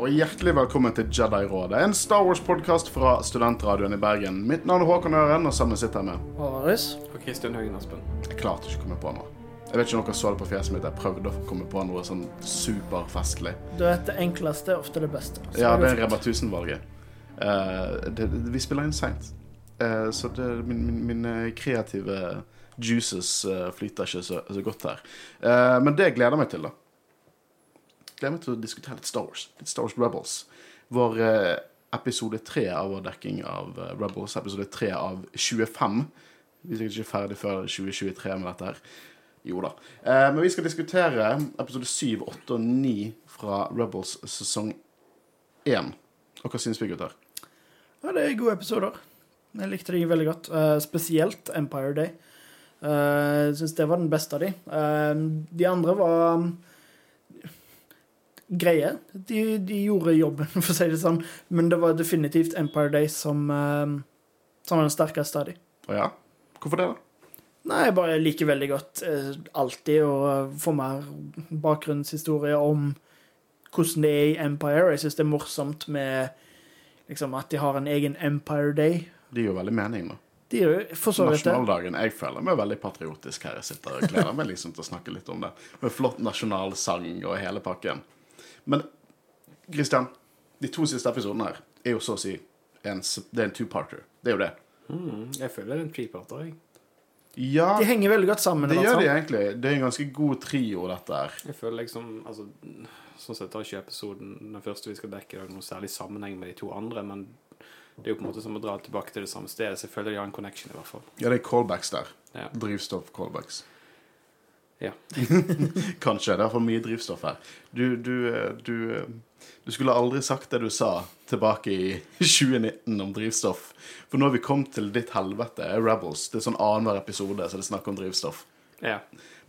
Og 0.00 0.08
hjertelig 0.08 0.54
velkommen 0.56 0.94
til 0.96 1.08
Jedi-rådet, 1.12 1.76
en 1.84 1.92
Star 1.96 2.22
Wars-podkast 2.24 2.88
fra 2.94 3.18
Studentradioen 3.26 3.92
i 3.92 3.98
Bergen. 4.00 4.38
Mitt 4.48 4.64
navn 4.68 4.84
er 4.84 4.88
Håkon 4.88 5.16
Øren, 5.18 5.48
og 5.50 5.52
sammen 5.54 5.76
sitter 5.76 6.00
jeg 6.00 6.08
med 6.08 6.38
Håvaris. 6.38 6.86
Og 7.10 7.18
Kristian 7.24 7.58
Høgen 7.58 7.76
Aspen. 7.76 8.00
Jeg 8.30 8.38
klarte 8.40 8.70
ikke 8.70 8.80
å 8.80 8.84
komme 8.86 8.96
på 9.02 9.12
noe. 9.18 9.26
Jeg 9.70 9.78
vet 9.78 9.90
ikke 9.90 9.98
om 10.00 10.06
dere 10.06 10.16
så 10.18 10.32
det 10.32 10.40
på 10.40 10.48
fjeset 10.50 10.74
mitt, 10.74 10.86
jeg 10.88 10.98
prøvde 10.98 11.30
å 11.30 11.42
komme 11.46 11.66
på 11.70 11.82
noe 11.86 12.04
sånn 12.06 12.22
superfestlig. 12.42 13.52
Du 13.78 13.84
vet, 13.84 14.06
det 14.08 14.16
enkleste 14.24 14.72
er 14.74 14.80
ofte 14.80 15.02
det 15.04 15.10
beste. 15.12 15.44
Så 15.52 15.60
Ja, 15.66 15.76
det 15.76 15.92
er. 15.92 16.00
Rema 16.00 16.16
1000-valget. 16.18 16.80
Eh, 17.40 18.10
det- 18.10 18.30
det- 18.32 18.52
vi 18.52 18.58
spiller 18.58 18.84
inn 18.84 18.92
seint, 18.92 19.32
Eh, 19.80 20.10
så 20.10 20.28
det, 20.28 20.44
min, 20.66 20.84
min, 20.86 21.06
mine 21.06 21.52
kreative 21.56 22.42
juices 22.78 23.44
eh, 23.46 23.70
flyter 23.70 24.04
ikke 24.04 24.22
så, 24.22 24.42
så 24.52 24.62
godt 24.62 24.82
her. 24.82 25.00
Eh, 25.42 25.80
men 25.80 25.94
det 25.96 26.14
gleder 26.14 26.30
jeg 26.36 26.38
meg 26.38 26.50
til, 26.50 26.62
da. 26.62 26.70
Gleder 28.20 28.34
meg 28.34 28.42
til 28.44 28.52
å 28.52 28.60
diskutere 28.60 28.98
litt 28.98 29.08
Star 29.08 29.24
Wars. 29.24 29.46
Litt 29.56 29.70
Star 29.70 29.86
Wars 29.86 29.96
Rebels. 29.96 30.32
Vår 30.92 31.20
eh, 31.24 31.54
episode 31.96 32.40
tre 32.44 32.66
av 32.76 32.90
vår 32.92 33.06
dekking 33.06 33.38
av 33.48 33.78
eh, 33.80 33.94
Rebels. 33.96 34.36
Episode 34.36 34.66
tre 34.68 34.90
av 34.92 35.22
25. 35.32 36.02
Vi 36.60 36.74
er 36.76 36.82
sikkert 36.82 36.98
ikke 36.98 37.12
ferdig 37.14 37.38
før 37.40 37.64
2023 37.64 38.36
med 38.36 38.50
dette 38.50 38.68
her. 38.68 38.82
Jo 39.48 39.64
da. 39.64 39.72
Eh, 40.04 40.26
men 40.34 40.42
vi 40.44 40.52
skal 40.52 40.68
diskutere 40.68 41.30
episode 41.62 41.88
7, 41.88 42.20
8 42.28 42.58
og 42.58 42.66
9 42.68 42.94
fra 43.38 43.62
Rebels 43.72 44.18
sesong 44.28 44.74
1. 45.64 45.92
Og 46.44 46.52
hva 46.52 46.60
syns 46.60 46.80
vi, 46.82 46.92
gutter? 46.92 47.16
Ja, 48.04 48.12
det 48.12 48.26
er 48.26 48.36
gode 48.36 48.58
episoder. 48.58 49.00
Jeg 49.56 49.72
likte 49.72 49.96
de 49.96 50.04
veldig 50.08 50.26
godt. 50.28 50.50
Uh, 50.52 50.76
spesielt 50.84 51.48
Empire 51.56 51.96
Day. 51.96 52.12
Uh, 52.84 53.48
jeg 53.48 53.56
syns 53.62 53.74
det 53.80 53.88
var 53.88 54.00
den 54.00 54.12
beste 54.12 54.36
av 54.36 54.44
de. 54.44 54.52
Uh, 54.68 55.24
de 55.56 55.66
andre 55.68 55.96
var 55.98 56.44
greie. 58.50 58.94
De, 59.12 59.58
de 59.58 59.82
gjorde 59.84 60.16
jobben, 60.18 60.48
for 60.54 60.72
å 60.72 60.76
si 60.76 60.88
det 60.90 61.00
sånn. 61.02 61.22
Men 61.48 61.70
det 61.72 61.80
var 61.82 61.98
definitivt 61.98 62.56
Empire 62.58 62.92
Day 62.94 63.10
som, 63.12 63.46
eh, 63.54 64.00
som 64.66 64.80
var 64.80 64.88
den 64.88 64.96
sterkeste 64.96 65.42
av 65.42 65.50
de. 65.50 65.56
Ja? 65.90 66.10
Hvorfor 66.60 66.80
det, 66.80 66.90
da? 66.92 67.06
Nei, 67.70 67.82
jeg 67.86 67.96
bare 67.98 68.16
liker 68.20 68.48
veldig 68.48 68.68
godt 68.70 69.02
eh, 69.04 69.32
alltid 69.60 70.04
å 70.06 70.14
få 70.58 70.72
mer 70.76 71.04
bakgrunnshistorie 71.50 72.56
om 72.56 72.94
hvordan 73.70 74.06
det 74.06 74.12
er 74.16 74.28
i 74.30 74.38
Empire. 74.46 74.88
Jeg 74.94 75.04
syns 75.04 75.18
det 75.18 75.26
er 75.26 75.30
morsomt 75.30 75.86
med 75.92 76.32
liksom, 77.10 77.36
at 77.38 77.52
de 77.52 77.60
har 77.60 77.76
en 77.78 77.90
egen 77.90 78.16
Empire 78.16 78.72
Day. 78.76 79.04
Det 79.30 79.44
gir 79.44 79.52
jo 79.52 79.58
veldig 79.60 79.76
mening, 79.76 80.08
da. 80.10 80.16
De 80.50 80.62
jo 80.64 80.70
for. 80.98 81.14
Nasjonaldagen. 81.30 81.94
Jeg 81.94 82.14
føler 82.18 82.42
meg 82.42 82.56
veldig 82.58 82.80
patriotisk 82.82 83.44
her 83.46 83.60
jeg 83.60 83.68
sitter 83.68 84.00
og 84.00 84.08
gleder 84.10 84.32
meg 84.34 84.48
liksom 84.48 84.72
til 84.74 84.82
å 84.82 84.88
snakke 84.88 85.12
litt 85.14 85.28
om 85.30 85.44
det. 85.44 85.52
Med 85.84 85.94
flott 85.94 86.18
nasjonalsang 86.24 87.12
og 87.20 87.36
hele 87.38 87.62
pakken. 87.62 88.02
Men 88.64 88.82
Christian, 89.70 90.08
de 90.60 90.68
to 90.68 90.86
siste 90.88 91.08
episodene 91.08 91.50
her 91.50 91.60
er 91.84 91.94
jo 91.96 92.02
så 92.04 92.16
å 92.16 92.20
si 92.20 92.34
en, 92.82 93.00
det 93.00 93.40
er 93.40 93.46
en 93.48 93.54
two-parter. 93.56 94.02
Det 94.20 94.32
er 94.32 94.36
jo 94.36 94.42
det. 94.42 94.50
Mm, 94.90 95.26
jeg 95.38 95.52
føler 95.54 95.70
det 95.70 95.76
er 95.78 95.84
en 95.84 95.94
treparter, 95.94 96.44
jeg. 96.48 96.56
Ja, 97.54 97.76
De 97.78 97.86
henger 97.86 98.10
veldig 98.10 98.26
godt 98.32 98.42
sammen. 98.42 98.68
det 98.68 98.80
gjør 98.82 98.98
de 98.98 99.06
egentlig. 99.06 99.42
Det 99.62 99.70
er 99.70 99.76
en 99.76 99.84
ganske 99.86 100.06
god 100.12 100.40
trio, 100.42 100.88
dette 100.90 101.14
her. 101.14 101.36
Jeg 101.46 101.54
føler 101.60 101.84
liksom 101.84 102.08
altså, 102.26 102.48
Sånn 103.20 103.36
sett 103.36 103.52
har 103.52 103.62
ikke 103.66 103.82
episoden 103.84 104.30
den 104.54 104.62
første 104.64 104.88
vi 104.88 104.96
skal 104.96 105.12
dekke, 105.12 105.42
noe 105.52 105.62
særlig 105.62 105.90
sammenheng 105.92 106.38
med 106.40 106.48
de 106.48 106.54
to 106.56 106.70
andre, 106.72 107.02
men 107.04 107.26
det 108.00 108.06
er 108.06 108.14
jo 108.14 108.16
på 108.16 108.24
en 108.24 108.28
måte 108.30 108.40
som 108.40 108.56
å 108.56 108.62
dra 108.64 108.78
tilbake 108.80 109.12
til 109.12 109.26
det 109.26 109.28
samme 109.28 109.50
stedet, 109.52 109.76
så 109.76 109.84
jeg 109.84 109.92
føler 109.92 110.14
de 110.14 110.16
har 110.22 110.24
en 110.24 110.32
connection, 110.32 110.72
i 110.72 110.76
hvert 110.78 110.88
fall. 110.88 111.02
Ja, 111.20 111.28
det 111.28 111.36
er 111.36 111.44
callbacks 111.44 111.92
der. 111.92 112.08
Ja. 112.32 112.46
Drivstoff-callbacks. 112.56 113.60
Ja. 114.80 114.92
Kanskje. 116.04 116.36
Det 116.36 116.44
er 116.46 116.52
for 116.52 116.64
mye 116.64 116.80
drivstoff 116.84 117.22
her. 117.26 117.36
Du, 117.76 117.96
du, 118.00 118.14
du, 118.64 118.76
du 119.66 119.72
skulle 119.74 119.92
aldri 119.92 120.22
sagt 120.24 120.50
det 120.54 120.62
du 120.64 120.70
sa 120.72 121.02
tilbake 121.30 121.70
i 121.74 121.90
2019 122.18 123.00
om 123.04 123.12
drivstoff. 123.16 123.70
For 124.08 124.18
nå 124.20 124.28
har 124.30 124.34
vi 124.36 124.42
kommet 124.44 124.72
til 124.76 124.88
ditt 124.94 125.12
helvete, 125.14 125.68
Rebels. 125.80 126.28
Det 126.32 126.40
er 126.40 126.46
sånn 126.48 126.58
annenhver 126.60 127.00
episode 127.02 127.44
så 127.48 127.60
det 127.60 127.64
er 127.66 127.70
snakk 127.72 127.88
om 127.92 127.98
drivstoff. 128.00 128.44
ja. 128.80 128.98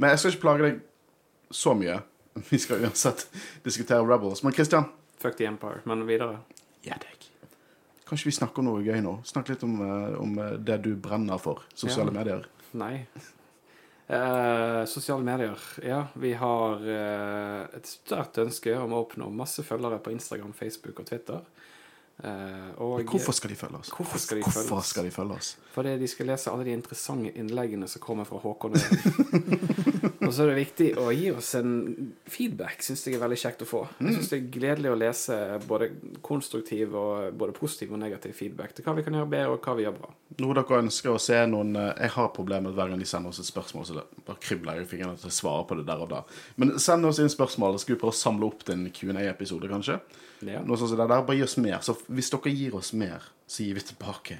Men 0.01 0.09
jeg 0.15 0.19
skal 0.19 0.31
ikke 0.33 0.41
plage 0.41 0.63
deg 0.65 0.77
så 1.53 1.75
mye. 1.77 1.99
Vi 2.49 2.57
skal 2.63 2.79
uansett 2.87 3.27
diskutere 3.63 4.01
Rebels. 4.07 4.39
Men 4.43 4.53
Christian 4.55 4.87
Fuck 5.21 5.35
the 5.37 5.45
Empire. 5.45 5.83
Men 5.85 6.01
videre. 6.07 6.39
Ja, 6.87 6.95
deg. 6.97 7.27
Kanskje 8.09 8.31
vi 8.31 8.33
snakker 8.35 8.63
om 8.63 8.71
noe 8.71 8.81
gøy 8.83 8.97
nå? 9.05 9.11
Snakk 9.29 9.51
litt 9.53 9.61
om, 9.67 9.75
eh, 9.85 10.15
om 10.19 10.33
eh, 10.41 10.55
det 10.57 10.79
du 10.87 10.89
brenner 10.99 11.37
for. 11.39 11.61
Sosiale 11.77 12.09
Ja. 12.09 12.15
medier. 12.17 12.47
Nei. 12.81 13.05
Eh, 14.11 14.85
sosiale 14.85 15.23
medier. 15.23 15.57
Ja, 15.83 16.07
vi 16.13 16.33
har 16.33 16.81
eh, 16.83 17.61
et 17.77 17.87
sterkt 17.87 18.41
ønske 18.43 18.73
om 18.75 18.91
å 18.91 19.05
oppnå 19.05 19.29
masse 19.31 19.63
følgere 19.63 20.01
på 20.03 20.11
Instagram, 20.11 20.51
Facebook 20.57 20.99
og 20.99 21.07
Twitter. 21.07 21.39
Eh, 22.23 22.81
og 22.81 23.01
Hvorfor 23.09 23.33
skal 23.33 23.49
de 23.49 23.55
følge 23.55 23.79
oss? 23.79 23.89
Hvorfor 23.89 24.19
skal 24.21 24.37
de 24.37 24.43
følge 24.45 24.75
oss? 24.77 24.89
skal 24.93 25.05
de 25.07 25.11
følge 25.11 25.33
oss? 25.33 25.57
Fordi 25.73 25.95
de 25.97 26.07
skal 26.07 26.27
lese 26.29 26.51
alle 26.51 26.67
de 26.67 26.75
interessante 26.75 27.31
innleggene 27.39 27.87
som 27.89 28.01
kommer 28.03 28.27
fra 28.29 28.37
Håkon. 28.43 28.75
Og 30.21 30.33
så 30.35 30.43
er 30.43 30.51
det 30.51 30.57
viktig 30.59 30.89
å 31.01 31.07
gi 31.15 31.31
oss 31.33 31.53
en 31.57 31.73
feedback, 32.29 32.85
syns 32.85 33.07
jeg 33.07 33.17
er 33.17 33.23
veldig 33.23 33.39
kjekt 33.41 33.65
å 33.65 33.69
få. 33.69 33.81
Jeg 33.97 34.17
syns 34.19 34.29
det 34.29 34.37
er 34.37 34.51
gledelig 34.53 34.91
å 34.91 34.99
lese 35.01 35.39
både 35.65 35.89
konstruktiv 36.21 36.93
og 36.99 37.33
både 37.41 37.57
positiv 37.57 37.95
og 37.95 38.03
negativ 38.03 38.37
feedback 38.37 38.75
til 38.77 38.85
hva 38.85 38.97
vi 38.99 39.05
kan 39.07 39.17
gjøre 39.17 39.33
bedre, 39.33 39.55
og 39.55 39.65
hva 39.65 39.77
vi 39.79 39.87
gjør 39.87 39.97
bra. 39.97 40.13
Noe 40.41 40.57
dere 40.61 40.81
ønsker 40.85 41.15
å 41.15 41.19
se 41.19 41.37
noen 41.49 41.73
eh, 41.75 41.93
Jeg 42.05 42.13
har 42.19 42.33
problemer 42.35 42.69
med 42.69 42.77
hver 42.77 42.93
gang 42.93 43.01
de 43.01 43.09
sender 43.09 43.33
oss 43.33 43.41
et 43.41 43.49
spørsmål, 43.49 43.87
så 43.87 43.97
det 43.97 44.05
bare 44.27 44.43
kribler 44.43 44.77
jeg 44.77 44.85
i 44.85 44.91
fingrene 44.93 45.17
til 45.17 45.31
å 45.31 45.39
svare 45.41 45.65
på 45.65 45.79
det 45.79 45.89
der 45.89 46.05
og 46.05 46.11
da. 46.13 46.21
Men 46.61 46.77
send 46.77 47.09
oss 47.09 47.19
inn 47.23 47.31
spørsmål, 47.31 47.79
så 47.79 47.85
skal 47.87 47.97
vi 47.97 48.03
prøve 48.03 48.13
å 48.13 48.21
samle 48.21 48.51
opp 48.51 48.67
til 48.67 48.77
en 48.77 48.91
Q&A-episode, 48.93 49.71
kanskje. 49.71 49.97
Ja. 50.45 50.61
Noe 50.65 50.79
sånt 50.79 50.93
som 50.93 50.99
det 50.99 51.07
der. 51.07 51.25
Bare 51.27 51.37
gi 51.37 51.43
oss 51.45 51.57
mer. 51.61 51.81
Så 51.85 51.95
hvis 52.07 52.31
dere 52.33 52.53
gir 52.53 52.77
oss 52.77 52.93
mer, 52.97 53.27
så 53.47 53.65
gir 53.65 53.77
vi 53.77 53.83
tilbake 53.91 54.39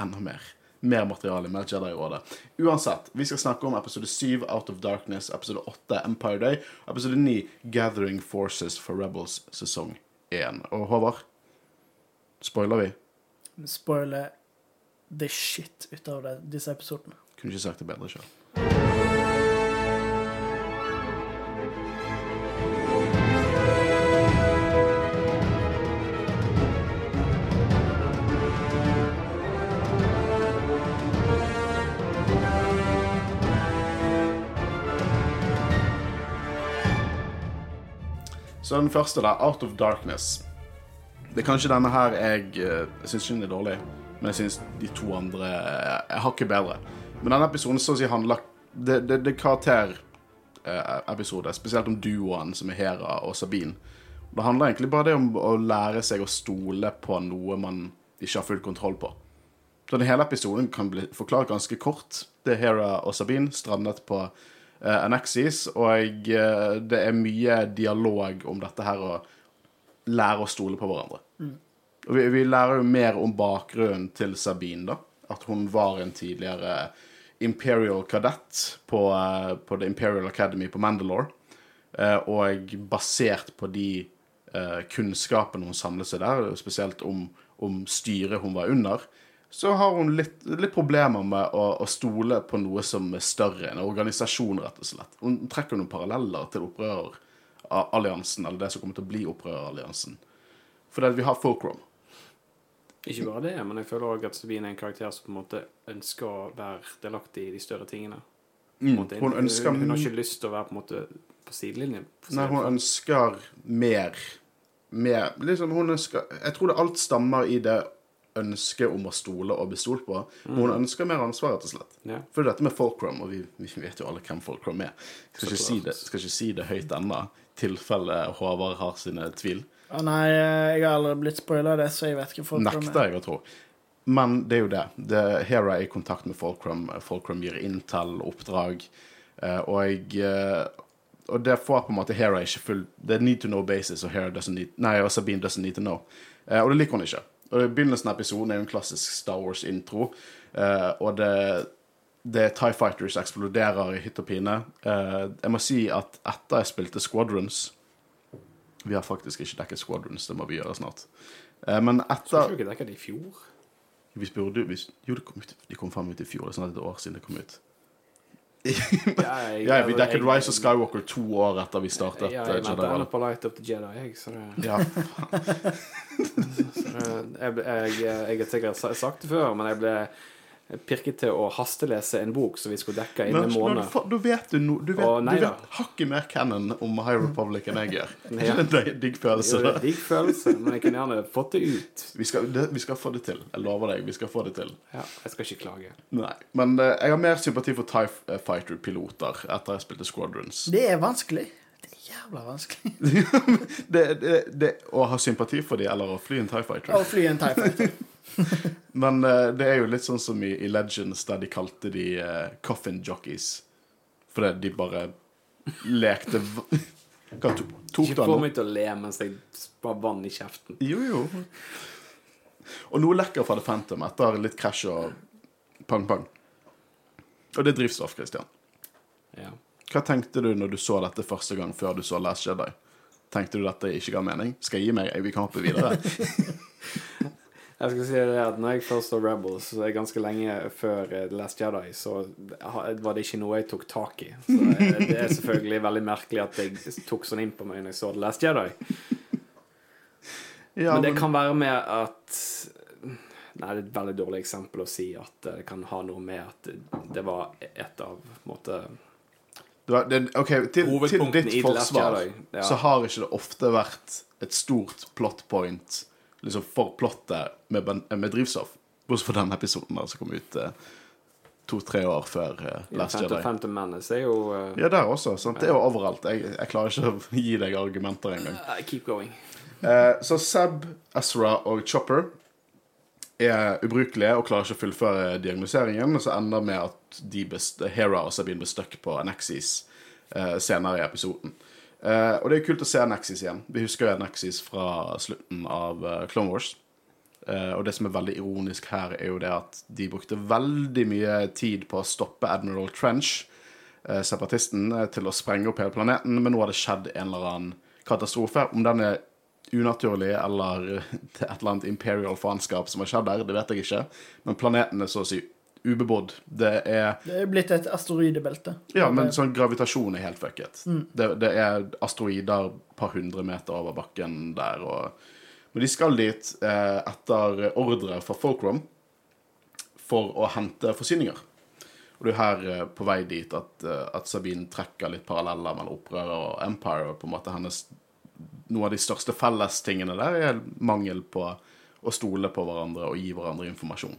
enda 0.00 0.20
mer. 0.20 0.42
Mer 0.82 1.04
materiale, 1.06 1.48
mer 1.52 1.66
Jedi-rådet. 1.68 2.22
Uansett, 2.58 3.10
vi 3.14 3.26
skal 3.28 3.38
snakke 3.38 3.66
om 3.68 3.76
episode 3.78 4.06
7, 4.10 4.42
Out 4.48 4.70
of 4.70 4.80
Darkness, 4.82 5.30
episode 5.30 5.62
8, 5.70 6.00
Empire 6.04 6.38
Day, 6.42 6.58
episode 6.90 7.16
9, 7.16 7.36
Gathering 7.62 8.18
Forces 8.20 8.78
for 8.78 8.98
Rebels, 8.98 9.40
sesong 9.54 9.94
1. 10.34 10.64
Og 10.74 10.86
Håvard, 10.90 11.22
spoiler 12.42 12.82
vi? 12.82 12.90
Spoiler 13.70 14.32
the 15.18 15.28
shit 15.28 15.86
ut 15.92 16.08
av 16.08 16.22
det, 16.26 16.38
disse 16.56 16.72
episodene. 16.72 17.14
Kunne 17.38 17.54
ikke 17.54 17.68
sagt 17.68 17.84
det 17.84 17.90
bedre 17.92 18.10
sjøl. 18.10 18.26
Så 38.72 38.80
den 38.80 38.90
første, 38.90 39.20
da. 39.20 39.36
Out 39.44 39.62
of 39.62 39.70
Darkness. 39.76 40.44
Det 41.34 41.42
er 41.42 41.44
kanskje 41.44 41.68
denne 41.68 41.90
her 41.92 42.14
jeg 42.16 42.56
eh, 42.56 42.88
Jeg 43.02 43.08
syns 43.10 43.26
ikke 43.26 43.34
den 43.34 43.42
er 43.44 43.50
dårlig, 43.50 43.74
men 44.20 44.26
jeg 44.30 44.36
syns 44.38 44.60
de 44.80 44.88
to 44.96 45.12
andre 45.12 45.44
Jeg 45.44 46.20
har 46.24 46.32
ikke 46.32 46.48
bedre. 46.48 46.76
Men 47.20 47.32
denne 47.34 47.48
episoden 47.50 47.80
så 47.84 47.92
å 47.92 47.96
si 48.00 48.08
handler 48.08 48.40
Det, 48.72 49.04
det, 49.04 49.20
det 49.26 49.32
er 49.34 49.42
karakterepisode, 49.42 51.52
spesielt 51.52 51.88
om 51.92 52.00
duoen 52.00 52.56
som 52.56 52.72
er 52.72 52.78
Hera 52.78 53.18
og 53.28 53.36
Sabine. 53.36 53.76
Det 54.32 54.46
handler 54.46 54.66
egentlig 54.70 54.92
bare 54.96 55.06
det 55.10 55.18
om 55.20 55.28
å 55.36 55.52
lære 55.60 56.00
seg 56.00 56.24
å 56.24 56.32
stole 56.40 56.88
på 57.04 57.20
noe 57.20 57.52
man 57.60 57.92
ikke 58.22 58.38
har 58.38 58.48
full 58.48 58.64
kontroll 58.64 58.96
på. 58.96 59.12
Så 59.84 60.00
den 60.00 60.08
hele 60.08 60.24
episoden 60.24 60.72
kan 60.72 60.88
bli 60.88 61.12
forklart 61.12 61.52
ganske 61.52 61.76
kort. 61.76 62.24
Det 62.40 62.56
er 62.56 62.64
Hera 62.64 63.04
og 63.04 63.12
Sabine 63.12 63.52
strandet 63.52 64.00
på 64.08 64.32
uh, 64.84 64.98
Anexis, 65.04 65.64
og 65.72 66.28
eh, 66.28 66.74
det 66.82 66.98
er 66.98 67.16
mye 67.16 67.62
dialog 67.74 68.44
om 68.50 68.60
dette 68.62 68.86
her 68.86 69.02
å 69.02 69.12
lære 70.10 70.42
å 70.42 70.50
stole 70.50 70.78
på 70.78 70.88
hverandre. 70.90 71.22
Og 72.08 72.18
vi, 72.18 72.26
vi 72.34 72.42
lærer 72.44 72.80
jo 72.80 72.86
mer 72.86 73.18
om 73.18 73.34
bakgrunnen 73.38 74.10
til 74.16 74.34
Sabine, 74.38 74.90
da. 74.90 74.98
At 75.32 75.46
hun 75.48 75.68
var 75.70 76.02
en 76.02 76.10
tidligere 76.12 76.90
Imperial 77.42 78.02
kadett 78.10 78.78
på, 78.86 79.06
eh, 79.12 79.54
på 79.56 79.78
The 79.78 79.86
Imperial 79.86 80.26
Academy 80.26 80.68
på 80.68 80.78
Mandalore. 80.82 81.30
Eh, 81.98 82.16
og 82.28 82.74
basert 82.90 83.52
på 83.56 83.68
de 83.72 83.88
eh, 84.54 84.80
kunnskapene 84.90 85.68
hun 85.68 85.76
samlet 85.76 86.08
seg 86.08 86.22
der, 86.22 86.52
spesielt 86.56 87.02
om, 87.06 87.26
om 87.62 87.82
styret 87.90 88.40
hun 88.42 88.54
var 88.56 88.72
under, 88.72 89.04
så 89.52 89.72
har 89.76 89.96
hun 89.96 90.16
litt, 90.16 90.46
litt 90.46 90.72
problemer 90.74 91.22
med 91.22 91.52
å, 91.52 91.64
å 91.84 91.86
stole 91.86 92.38
på 92.48 92.56
noe 92.56 92.82
som 92.82 93.10
er 93.14 93.20
større, 93.20 93.68
en 93.68 93.82
organisasjon, 93.82 94.62
rett 94.64 94.80
og 94.80 94.88
slett. 94.88 95.18
Hun 95.20 95.42
trekker 95.52 95.76
noen 95.76 95.90
paralleller 95.92 96.48
til 96.52 96.64
opprøreralliansen, 96.70 98.48
eller 98.48 98.62
det 98.64 98.70
som 98.72 98.80
kommer 98.80 98.96
til 98.96 99.04
å 99.04 99.10
bli 99.12 99.22
opprøreralliansen. 99.28 100.16
Fordi 100.92 101.12
vi 101.20 101.26
har 101.28 101.36
Folkrom. 101.42 101.80
Ikke 103.04 103.26
bare 103.28 103.44
det, 103.50 103.54
men 103.66 103.82
jeg 103.82 103.90
føler 103.90 104.14
òg 104.14 104.28
at 104.30 104.38
Sabine 104.38 104.70
er 104.70 104.72
en 104.72 104.78
karakter 104.78 105.12
som 105.12 105.26
på 105.26 105.34
en 105.34 105.40
måte 105.42 105.64
ønsker 105.90 106.28
å 106.28 106.50
være 106.56 106.96
delaktig 107.02 107.48
i 107.48 107.52
de 107.52 107.60
større 107.60 107.88
tingene. 107.90 108.22
Mm. 108.82 109.02
Hun 109.20 109.36
ønsker 109.36 109.68
hun, 109.68 109.82
hun 109.84 109.92
har 109.92 110.00
ikke 110.00 110.16
lyst 110.16 110.40
til 110.40 110.48
å 110.48 110.56
være 110.56 110.70
på 110.70 110.74
en 110.74 110.80
måte 110.80 111.02
på 111.44 111.54
sidelinjen. 111.54 112.06
På 112.24 112.38
Nei, 112.38 112.46
hun 112.48 112.62
sånn. 112.62 112.70
ønsker 112.72 113.42
mer 113.68 114.16
mer. 114.92 115.32
liksom 115.40 115.70
hun 115.70 115.90
ønsker, 115.90 116.22
Jeg 116.44 116.54
tror 116.54 116.68
det 116.68 116.78
alt 116.78 116.98
stammer 116.98 117.44
i 117.48 117.58
det 117.58 117.82
ønsket 118.38 118.88
om 118.88 119.06
å 119.06 119.12
stole 119.12 119.52
og 119.52 119.68
bli 119.72 119.76
stolt 119.80 120.06
på. 120.06 120.22
Men 120.48 120.58
hun 120.62 120.70
ønsker 120.78 121.04
mer 121.08 121.20
ansvar, 121.24 121.56
rett 121.56 121.66
og 121.68 121.72
slett. 121.74 121.98
Ja. 122.08 122.20
For 122.32 122.46
dette 122.48 122.64
med 122.64 122.72
Folkrom, 122.72 123.20
og 123.24 123.28
vi, 123.32 123.42
vi 123.60 123.68
vet 123.82 124.00
jo 124.00 124.06
alle 124.08 124.22
hvem 124.24 124.40
Folkrom 124.44 124.80
er. 124.86 124.94
Skal 125.36 125.48
ikke, 125.50 125.60
si 125.64 125.80
det, 125.84 125.94
skal 125.98 126.20
ikke 126.22 126.32
si 126.38 126.48
det 126.56 126.68
høyt 126.70 126.94
ennå, 126.96 127.18
i 127.28 127.58
tilfelle 127.66 128.16
Håvard 128.38 128.78
har 128.80 128.94
sine 128.96 129.26
tvil. 129.36 129.60
Å 129.92 130.00
nei, 130.00 130.22
jeg 130.32 130.84
har 130.86 130.94
aldri 130.96 131.12
blitt 131.20 131.42
spoila 131.42 131.74
det, 131.76 131.90
så 131.92 132.08
jeg 132.08 132.16
vet 132.16 132.30
ikke 132.32 132.46
folk 132.48 132.64
Nekter 132.64 133.10
jeg 133.10 133.18
å 133.18 133.24
tro. 133.26 133.34
Men 134.08 134.38
det 134.48 134.56
er 134.56 134.62
jo 134.64 134.70
det. 134.72 134.84
det 135.12 135.24
Hera 135.50 135.76
er 135.76 135.84
i 135.84 135.90
kontakt 135.92 136.24
med 136.26 136.34
Folkrom. 136.40 136.86
Folkrom 137.04 137.42
gir 137.44 137.58
Intel 137.60 138.16
oppdrag. 138.24 138.82
eh, 139.42 139.60
Og, 139.68 139.76
jeg, 139.84 140.16
eh, 140.24 140.64
og 141.28 141.44
det 141.44 141.58
får 141.62 141.84
på 141.86 141.92
en 141.92 141.98
måte 142.00 142.16
Hera 142.18 142.40
ikke 142.42 142.64
full 142.64 142.80
Det 142.98 143.14
er 143.14 143.22
need 143.22 143.40
to 143.44 143.48
know 143.52 143.62
basis, 143.62 144.02
og 144.02 144.10
Hera 144.10 144.30
doesn't 144.34 144.56
need 144.56 144.72
Nei, 144.78 144.96
og 145.04 145.12
Sabine 145.12 145.38
doesn't 145.44 145.62
need 145.62 145.76
to 145.76 145.84
know. 145.84 146.00
Eh, 146.48 146.58
Og 146.64 146.72
det 146.72 146.78
liker 146.80 146.96
hun 146.98 147.04
ikke. 147.06 147.22
Og 147.52 147.74
Begynnelsen 147.76 148.08
av 148.08 148.16
episoden 148.16 148.50
er 148.50 148.56
jo 148.60 148.64
en 148.64 148.70
klassisk 148.70 149.12
Star 149.12 149.40
Wars-intro. 149.42 150.12
eh, 150.54 150.90
Og 151.00 151.16
det, 151.16 151.66
det 152.24 152.42
er 152.46 152.54
Tie 152.56 152.72
Fighters 152.72 153.16
eksploderer 153.20 153.94
i 153.96 154.00
hytt 154.00 154.18
og 154.18 154.26
pine. 154.26 154.64
Eh, 154.84 155.28
Jeg 155.42 155.50
må 155.52 155.58
si 155.60 155.88
at 155.90 156.18
etter 156.26 156.62
jeg 156.62 156.66
spilte 156.72 157.00
Squadrons 157.00 157.72
Vi 158.84 158.94
har 158.94 159.02
faktisk 159.06 159.40
ikke 159.40 159.60
dekket 159.62 159.78
Squadrons, 159.78 160.26
det 160.26 160.36
må 160.36 160.46
vi 160.48 160.56
gjøre 160.58 160.74
snart. 160.74 161.04
Eh, 161.68 161.80
Men 161.80 162.00
etter 162.10 162.42
Skulle 162.42 162.56
vi 162.56 162.62
ikke 162.62 162.70
dekket 162.70 162.86
det 162.86 162.94
i 162.96 163.02
fjor? 163.06 163.48
vi 164.14 164.26
spurte, 164.26 164.66
vi, 164.68 164.76
jo, 165.08 165.14
de 165.14 165.20
kom 165.24 165.40
ut, 165.40 165.54
de 165.70 165.74
kom 165.74 165.90
faen 165.90 166.10
ut 166.10 166.20
i 166.20 166.24
fjor. 166.28 166.44
Det 166.44 166.48
er 166.50 166.52
snart 166.58 166.70
et 166.74 166.82
år 166.82 166.98
siden 167.00 167.14
det 167.16 167.22
kom 167.24 167.36
ut. 167.38 167.54
Ja, 169.66 169.82
Vi 169.86 169.94
dekket 169.98 170.22
Rise 170.22 170.52
of 170.52 170.54
Skywalker 170.54 171.02
to 171.06 171.22
år 171.42 171.58
etter 171.64 171.82
vi 171.82 171.90
startet 171.90 172.30
Ja, 172.30 172.44
eh, 172.44 172.58
jeg 172.60 172.62
Jedi 172.62 172.68
venter 172.68 172.94
ennå 172.94 173.06
på 173.10 173.18
Light 173.22 173.44
Up 173.48 173.56
the 173.56 173.64
Jedi, 173.66 173.90
jeg. 173.98 174.12
Så 174.18 174.30
det, 174.30 174.42
Ja, 174.66 174.78
så 176.78 176.92
det 176.94 177.40
jeg, 177.40 177.56
jeg, 177.58 177.96
jeg 178.04 178.38
har 178.38 178.52
sikkert 178.52 178.84
sagt 178.98 179.24
det 179.24 179.32
før, 179.32 179.50
men 179.58 179.72
jeg 179.72 179.80
ble 179.82 179.96
pirket 180.88 181.18
til 181.22 181.34
å 181.36 181.48
hastelese 181.52 182.20
en 182.22 182.32
bok 182.34 182.58
som 182.60 182.72
vi 182.72 182.78
skulle 182.80 183.02
dekke 183.02 183.26
innen 183.28 183.48
en 183.48 183.54
måned. 183.54 183.96
da 184.10 184.18
vet 184.24 184.54
du 184.54 184.58
no, 184.62 184.78
Du 184.80 184.94
vet, 184.96 185.08
nei 185.26 185.36
du 185.38 185.44
vet 185.44 185.66
hakket 185.78 186.08
mer 186.08 186.26
canon 186.30 186.72
om 186.78 187.00
High 187.04 187.20
Republic 187.20 187.68
enn 187.68 187.80
jeg 187.84 187.96
gjør. 187.98 188.14
Ja. 188.42 188.56
Det 188.72 188.78
er 188.78 188.88
en 188.94 189.00
digg 189.02 189.18
følelse. 189.20 189.58
Jo, 189.58 189.62
det 189.62 189.70
er 189.70 189.76
en 189.76 189.84
digg 189.84 189.98
følelse, 190.00 190.52
men 190.58 190.76
jeg 190.76 190.82
kunne 190.84 191.00
gjerne 191.02 191.18
fått 191.34 191.54
det 191.54 191.60
ut. 191.68 192.04
Vi 192.18 192.26
skal, 192.26 192.48
det, 192.54 192.66
vi 192.72 192.82
skal 192.82 192.98
få 192.98 193.12
det 193.14 193.22
til. 193.28 193.42
Jeg 193.52 193.62
lover 193.62 193.92
deg. 193.92 194.04
Vi 194.08 194.14
skal 194.16 194.30
få 194.32 194.44
det 194.46 194.54
til. 194.56 194.72
Ja, 194.94 195.04
jeg 195.24 195.34
skal 195.34 195.46
ikke 195.46 195.58
klage. 195.62 195.92
Nei. 196.16 196.32
Men 196.58 196.74
uh, 196.80 196.92
jeg 196.94 197.14
har 197.14 197.20
mer 197.20 197.42
sympati 197.42 197.74
for 197.76 197.88
Tie 197.88 198.08
eh, 198.32 198.40
Fighter-piloter 198.42 199.44
etter 199.52 199.76
jeg 199.76 199.84
spilte 199.84 200.08
Squadrons. 200.08 200.64
Det 200.72 200.86
er 200.90 201.00
vanskelig. 201.02 201.44
Det 201.82 201.92
er 201.92 202.08
jævla 202.12 202.46
vanskelig. 202.46 202.94
Det, 203.92 204.04
det, 204.22 204.36
det, 204.56 204.72
å 204.96 205.04
ha 205.10 205.18
sympati 205.20 205.60
for 205.66 205.80
de 205.80 205.88
eller 205.90 206.16
å 206.16 206.18
fly 206.22 206.40
en 206.42 206.50
Tie 206.50 206.64
Fighter. 206.66 206.96
Å 206.96 207.04
fly 207.06 207.28
en 207.28 207.42
TIE 207.42 207.54
Fighter. 207.58 207.92
Men 209.02 209.24
uh, 209.24 209.50
det 209.56 209.68
er 209.68 209.82
jo 209.82 209.90
litt 209.90 210.04
sånn 210.04 210.20
som 210.22 210.42
i, 210.44 210.52
i 210.64 210.70
Legends, 210.70 211.24
der 211.28 211.42
de 211.42 211.50
kalte 211.52 211.90
de 211.92 212.06
uh, 212.20 212.48
coffin 212.64 213.00
jockeys. 213.04 213.62
Fordi 214.32 214.68
de 214.68 214.74
bare 214.76 215.06
lekte 215.86 216.40
Hva 217.32 217.54
to, 217.56 217.64
tok 217.92 218.10
Ikke 218.10 218.26
få 218.28 218.36
meg 218.42 218.52
til 218.52 218.66
å 218.66 218.72
le 218.76 218.84
mens 219.00 219.20
jeg 219.22 219.38
spar 219.56 219.96
vann 220.02 220.20
i 220.28 220.30
kjeften. 220.32 220.76
Jo, 220.84 220.98
jo. 221.00 221.22
Og 222.92 223.00
noe 223.00 223.16
lekker 223.16 223.46
fra 223.48 223.56
The 223.56 223.64
Phantom 223.64 224.04
etter 224.04 224.36
litt 224.40 224.56
krasj 224.58 224.82
og 224.92 225.14
pang-pang. 225.88 226.26
Og 227.56 227.64
det 227.64 227.72
er 227.72 227.78
drivstoff, 227.80 228.12
Christian. 228.18 228.44
Ja. 229.40 229.48
Hva 229.92 230.04
tenkte 230.04 230.44
du 230.44 230.52
når 230.56 230.74
du 230.74 230.78
så 230.80 231.00
dette 231.04 231.24
første 231.24 231.56
gang 231.56 231.72
før 231.76 231.96
du 231.96 232.04
så 232.04 232.20
Last 232.20 232.46
Jedi? 232.46 232.68
Tenkte 233.32 233.60
du 233.60 233.64
dette 233.64 233.94
ikke 233.96 234.14
ga 234.18 234.22
mening? 234.24 234.54
Skal 234.60 234.80
jeg 234.80 234.90
gi 234.90 234.96
meg? 235.00 235.10
Vi 235.24 235.32
kan 235.32 235.48
hoppe 235.48 235.64
videre. 235.64 235.96
Jeg 237.82 237.90
skal 237.96 238.04
si 238.06 238.14
det 238.14 238.38
at 238.38 238.58
når 238.62 238.76
jeg 238.76 238.82
først 238.86 239.10
så 239.10 239.18
Rebels, 239.18 239.72
ganske 239.94 240.20
lenge 240.22 240.54
før 240.78 241.08
eh, 241.08 241.24
The 241.26 241.34
Last 241.34 241.58
Jedi, 241.58 241.88
så 241.98 242.20
var 242.62 243.16
det 243.16 243.24
ikke 243.24 243.40
noe 243.42 243.58
jeg 243.58 243.66
tok 243.72 243.86
tak 243.90 244.22
i. 244.22 244.28
Så 244.46 244.58
eh, 244.76 245.00
det 245.00 245.16
er 245.18 245.32
selvfølgelig 245.32 245.80
veldig 245.88 246.02
merkelig 246.06 246.42
at 246.44 246.60
jeg 246.62 246.94
tok 247.08 247.26
sånn 247.26 247.42
inn 247.42 247.50
på 247.58 247.66
meg 247.66 247.82
når 247.82 247.90
jeg 247.90 247.98
så 247.98 248.12
The 248.14 248.22
Last 248.22 248.46
Jedi. 248.46 248.68
Ja, 250.78 250.94
Men 250.94 251.08
det 251.08 251.16
kan 251.18 251.34
være 251.34 251.56
med 251.58 251.74
at 251.74 252.38
Nei, 253.52 253.66
det 253.66 253.72
er 253.74 253.80
et 253.82 253.88
veldig 253.92 254.14
dårlig 254.16 254.38
eksempel 254.40 254.84
å 254.84 254.88
si 254.88 255.10
at 255.18 255.34
det 255.44 255.58
kan 255.68 255.82
ha 255.90 255.98
noe 256.06 256.22
med 256.24 256.40
at 256.40 256.70
det 257.12 257.24
var 257.26 257.50
et 257.60 258.00
av 258.00 258.14
på 258.16 258.38
en 258.38 258.48
måte, 258.48 258.78
var, 259.90 260.06
det, 260.08 260.22
ok, 260.38 260.52
til, 260.72 260.88
til 261.10 261.26
ditt 261.34 261.58
forsvar 261.66 262.16
ja. 262.22 262.62
så 262.64 262.78
har 262.80 263.04
ikke 263.04 263.26
det 263.26 263.28
ofte 263.36 263.72
vært 263.74 264.16
et 264.40 264.56
stort 264.56 265.04
plot 265.18 265.44
point 265.52 265.98
liksom 266.42 266.64
for 266.74 266.94
plottet 266.98 267.54
med, 267.72 267.88
med 268.10 268.30
drivstoff. 268.34 268.74
Bortsett 269.06 269.30
fra 269.30 269.40
den 269.40 269.54
episoden 269.54 269.98
der 269.98 270.10
som 270.10 270.20
kom 270.22 270.34
ut 270.34 270.56
eh, 270.58 270.74
to-tre 271.70 272.04
år 272.06 272.26
før 272.28 272.60
eh, 272.68 272.90
Last 272.98 273.20
Jedi. 273.22 273.40
Phantom 273.42 273.72
Menace 273.74 274.14
er 274.16 274.24
jo 274.26 274.36
uh, 274.50 274.74
Ja, 274.78 274.90
der 274.92 275.08
også. 275.10 275.36
Sant? 275.40 275.60
Det 275.62 275.70
er 275.70 275.74
jo 275.74 275.80
overalt. 275.82 276.26
Jeg, 276.28 276.52
jeg 276.56 276.70
klarer 276.72 276.92
ikke 276.92 277.14
å 277.14 277.40
gi 277.46 277.56
deg 277.62 277.78
argumenter 277.78 278.36
engang. 278.38 278.58
uh, 278.66 278.78
Keep 278.86 279.06
going. 279.08 279.32
Eh, 279.82 280.14
så 280.22 280.38
Seb, 280.38 280.86
Ezra 281.18 281.56
og 281.66 281.82
Chopper 281.88 282.28
er 283.42 283.80
ubrukelige 283.82 284.36
og 284.38 284.46
klarer 284.46 284.68
ikke 284.68 284.76
å 284.78 284.82
fullføre 284.84 285.38
diagnoseringen, 285.42 286.14
og 286.14 286.22
så 286.22 286.36
ender 286.36 286.62
med 286.62 286.78
at 286.78 287.22
de 287.32 287.42
Hera 287.90 288.20
og 288.28 288.34
Sabine 288.34 288.62
blir 288.62 288.70
stuck 288.70 288.94
på 289.02 289.16
Anexis 289.18 289.80
eh, 290.30 290.58
senere 290.62 291.00
i 291.00 291.04
episoden. 291.06 291.56
Eh, 292.02 292.36
og 292.42 292.50
det 292.50 292.58
er 292.58 292.64
kult 292.66 292.82
å 292.82 292.88
se 292.88 293.02
Nexis 293.06 293.44
igjen. 293.44 293.62
Vi 293.70 293.84
husker 293.84 294.10
jo 294.10 294.18
Nexis 294.20 294.58
fra 294.64 295.18
slutten 295.22 295.66
av 295.70 296.02
uh, 296.02 296.24
Clone 296.30 296.50
Wars. 296.50 296.72
Uh, 297.46 297.74
og 297.76 297.84
det 297.86 297.94
som 297.94 298.08
er 298.08 298.14
veldig 298.16 298.34
ironisk 298.40 298.88
her, 298.90 299.14
er 299.18 299.30
jo 299.30 299.38
det 299.42 299.52
at 299.54 299.82
de 299.86 300.08
brukte 300.10 300.38
veldig 300.38 301.06
mye 301.10 301.36
tid 301.58 301.86
på 301.90 302.00
å 302.00 302.06
stoppe 302.06 302.50
Admiral 302.50 302.90
Trench, 302.94 303.48
separatisten, 304.02 304.88
til 305.14 305.28
å 305.30 305.30
sprenge 305.30 305.68
opp 305.70 305.78
hele 305.78 305.92
planeten, 305.94 306.40
men 306.42 306.50
nå 306.50 306.58
har 306.58 306.72
det 306.72 306.74
skjedd 306.74 307.04
en 307.12 307.28
eller 307.28 307.44
annen 307.46 307.74
katastrofe. 308.02 308.64
Om 308.74 308.82
den 308.82 309.02
er 309.06 309.20
unaturlig 309.70 310.32
eller 310.34 310.88
er 310.88 311.04
et 311.38 311.44
eller 311.44 311.70
annet 311.70 311.86
imperial 311.86 312.34
faenskap 312.34 312.90
som 312.90 313.04
har 313.04 313.12
skjedd 313.12 313.28
der, 313.28 313.44
det 313.46 313.54
vet 313.54 313.70
jeg 313.70 313.84
ikke. 313.84 314.00
Men 314.48 314.58
planeten 314.58 315.04
er 315.06 315.12
så 315.12 315.22
å 315.22 315.28
si 315.28 315.38
ubebodd. 315.84 316.32
Det 316.44 316.72
er 316.86 317.18
Det 317.24 317.42
er 317.42 317.50
blitt 317.50 317.70
et 317.74 317.86
asteroidebelte. 317.90 318.76
Ja, 318.94 319.10
men 319.10 319.32
sånn 319.34 319.54
gravitasjon 319.54 320.16
er 320.16 320.26
helt 320.28 320.40
fucket. 320.40 320.84
Det, 320.86 321.28
det 321.42 321.52
er 321.58 321.86
asteroider 322.04 322.70
et 322.70 322.96
par 322.98 323.14
hundre 323.16 323.44
meter 323.46 323.74
over 323.78 323.96
bakken 323.96 324.54
der, 324.58 324.82
og 324.82 325.30
Men 325.72 325.80
de 325.80 325.88
skal 325.88 326.12
dit 326.18 326.48
eh, 326.60 326.98
etter 327.00 327.62
ordre 327.80 328.18
fra 328.20 328.34
Folkrom 328.36 328.82
for 329.96 330.34
å 330.36 330.50
hente 330.52 330.92
forsyninger. 330.92 331.38
Og 332.18 332.26
det 332.28 332.34
er 332.34 332.42
her 332.42 332.66
eh, 332.70 332.82
på 332.92 333.06
vei 333.08 333.22
dit 333.24 333.54
at, 333.56 333.80
eh, 333.80 334.02
at 334.12 334.28
Sabine 334.28 334.68
trekker 334.68 335.10
litt 335.10 335.24
paralleller 335.24 335.78
mellom 335.78 335.96
opprøret 335.96 336.34
og 336.36 336.60
Empire. 336.66 337.14
på 337.16 337.26
en 337.26 337.32
måte 337.38 337.54
hennes 337.54 337.86
Noe 338.72 338.86
av 338.88 338.92
de 338.94 338.98
største 339.00 339.34
fellestingene 339.36 340.14
der 340.16 340.36
er 340.40 340.60
mangel 340.80 341.22
på 341.22 341.42
å 342.02 342.12
stole 342.14 342.48
på 342.48 342.62
hverandre 342.64 343.10
og 343.10 343.18
gi 343.20 343.32
hverandre 343.36 343.66
informasjon. 343.68 344.14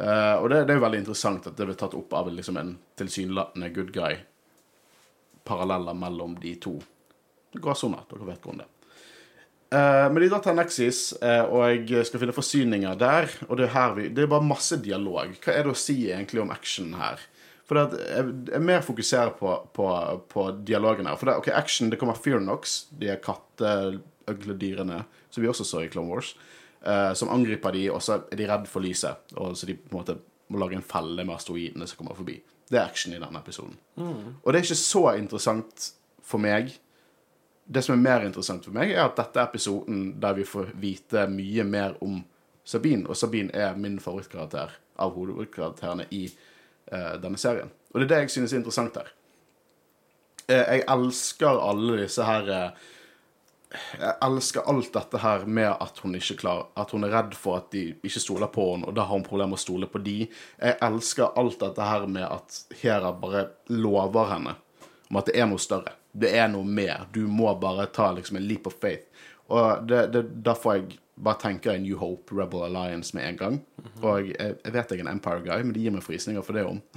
Eh, 0.00 0.34
og 0.40 0.48
det, 0.50 0.62
det 0.66 0.74
er 0.74 0.80
jo 0.80 0.84
veldig 0.86 1.02
interessant 1.02 1.48
at 1.48 1.56
det 1.58 1.68
blir 1.68 1.78
tatt 1.78 1.96
opp 1.98 2.14
av 2.16 2.30
liksom 2.32 2.58
en 2.60 2.76
tilsynelatende 2.98 3.72
good 3.74 3.92
guy. 3.94 4.20
Paralleller 5.48 5.96
mellom 5.98 6.36
de 6.40 6.54
to. 6.62 6.76
Gråsoner, 7.52 8.06
dere 8.08 8.30
vet 8.30 8.46
hvordan 8.46 8.62
det. 8.62 8.70
Eh, 9.72 10.06
men 10.12 10.20
de 10.20 10.28
drar 10.28 10.42
til 10.44 10.56
Nexis, 10.56 11.02
uh, 11.22 11.44
og 11.48 11.88
jeg 11.88 12.04
skal 12.08 12.20
finne 12.20 12.36
forsyninger 12.36 12.96
der. 13.00 13.30
Og 13.48 13.56
det 13.56 13.68
er 13.68 13.76
her 13.76 13.94
vi 13.96 14.08
Det 14.08 14.24
er 14.24 14.32
bare 14.32 14.44
masse 14.44 14.76
dialog. 14.84 15.36
Hva 15.40 15.54
er 15.54 15.66
det 15.66 15.72
å 15.72 15.78
si 15.78 15.96
egentlig 16.10 16.42
om 16.42 16.52
action 16.52 16.92
her? 17.00 17.20
For 17.68 17.78
det 17.78 17.84
at 17.86 17.94
jeg, 18.18 18.32
jeg 18.52 18.64
mer 18.68 18.84
fokuserer 18.84 19.32
på, 19.38 19.54
på, 19.72 19.88
på 20.28 20.46
dialogen 20.66 21.08
her. 21.08 21.16
For 21.16 21.30
det, 21.30 21.38
ok, 21.40 21.52
action, 21.56 21.92
det 21.92 22.00
kommer 22.00 22.18
Fearnox, 22.18 22.82
de 23.00 23.12
er 23.14 23.22
katteøgledyrene, 23.24 25.04
som 25.32 25.44
vi 25.44 25.48
også 25.48 25.64
så 25.64 25.84
i 25.84 25.88
Clone 25.92 26.12
Wars, 26.12 26.34
eh, 26.86 27.12
som 27.18 27.32
angriper 27.32 27.74
de, 27.74 27.86
og 27.90 28.02
så 28.02 28.20
er 28.30 28.38
de 28.38 28.48
redd 28.50 28.68
for 28.70 28.84
lyset. 28.84 29.34
Og 29.36 29.56
så 29.58 29.68
de 29.68 29.76
på 29.78 29.92
en 29.92 30.00
måte 30.00 30.18
må 30.52 30.60
lage 30.60 30.76
en 30.76 30.84
felle 30.84 31.24
med 31.24 31.34
asteroidene 31.34 31.88
som 31.88 32.00
kommer 32.00 32.18
forbi. 32.18 32.36
Det 32.68 32.78
er 32.78 32.86
action 32.86 33.14
i 33.14 33.20
denne 33.20 33.40
episoden. 33.40 33.76
Og 33.96 34.48
det 34.48 34.58
er 34.58 34.64
ikke 34.64 34.80
så 34.80 35.04
interessant 35.16 35.92
for 36.24 36.42
meg 36.42 36.72
det 37.64 37.82
som 37.82 37.94
er 37.94 38.02
mer 38.02 38.26
interessant 38.26 38.64
for 38.66 38.74
meg, 38.74 38.92
er 38.92 39.06
at 39.06 39.16
dette 39.16 39.38
er 39.38 39.48
episoden 39.48 40.04
der 40.20 40.36
vi 40.36 40.46
får 40.48 40.72
vite 40.80 41.26
mye 41.30 41.64
mer 41.64 41.96
om 42.04 42.20
Sabine, 42.64 43.08
og 43.08 43.18
Sabine 43.18 43.54
er 43.54 43.76
min 43.78 43.98
favorittkarakter 44.02 44.74
av 45.02 45.14
hovedkarakterene 45.16 46.06
i 46.14 46.26
uh, 46.92 47.14
denne 47.22 47.38
serien. 47.40 47.70
Og 47.92 48.00
det 48.00 48.06
er 48.06 48.12
det 48.12 48.20
jeg 48.24 48.34
synes 48.36 48.52
er 48.52 48.60
interessant 48.60 48.98
her. 49.00 49.12
Uh, 50.50 50.58
jeg 50.58 50.84
elsker 50.94 51.62
alle 51.62 52.02
disse 52.02 52.26
her 52.26 52.50
eh, 52.50 52.90
Jeg 53.72 54.16
elsker 54.26 54.66
alt 54.68 54.90
dette 54.92 55.20
her 55.22 55.46
med 55.46 55.70
at 55.70 56.00
hun 56.04 56.16
ikke 56.18 56.36
klarer 56.42 56.66
At 56.76 56.90
hun 56.92 57.06
er 57.06 57.12
redd 57.14 57.36
for 57.38 57.56
at 57.60 57.70
de 57.72 57.86
ikke 58.04 58.20
stoler 58.20 58.50
på 58.52 58.66
henne, 58.72 58.88
og 58.90 58.96
da 58.96 59.06
har 59.06 59.16
hun 59.16 59.24
problemer 59.26 59.54
med 59.54 59.60
å 59.60 59.64
stole 59.64 59.88
på 59.88 60.02
de. 60.04 60.18
Jeg 60.60 60.78
elsker 60.84 61.38
alt 61.40 61.60
dette 61.62 61.88
her 61.88 62.06
med 62.10 62.26
at 62.28 62.78
Hera 62.82 63.12
bare 63.16 63.46
lover 63.72 64.28
henne 64.34 64.56
om 65.12 65.20
at 65.20 65.28
det 65.28 65.36
er 65.40 65.48
noe 65.48 65.60
større. 65.60 65.92
Det 66.12 66.30
er 66.36 66.48
noe 66.52 66.64
mer. 66.64 67.06
Du 67.12 67.26
må 67.28 67.52
bare 67.60 67.88
ta 67.92 68.10
liksom 68.16 68.38
en 68.40 68.46
leap 68.48 68.66
of 68.68 68.76
faith. 68.80 69.08
Og 69.52 69.84
det, 69.88 70.06
det, 70.14 70.22
derfor 70.44 70.78
jeg 70.78 70.98
bare 71.20 71.40
tenker 71.42 71.76
New 71.80 71.98
Hope, 72.00 72.32
Rebel 72.32 72.64
Alliance 72.64 73.16
med 73.16 73.28
en 73.28 73.40
gang. 73.40 73.58
Og 74.00 74.30
jeg, 74.32 74.56
jeg 74.64 74.72
vet 74.72 74.94
jeg 74.94 75.02
er 75.02 75.04
en 75.04 75.12
Empire 75.12 75.44
Guy, 75.44 75.64
men 75.64 75.74
de 75.76 75.84
gir 75.84 75.92
meg 75.92 76.04
frysninger 76.06 76.44
for 76.46 76.56
det 76.56 76.66
om. 76.68 76.80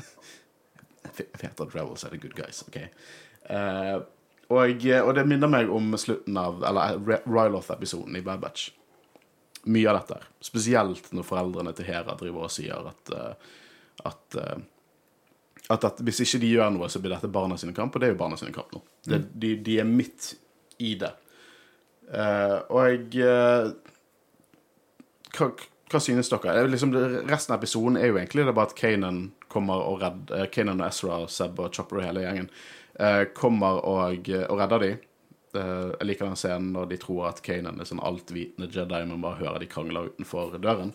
Jeg 1.06 1.28
vet 1.38 1.60
at 1.62 1.76
Rebels 1.76 2.04
er 2.04 2.12
the 2.12 2.18
good 2.20 2.34
guys, 2.36 2.64
OK? 2.66 2.80
Eh, 3.54 3.98
og, 4.54 4.86
og 5.02 5.12
det 5.18 5.26
minner 5.26 5.50
meg 5.50 5.72
om 5.74 5.96
slutten 5.98 6.38
av 6.38 6.62
Eller 6.68 7.00
Ryloth-episoden 7.26 8.18
i 8.20 8.24
Bad 8.26 8.44
Batch. 8.44 8.70
Mye 9.66 9.90
av 9.90 9.98
dette. 9.98 10.20
Spesielt 10.46 11.10
når 11.16 11.26
foreldrene 11.26 11.74
til 11.74 11.88
Hera 11.90 12.14
driver 12.20 12.46
og 12.46 12.54
sier 12.54 12.92
at 12.92 13.14
uh, 13.16 13.54
at, 14.06 14.38
uh, 14.38 14.58
at, 15.72 15.88
at, 15.88 16.02
hvis 16.06 16.22
ikke 16.26 16.42
de 16.44 16.52
gjør 16.52 16.74
noe, 16.76 16.90
så 16.92 17.02
blir 17.02 17.16
dette 17.16 17.32
barna 17.32 17.58
sine 17.58 17.74
kamp, 17.74 17.96
og 17.96 18.04
det 18.04 18.10
er 18.10 18.14
jo 18.14 18.20
barna 18.20 18.38
sine 18.38 18.54
kamp 18.54 18.76
nå. 18.76 18.84
Det, 19.08 19.22
de, 19.34 19.56
de, 19.66 19.80
er 19.82 19.88
midt 19.90 20.34
i 20.84 20.94
det. 21.00 21.14
Uh, 22.12 22.60
og 22.70 22.92
jeg 22.92 23.32
hva, 25.36 25.50
hva, 25.90 26.02
synes 26.04 26.30
dere? 26.30 26.68
Liksom, 26.70 26.94
resten 27.26 27.56
av 27.56 27.64
episoden 27.64 27.98
er 27.98 28.12
jo 28.12 28.20
egentlig 28.20 28.46
det 28.46 28.54
bare 28.56 28.70
at 28.70 28.78
Kanan 28.78 29.30
kommer 29.56 29.88
og 29.88 30.04
redder 30.04 30.52
Kanan 30.54 30.84
og 30.84 30.90
Ezra, 30.92 31.24
Seb 31.32 31.60
og 31.64 31.74
Chopper 31.74 32.04
og 32.04 32.10
hele 32.10 32.28
gjengen 32.28 32.52
kommer 33.36 33.82
og, 33.84 34.30
og 34.46 34.60
redder 34.62 34.84
dem. 34.86 35.00
Jeg 35.56 36.08
liker 36.08 36.30
den 36.30 36.38
scenen 36.40 36.70
når 36.72 36.86
de 36.94 36.98
tror 37.00 37.26
at 37.28 37.42
Kanan 37.44 37.82
er 37.84 37.88
sånn 37.90 38.00
altvitende 38.00 38.70
Jedi, 38.72 39.02
men 39.10 39.24
bare 39.24 39.42
hører 39.42 39.64
de 39.64 39.68
krangler 39.72 40.08
utenfor 40.14 40.56
døren. 40.64 40.94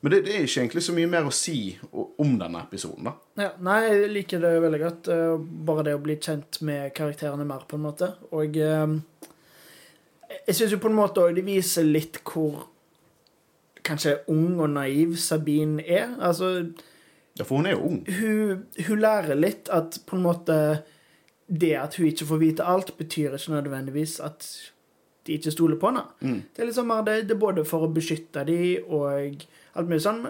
Men 0.00 0.14
det, 0.14 0.20
det, 0.24 0.34
er 0.34 0.46
ikke 0.46 0.62
egentlig 0.62 0.82
så 0.86 0.94
mye 0.96 1.08
mer 1.12 1.26
å 1.28 1.34
si 1.34 1.58
om 1.92 2.36
denne 2.40 2.62
episoden, 2.64 3.10
da. 3.10 3.12
Ja, 3.36 3.50
nei, 3.66 3.80
jeg 3.84 4.12
liker 4.14 4.40
det 4.40 4.52
veldig 4.64 4.80
godt. 4.80 5.10
Eh, 5.12 5.32
bare 5.68 5.84
det 5.90 5.96
å 5.98 6.00
bli 6.00 6.16
kjent 6.16 6.60
med 6.64 6.94
karakterene 6.96 7.44
mer, 7.48 7.66
på 7.68 7.76
en 7.76 7.84
måte. 7.84 8.08
Og 8.32 8.56
eh, 8.56 8.94
jeg 10.38 10.56
syns 10.56 10.72
jo 10.72 10.80
på 10.80 10.88
en 10.88 10.96
måte 10.96 11.20
òg 11.20 11.36
det 11.36 11.44
viser 11.44 11.84
litt 11.84 12.22
hvor 12.24 12.64
kanskje 13.84 14.22
ung 14.32 14.56
og 14.62 14.72
naiv 14.72 15.18
Sabine 15.20 15.84
er. 15.84 16.14
Altså 16.16 16.70
Ja, 17.38 17.44
for 17.46 17.60
hun 17.60 17.68
er 17.68 17.76
jo 17.76 17.84
ung. 17.86 18.00
Hun, 18.08 18.64
hun 18.88 19.00
lærer 19.00 19.38
litt 19.38 19.70
at 19.72 20.00
på 20.06 20.18
en 20.18 20.26
måte 20.26 20.56
det 21.50 21.72
at 21.78 21.96
hun 21.98 22.10
ikke 22.10 22.28
får 22.28 22.42
vite 22.42 22.66
alt, 22.66 22.92
betyr 22.98 23.34
ikke 23.34 23.56
nødvendigvis 23.56 24.18
at 24.22 24.46
de 25.26 25.36
ikke 25.36 25.52
stoler 25.52 25.78
på 25.80 25.90
henne. 25.90 26.04
Mm. 26.20 26.42
Det 26.56 26.62
er 26.62 26.68
liksom 26.70 26.88
mer 26.90 27.02
det, 27.06 27.16
det 27.28 27.36
er 27.36 27.42
både 27.42 27.64
for 27.68 27.84
å 27.84 27.92
beskytte 27.92 28.44
dem 28.48 28.86
og 28.86 29.44
alt 29.78 29.90
mulig 29.90 30.02
sånn. 30.04 30.22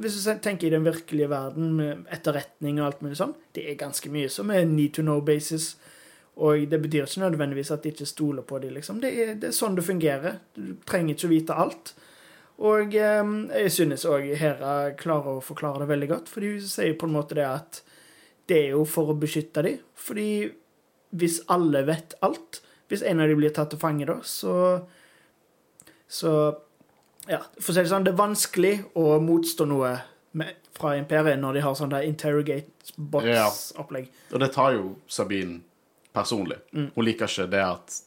Hvis 0.00 0.18
du 0.24 0.30
tenker 0.42 0.68
i 0.68 0.74
den 0.74 0.86
virkelige 0.86 1.30
verden 1.30 1.74
med 1.78 2.04
etterretning 2.12 2.80
og 2.80 2.88
alt 2.88 3.02
mulig 3.04 3.18
sånn, 3.20 3.34
det 3.56 3.66
er 3.68 3.80
ganske 3.80 4.12
mye 4.12 4.30
som 4.32 4.50
er 4.54 4.66
need 4.68 4.94
to 4.96 5.04
know 5.06 5.22
basis. 5.24 5.74
Og 6.40 6.64
det 6.70 6.80
betyr 6.80 7.04
ikke 7.04 7.24
nødvendigvis 7.26 7.72
at 7.74 7.84
de 7.84 7.92
ikke 7.92 8.08
stoler 8.08 8.46
på 8.46 8.58
dem, 8.62 8.72
liksom. 8.78 9.00
Det 9.02 9.10
er, 9.12 9.34
det 9.36 9.50
er 9.50 9.56
sånn 9.56 9.76
det 9.76 9.84
fungerer. 9.84 10.38
Du 10.56 10.78
trenger 10.88 11.14
ikke 11.14 11.28
å 11.28 11.34
vite 11.34 11.58
alt. 11.66 11.92
Og 12.60 12.96
eh, 12.96 13.34
jeg 13.64 13.72
synes 13.72 14.06
òg 14.08 14.32
Hera 14.40 14.92
klarer 15.00 15.38
å 15.38 15.44
forklare 15.44 15.84
det 15.84 15.90
veldig 15.92 16.10
godt, 16.10 16.32
fordi 16.32 16.54
hun 16.56 16.66
sier 16.68 16.96
på 16.98 17.08
en 17.08 17.14
måte 17.16 17.38
det 17.38 17.46
at 17.48 17.82
det 18.50 18.58
er 18.66 18.74
jo 18.74 18.82
for 18.88 19.12
å 19.12 19.18
beskytte 19.18 19.62
dem. 19.64 19.78
Fordi 19.96 20.30
hvis 21.16 21.40
alle 21.50 21.84
vet 21.88 22.16
alt, 22.26 22.60
hvis 22.90 23.04
en 23.06 23.22
av 23.22 23.30
dem 23.30 23.38
blir 23.38 23.54
tatt 23.54 23.72
til 23.72 23.80
fange, 23.80 24.08
da, 24.08 24.20
så 24.22 24.82
Så 26.10 26.30
ja, 27.30 27.38
for 27.60 27.70
å 27.70 27.74
si 27.74 27.82
det 27.84 27.90
sånn, 27.92 28.02
det 28.02 28.10
er 28.10 28.18
vanskelig 28.18 28.72
å 28.98 29.20
motstå 29.22 29.66
noe 29.70 29.92
med, 30.34 30.56
fra 30.74 30.96
imperiet 30.98 31.38
når 31.38 31.54
de 31.54 31.62
har 31.62 31.76
sånn 31.78 31.92
der 31.92 32.06
interrogate 32.08 32.96
box-opplegg. 32.96 34.08
Ja. 34.10 34.32
Og 34.34 34.42
det 34.42 34.48
tar 34.56 34.74
jo 34.74 34.96
Sabine 35.06 35.60
personlig. 36.12 36.58
Mm. 36.74 36.88
Hun 36.96 37.06
liker 37.06 37.30
ikke 37.30 37.46
det 37.52 37.62
at 37.62 38.00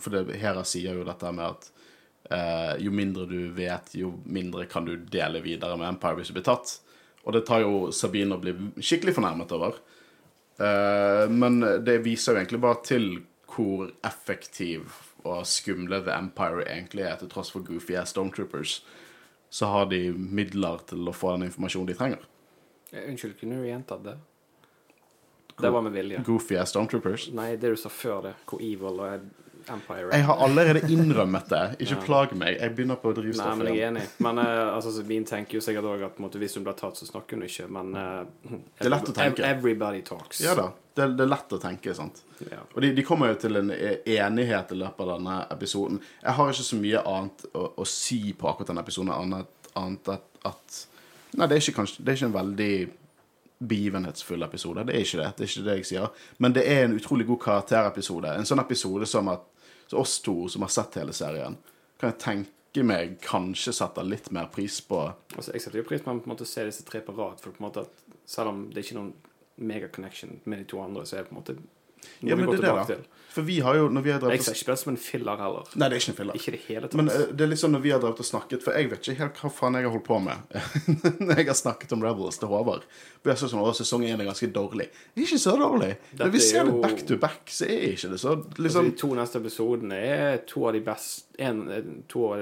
For 0.00 0.14
det, 0.14 0.38
Hera 0.40 0.64
sier 0.64 0.96
jo 0.96 1.04
dette 1.04 1.32
med 1.36 1.50
at 1.50 1.68
eh, 2.30 2.74
jo 2.84 2.92
mindre 2.94 3.26
du 3.30 3.50
vet, 3.56 3.94
jo 3.98 4.14
mindre 4.24 4.66
kan 4.70 4.86
du 4.86 4.94
dele 4.96 5.42
videre 5.44 5.78
med 5.80 5.88
Empire 5.90 6.20
hvis 6.20 6.32
du 6.32 6.38
blir 6.38 6.46
tatt. 6.46 6.78
Og 7.26 7.36
det 7.36 7.44
tar 7.48 7.64
jo 7.64 7.90
Sabine 7.92 8.38
å 8.38 8.42
bli 8.42 8.54
skikkelig 8.80 9.18
fornærmet 9.18 9.52
over. 9.52 9.80
Uh, 10.60 11.24
men 11.32 11.60
det 11.84 12.02
viser 12.04 12.34
jo 12.34 12.40
egentlig 12.40 12.58
bare 12.60 12.82
til 12.84 13.06
hvor 13.50 13.90
effektiv 14.06 14.92
og 15.24 15.46
skumle 15.48 16.00
The 16.04 16.14
Empire 16.16 16.64
egentlig 16.64 17.04
er, 17.04 17.16
til 17.20 17.30
tross 17.32 17.52
for 17.52 17.64
goofy 17.66 17.96
ass 18.00 18.14
Stormtroopers. 18.14 18.80
Så 19.50 19.66
har 19.66 19.88
de 19.90 20.10
midler 20.14 20.80
til 20.88 21.08
å 21.08 21.14
få 21.16 21.34
den 21.34 21.48
informasjonen 21.48 21.90
de 21.90 21.96
trenger. 21.98 22.26
Unnskyld, 22.90 23.36
kunne 23.40 23.60
du 23.60 23.68
gjentatt 23.68 24.04
det? 24.06 24.16
Det 25.60 25.70
var 25.70 25.84
med 25.84 25.92
vilje. 25.92 26.22
Goofy 26.26 26.56
ass 26.56 26.72
Stormtroopers? 26.72 27.28
Nei, 27.36 27.52
det 27.60 27.74
du 27.74 27.78
sa 27.80 27.92
før 27.92 28.24
det. 28.30 28.34
Hvor 28.48 28.62
evil 28.64 29.02
og 29.02 29.28
Empire. 29.68 30.08
Jeg 30.12 30.26
har 30.28 30.42
allerede 30.44 30.82
innrømmet 30.92 31.48
det. 31.50 31.62
Ikke 31.84 31.96
ja. 31.96 32.02
plag 32.04 32.34
meg. 32.38 32.56
Jeg 32.60 32.74
begynner 32.76 33.00
på 33.00 33.12
drivstoffet. 33.16 33.58
Nei, 33.58 33.64
men 33.64 33.70
jeg 33.74 33.82
er 33.82 33.90
enig. 33.92 34.04
Men 34.26 34.40
uh, 34.42 34.74
altså, 34.76 34.92
Sabine 34.94 35.28
tenker 35.28 35.58
jo 35.58 35.64
sikkert 35.64 35.88
òg 35.90 36.04
at 36.08 36.20
måte, 36.22 36.40
hvis 36.42 36.56
hun 36.58 36.66
blir 36.66 36.76
tatt, 36.78 36.98
så 37.00 37.08
snakker 37.08 37.38
hun 37.38 37.46
ikke. 37.46 37.66
Men 37.72 37.94
uh, 37.96 38.54
Det 38.78 38.88
er 38.88 38.94
lett 38.94 39.10
å 39.12 39.16
tenke. 39.16 39.46
Everybody 39.46 40.04
talks. 40.06 40.42
Ja 40.44 40.56
da. 40.58 40.70
Det, 40.94 41.06
det 41.16 41.24
er 41.24 41.30
lett 41.30 41.52
å 41.54 41.60
tenke, 41.62 41.94
sant. 41.96 42.22
Ja. 42.42 42.62
Og 42.74 42.80
de, 42.82 42.92
de, 42.96 43.06
kommer 43.06 43.30
jo 43.30 43.38
til 43.40 43.60
en 43.60 43.70
e, 43.72 44.00
enighet 44.18 44.72
i 44.74 44.78
løpet 44.80 45.04
av 45.06 45.12
denne 45.14 45.36
episoden. 45.54 46.00
Jeg 46.24 46.36
har 46.36 46.52
ikke 46.52 46.66
så 46.66 46.78
mye 46.80 47.02
annet 47.12 47.44
å, 47.54 47.66
å 47.80 47.86
si 47.88 48.20
på 48.36 48.50
akkurat 48.50 48.72
denne 48.72 48.84
episoden, 48.84 49.12
annet, 49.14 49.70
annet 49.78 50.16
at, 50.16 50.26
at 50.50 50.86
Nei, 51.38 51.46
det 51.46 51.54
er, 51.54 51.62
ikke, 51.62 51.76
kanskje, 51.76 52.02
det 52.02 52.10
er 52.10 52.16
ikke 52.18 52.26
en 52.26 52.34
veldig 52.34 52.72
begivenhetsfull 53.60 54.42
episode. 54.42 54.84
Det 54.88 54.94
er 54.96 55.04
ikke 55.04 55.20
det. 55.20 55.30
Det 55.36 55.44
er 55.44 55.50
ikke 55.50 55.64
det 55.66 55.76
jeg 55.80 55.88
sier. 55.90 56.26
Men 56.38 56.56
det 56.56 56.64
er 56.64 56.84
en 56.84 56.96
utrolig 56.96 57.26
god 57.28 57.40
karakterepisode. 57.44 58.32
En 58.32 58.48
sånn 58.48 58.62
episode 58.62 59.08
som 59.08 59.28
at 59.32 59.44
oss 59.92 60.20
to 60.24 60.48
som 60.48 60.64
har 60.64 60.72
sett 60.72 61.00
hele 61.00 61.12
serien, 61.16 61.58
kan 62.00 62.12
jeg 62.12 62.20
tenke 62.22 62.84
meg 62.86 63.16
kanskje 63.24 63.74
setter 63.74 64.06
litt 64.06 64.30
mer 64.30 64.46
pris 64.54 64.76
på 64.86 65.00
altså, 65.10 65.50
Jeg 65.50 65.64
setter 65.64 65.80
jo 65.80 65.88
pris 65.88 66.04
på 66.04 66.12
å 66.12 66.20
på 66.20 66.30
en 66.30 66.34
måte 66.36 66.46
se 66.46 66.64
disse 66.68 66.86
tre 66.86 67.02
på 67.04 67.14
rad, 67.16 67.40
for 67.42 67.50
på 67.50 67.60
en 67.60 67.66
måte 67.66 67.82
at 67.82 68.16
selv 68.30 68.52
om 68.52 68.62
det 68.70 68.78
er 68.78 68.86
ikke 68.86 69.00
noen 69.00 69.12
mega-connection 69.60 70.38
med 70.44 70.62
de 70.62 70.68
to 70.70 70.80
andre, 70.80 71.04
så 71.04 71.18
er 71.18 71.24
det 71.24 71.32
på 71.32 71.34
en 71.34 71.40
måte 71.42 71.56
ja, 72.20 72.36
men 72.36 72.50
det 72.50 72.60
er 72.60 72.68
det, 72.68 72.76
da. 72.90 73.20
For 73.30 73.46
vi 73.46 73.60
har 73.62 73.76
jo 73.78 73.86
når 73.94 74.02
vi 74.02 74.10
har 74.10 74.18
drevet 74.22 74.40
Jeg 74.40 74.44
ser 74.48 74.56
ikke 74.58 74.72
det 74.72 74.80
som 74.80 74.90
en 74.90 74.98
filler 74.98 75.38
heller. 75.38 75.68
Nei, 75.78 75.86
det 75.86 75.96
er 75.96 76.02
ikke 76.02 76.10
en 76.12 76.16
filler. 76.18 76.38
Ikke 76.40 76.54
det 76.54 76.60
hele 76.66 76.88
tatt. 76.88 76.96
Men 76.98 77.10
uh, 77.12 77.20
det 77.30 77.44
er 77.44 77.50
litt 77.52 77.60
sånn 77.62 77.72
når 77.76 77.84
vi 77.84 77.92
har 77.94 78.02
drevet 78.02 78.22
og 78.24 78.26
snakket 78.26 78.64
For 78.66 78.74
jeg 78.74 78.90
vet 78.90 79.06
ikke 79.06 79.18
helt 79.20 79.38
hva 79.44 79.50
faen 79.54 79.78
jeg 79.78 79.86
har 79.86 79.94
holdt 79.94 80.06
på 80.08 80.18
med 80.24 80.56
når 81.28 81.32
jeg 81.36 81.46
har 81.52 81.58
snakket 81.60 81.94
om 81.94 82.02
Rebels 82.02 82.40
til 82.42 82.50
Håvard. 82.50 82.88
Har 83.28 83.38
sagt 83.38 83.52
sånn, 83.52 83.62
sesong 83.78 84.06
én 84.08 84.18
er 84.18 84.26
ganske 84.26 84.50
dårlig. 84.50 84.88
Det 85.14 85.22
er 85.22 85.28
ikke 85.28 85.42
så 85.44 85.54
dårlig. 85.60 85.92
Når 86.18 86.34
vi 86.34 86.42
ser 86.42 86.64
jo... 86.64 86.72
det 86.72 86.82
back 86.88 87.04
to 87.06 87.20
back, 87.22 87.42
så 87.54 87.68
er 87.70 87.86
ikke 87.92 88.10
det 88.16 88.20
så 88.24 88.34
liksom 88.40 88.64
altså, 88.66 88.84
De 88.88 88.96
to 89.04 89.12
neste 89.20 89.42
episodene 89.44 90.00
er 90.10 90.42
to 90.50 90.66
av 90.66 90.74
de 90.74 90.82
beste 90.90 91.29
en, 91.40 92.02
to, 92.08 92.36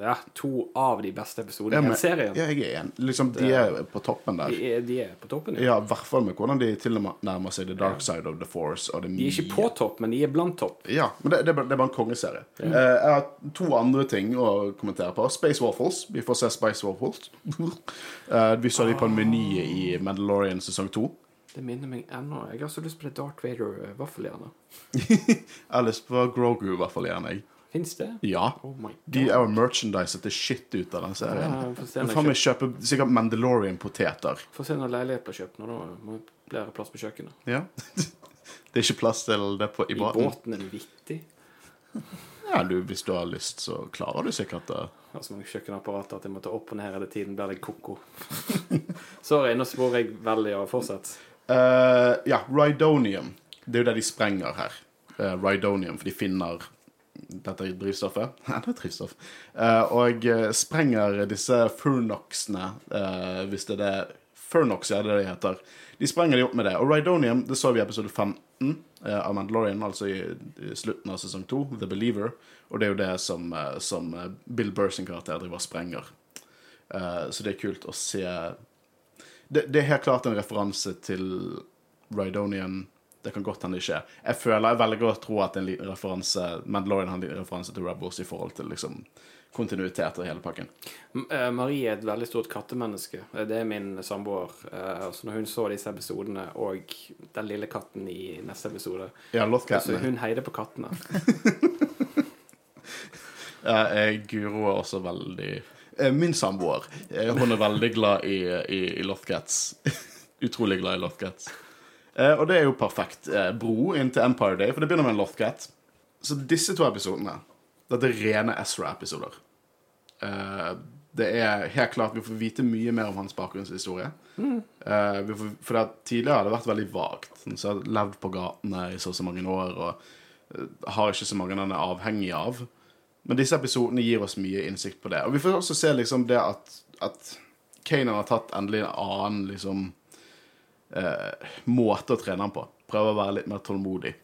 ja, 0.00 0.16
to, 0.32 0.68
av 0.74 1.02
de 1.02 1.12
beste 1.12 1.42
episodene 1.42 1.92
i 1.92 1.98
serien. 1.98 2.34
Ja, 2.34 2.48
jeg 2.50 2.64
er 2.66 2.80
en. 2.80 2.92
Liksom, 2.98 3.30
de 3.36 3.52
er 3.54 3.76
på 3.92 4.02
toppen 4.02 4.40
der. 4.40 4.50
De 4.50 4.72
er, 4.72 4.80
de 4.86 4.96
er 5.04 5.12
på 5.20 5.30
toppen, 5.30 5.54
ja. 5.58 5.68
ja 5.68 5.76
I 5.78 5.86
hvert 5.90 6.08
fall 6.08 6.26
med 6.26 6.34
hvordan 6.38 6.58
de 6.58 6.72
tilnærmer 6.82 7.54
seg 7.54 7.70
the 7.70 7.76
dark 7.78 8.02
side 8.02 8.26
of 8.26 8.40
the 8.40 8.48
force. 8.48 8.90
de 9.04 9.12
er 9.14 9.30
ikke 9.30 9.46
på 9.54 9.68
topp, 9.78 10.02
men 10.02 10.14
de 10.14 10.24
er 10.26 10.32
blant 10.34 10.58
topp. 10.58 10.82
Ja, 10.90 11.12
men 11.22 11.36
det, 11.36 11.44
det, 11.46 11.54
det 11.60 11.76
er 11.76 11.78
bare 11.78 11.88
en 11.92 11.94
kongeserie. 11.94 12.42
Mm. 12.58 12.74
Uh, 12.74 12.80
jeg 12.80 13.14
har 13.14 13.54
to 13.60 13.70
andre 13.78 14.06
ting 14.10 14.34
å 14.34 14.50
kommentere 14.80 15.14
på. 15.14 15.28
Space 15.30 15.62
Waffles. 15.62 16.04
Vi 16.10 16.26
får 16.26 16.42
se 16.42 16.50
Space 16.58 16.86
Waffles. 16.86 17.30
uh, 17.54 18.54
vi 18.62 18.74
så 18.74 18.88
de 18.90 18.98
på 18.98 19.06
en 19.06 19.14
meny 19.14 19.44
i 19.62 19.82
Mandalorian 20.02 20.62
sesong 20.64 20.90
to. 20.90 21.06
Det 21.54 21.62
minner 21.66 21.90
meg 21.90 22.10
ennå. 22.14 22.44
Jeg 22.52 22.62
har 22.62 22.70
så 22.70 22.82
lyst 22.82 23.00
på 23.00 23.08
det 23.08 23.16
Darth 23.18 23.42
Vader-vaffeljernet. 23.42 24.52
jeg 25.08 25.40
har 25.70 25.86
lyst 25.86 26.06
på 26.06 26.28
Grogu-vaffeljern, 26.36 27.26
Fins 27.70 27.92
det? 27.96 28.08
Ja. 28.26 28.48
Oh 28.66 28.74
de 29.04 29.28
er 29.28 29.36
jo 29.38 29.50
merchandiset 29.54 30.24
til 30.26 30.34
shit 30.34 30.74
ut 30.74 30.94
av 30.98 31.04
den 31.06 31.12
serien. 31.18 31.52
Ja, 31.78 32.06
Faen 32.10 32.26
meg 32.26 32.38
kjøper 32.38 32.72
sikkert 32.82 33.12
Mandalorian-poteter. 33.14 34.42
Få 34.56 34.66
se 34.66 34.74
når 34.78 34.90
leilighet 34.96 35.28
blir 35.28 35.38
kjøpt. 35.38 35.60
Nå 35.62 35.76
må 36.02 36.16
det 36.18 36.34
bli 36.50 36.64
plass 36.74 36.90
på 36.90 37.02
kjøkkenet. 37.04 37.46
Ja 37.50 37.62
Det 38.70 38.80
er 38.80 38.86
ikke 38.86 39.00
plass 39.04 39.22
til 39.26 39.58
det 39.58 39.68
på, 39.74 39.86
i, 39.86 39.94
båten. 39.98 40.22
I 40.22 40.26
båten 40.26 40.54
er 40.54 40.62
det 40.62 40.68
vittig. 40.72 41.20
Ja, 42.50 42.62
du, 42.66 42.80
hvis 42.86 43.02
du 43.06 43.12
har 43.14 43.26
lyst, 43.30 43.62
så 43.62 43.84
klarer 43.94 44.26
du 44.26 44.32
sikkert 44.34 44.66
det. 44.70 44.82
Jeg 45.10 45.18
har 45.18 45.26
så 45.26 45.34
mange 45.34 45.46
kjøkkenapparater 45.50 46.18
at 46.18 46.26
jeg 46.26 46.34
måtte 46.34 46.52
opp 46.54 46.70
og 46.70 46.78
ned 46.78 46.90
hele 46.90 47.06
tiden. 47.10 47.36
Blir 47.38 47.54
det 47.54 47.60
ko-ko. 47.62 47.96
Sorry, 49.26 49.54
nå 49.58 49.66
sporer 49.66 50.02
jeg 50.02 50.18
veldig 50.26 50.56
av. 50.58 50.66
Fortsett. 50.70 51.12
Uh, 51.50 52.18
ja, 52.30 52.42
Rydonium. 52.50 53.32
Det 53.64 53.78
er 53.78 53.84
jo 53.84 53.90
det 53.90 53.96
de 53.98 54.06
sprenger 54.06 54.58
her. 54.58 54.78
Uh, 55.18 55.34
Rydonium, 55.38 55.98
for 55.98 56.10
de 56.10 56.14
finner 56.14 56.66
dette 57.28 57.72
drivstoffet. 57.80 58.38
Ja, 58.50 58.62
det 58.64 58.72
er 58.72 58.78
drivstoff. 58.80 59.16
Uh, 59.54 59.84
og 60.00 60.26
sprenger 60.56 61.22
disse 61.30 61.62
furnoxene, 61.80 62.72
hvis 63.50 63.68
det 63.68 63.78
er 63.78 63.84
det 63.84 63.94
Furnox, 64.50 64.90
ja, 64.90 65.02
det 65.02 65.10
er 65.10 65.16
det 65.16 65.22
de 65.22 65.28
heter. 65.28 65.58
De 65.98 66.06
sprenger 66.10 66.36
de 66.36 66.42
opp 66.42 66.54
med 66.58 66.66
det. 66.66 66.74
Og 66.80 66.90
Rydonium 66.90 67.44
det 67.46 67.58
så 67.58 67.70
vi 67.70 67.78
i 67.78 67.84
episode 67.84 68.08
15 68.08 68.72
eh, 69.06 69.18
av 69.20 69.34
Mandalorian, 69.36 69.82
altså 69.86 70.08
i, 70.10 70.16
slutten 70.74 71.12
av 71.12 71.20
sesong 71.22 71.44
2, 71.46 71.60
The 71.78 71.86
Believer. 71.86 72.32
Og 72.70 72.80
det 72.80 72.88
er 72.88 72.90
jo 72.90 72.98
det 72.98 73.12
som, 73.22 73.52
eh, 73.54 73.76
som 73.78 74.10
eh, 74.14 74.32
Bill 74.44 74.72
Burr 74.74 74.90
sin 74.90 75.06
karakter 75.06 75.38
driver 75.38 75.60
og 75.60 75.62
sprenger. 75.62 76.10
Eh, 76.88 77.28
så 77.30 77.46
det 77.46 77.52
er 77.52 77.60
kult 77.60 77.86
å 77.86 77.94
se. 77.94 78.24
Det, 79.46 79.68
det, 79.68 79.84
er 79.84 79.90
helt 79.92 80.08
klart 80.08 80.26
en 80.26 80.38
referanse 80.38 80.96
til 81.04 81.22
Rydonian 82.10 82.82
Det 83.22 83.30
kan 83.34 83.42
godt 83.44 83.62
hende 83.66 83.76
det 83.76 83.84
ikke. 83.84 84.02
Jeg 84.24 84.36
føler, 84.40 84.68
jeg 84.72 84.78
velger 84.80 85.10
å 85.10 85.16
tro 85.20 85.40
at 85.44 85.56
en 85.60 85.66
liten 85.68 85.88
referanse 85.90 86.44
Mandalorian 86.64 87.08
har 87.12 87.18
en 87.18 87.24
liten 87.26 87.42
referanse 87.42 87.74
til 87.76 87.84
Rebels 87.84 88.20
i 88.22 88.24
forhold 88.24 88.54
til 88.56 88.70
liksom 88.72 89.02
kontinuitet 89.52 90.18
og 90.22 90.24
hele 90.28 90.40
pakken. 90.40 90.68
Eh, 91.26 91.48
Marie 91.50 91.88
er 91.90 91.96
et 91.98 92.04
veldig 92.06 92.26
stort 92.30 92.48
kattemenneske. 92.52 93.18
Eh, 93.34 93.44
Det 93.50 93.56
er 93.60 93.64
min 93.66 93.98
samboer. 94.02 94.50
Eh, 94.72 95.06
Altså 95.08 95.26
når 95.26 95.32
hun 95.40 95.46
så 95.46 95.68
disse 95.68 95.90
episodene 95.90 96.46
og 96.54 96.94
den 97.34 97.48
lille 97.50 97.66
katten 97.66 98.08
i 98.08 98.38
neste 98.46 98.68
episode 98.70 99.10
Ja, 99.34 99.44
Så 99.80 99.98
hun 99.98 100.16
heide 100.18 100.42
på 100.42 100.50
kattene. 100.50 100.88
Ja, 103.62 103.82
jeg 103.92 104.22
Guro 104.30 104.62
er 104.70 104.78
også 104.80 105.02
veldig 105.04 105.62
Min 106.16 106.32
samboer. 106.32 106.86
Hun 107.10 107.52
er 107.52 107.58
veldig 107.60 107.90
glad 107.94 108.24
i, 108.24 108.38
i, 108.72 108.78
i 109.00 109.02
Lothcats. 109.04 109.74
Utrolig 110.46 110.78
glad 110.80 110.96
i 110.96 111.02
Lothcats. 111.02 111.50
Eh, 112.20 112.36
og 112.36 112.46
det 112.50 112.58
er 112.58 112.66
jo 112.68 112.76
perfekt 112.78 113.30
eh, 113.32 113.50
bro 113.56 113.94
inn 113.96 114.12
til 114.12 114.24
Empire 114.26 114.58
Day, 114.60 114.74
for 114.74 114.82
det 114.82 114.90
begynner 114.90 115.08
med 115.08 115.16
en 115.16 115.22
Lothcat. 115.22 115.68
Så 116.20 116.36
disse 116.36 116.76
to 116.76 116.84
episodene 116.84 117.38
Dette 117.90 118.10
er 118.10 118.18
rene 118.20 118.54
Ezra-episoder. 118.60 119.38
Eh, 120.26 120.72
det 121.16 121.26
er 121.40 121.64
helt 121.74 121.94
klart 121.94 122.14
Vi 122.14 122.22
får 122.22 122.36
vite 122.38 122.62
mye 122.62 122.92
mer 122.94 123.08
om 123.10 123.16
hans 123.22 123.34
bakgrunnshistorie. 123.34 124.12
Mm. 124.40 124.62
for 125.60 125.88
tidligere 126.06 126.36
har 126.36 126.46
det 126.46 126.52
vært 126.54 126.68
veldig 126.70 126.86
vagt. 126.94 127.40
Han 127.44 127.58
har 127.60 127.80
levd 127.98 128.14
på 128.22 128.30
gatene 128.32 128.84
i 128.94 129.00
så 129.02 129.10
og 129.10 129.16
så 129.18 129.26
mange 129.26 129.42
år 129.44 129.74
og 129.74 130.86
har 130.94 131.10
ikke 131.10 131.28
så 131.28 131.36
mange 131.36 131.58
han 131.58 131.74
er 131.74 131.82
avhengig 131.82 132.30
av. 132.32 132.62
Men 133.28 133.36
disse 133.36 133.58
episodene 133.58 134.04
gir 134.06 134.22
oss 134.24 134.38
mye 134.40 134.62
innsikt 134.68 135.02
på 135.02 135.10
det. 135.12 135.20
Og 135.26 135.34
vi 135.34 135.42
får 135.42 135.58
også 135.58 135.76
se 135.76 135.92
liksom 135.98 136.24
det 136.30 136.38
at, 136.40 136.78
at 137.04 137.34
Kanan 137.84 138.14
har 138.16 138.30
tatt 138.30 138.54
endelig 138.56 138.84
en 138.84 138.94
annen 138.94 139.42
liksom 139.50 139.90
eh, 140.96 141.50
måte 141.70 142.16
å 142.16 142.20
trene 142.20 142.46
han 142.46 142.54
på. 142.54 142.66
Prøve 142.90 143.12
å 143.12 143.18
være 143.18 143.38
litt 143.40 143.50
mer 143.50 143.62
tålmodig. 143.66 144.14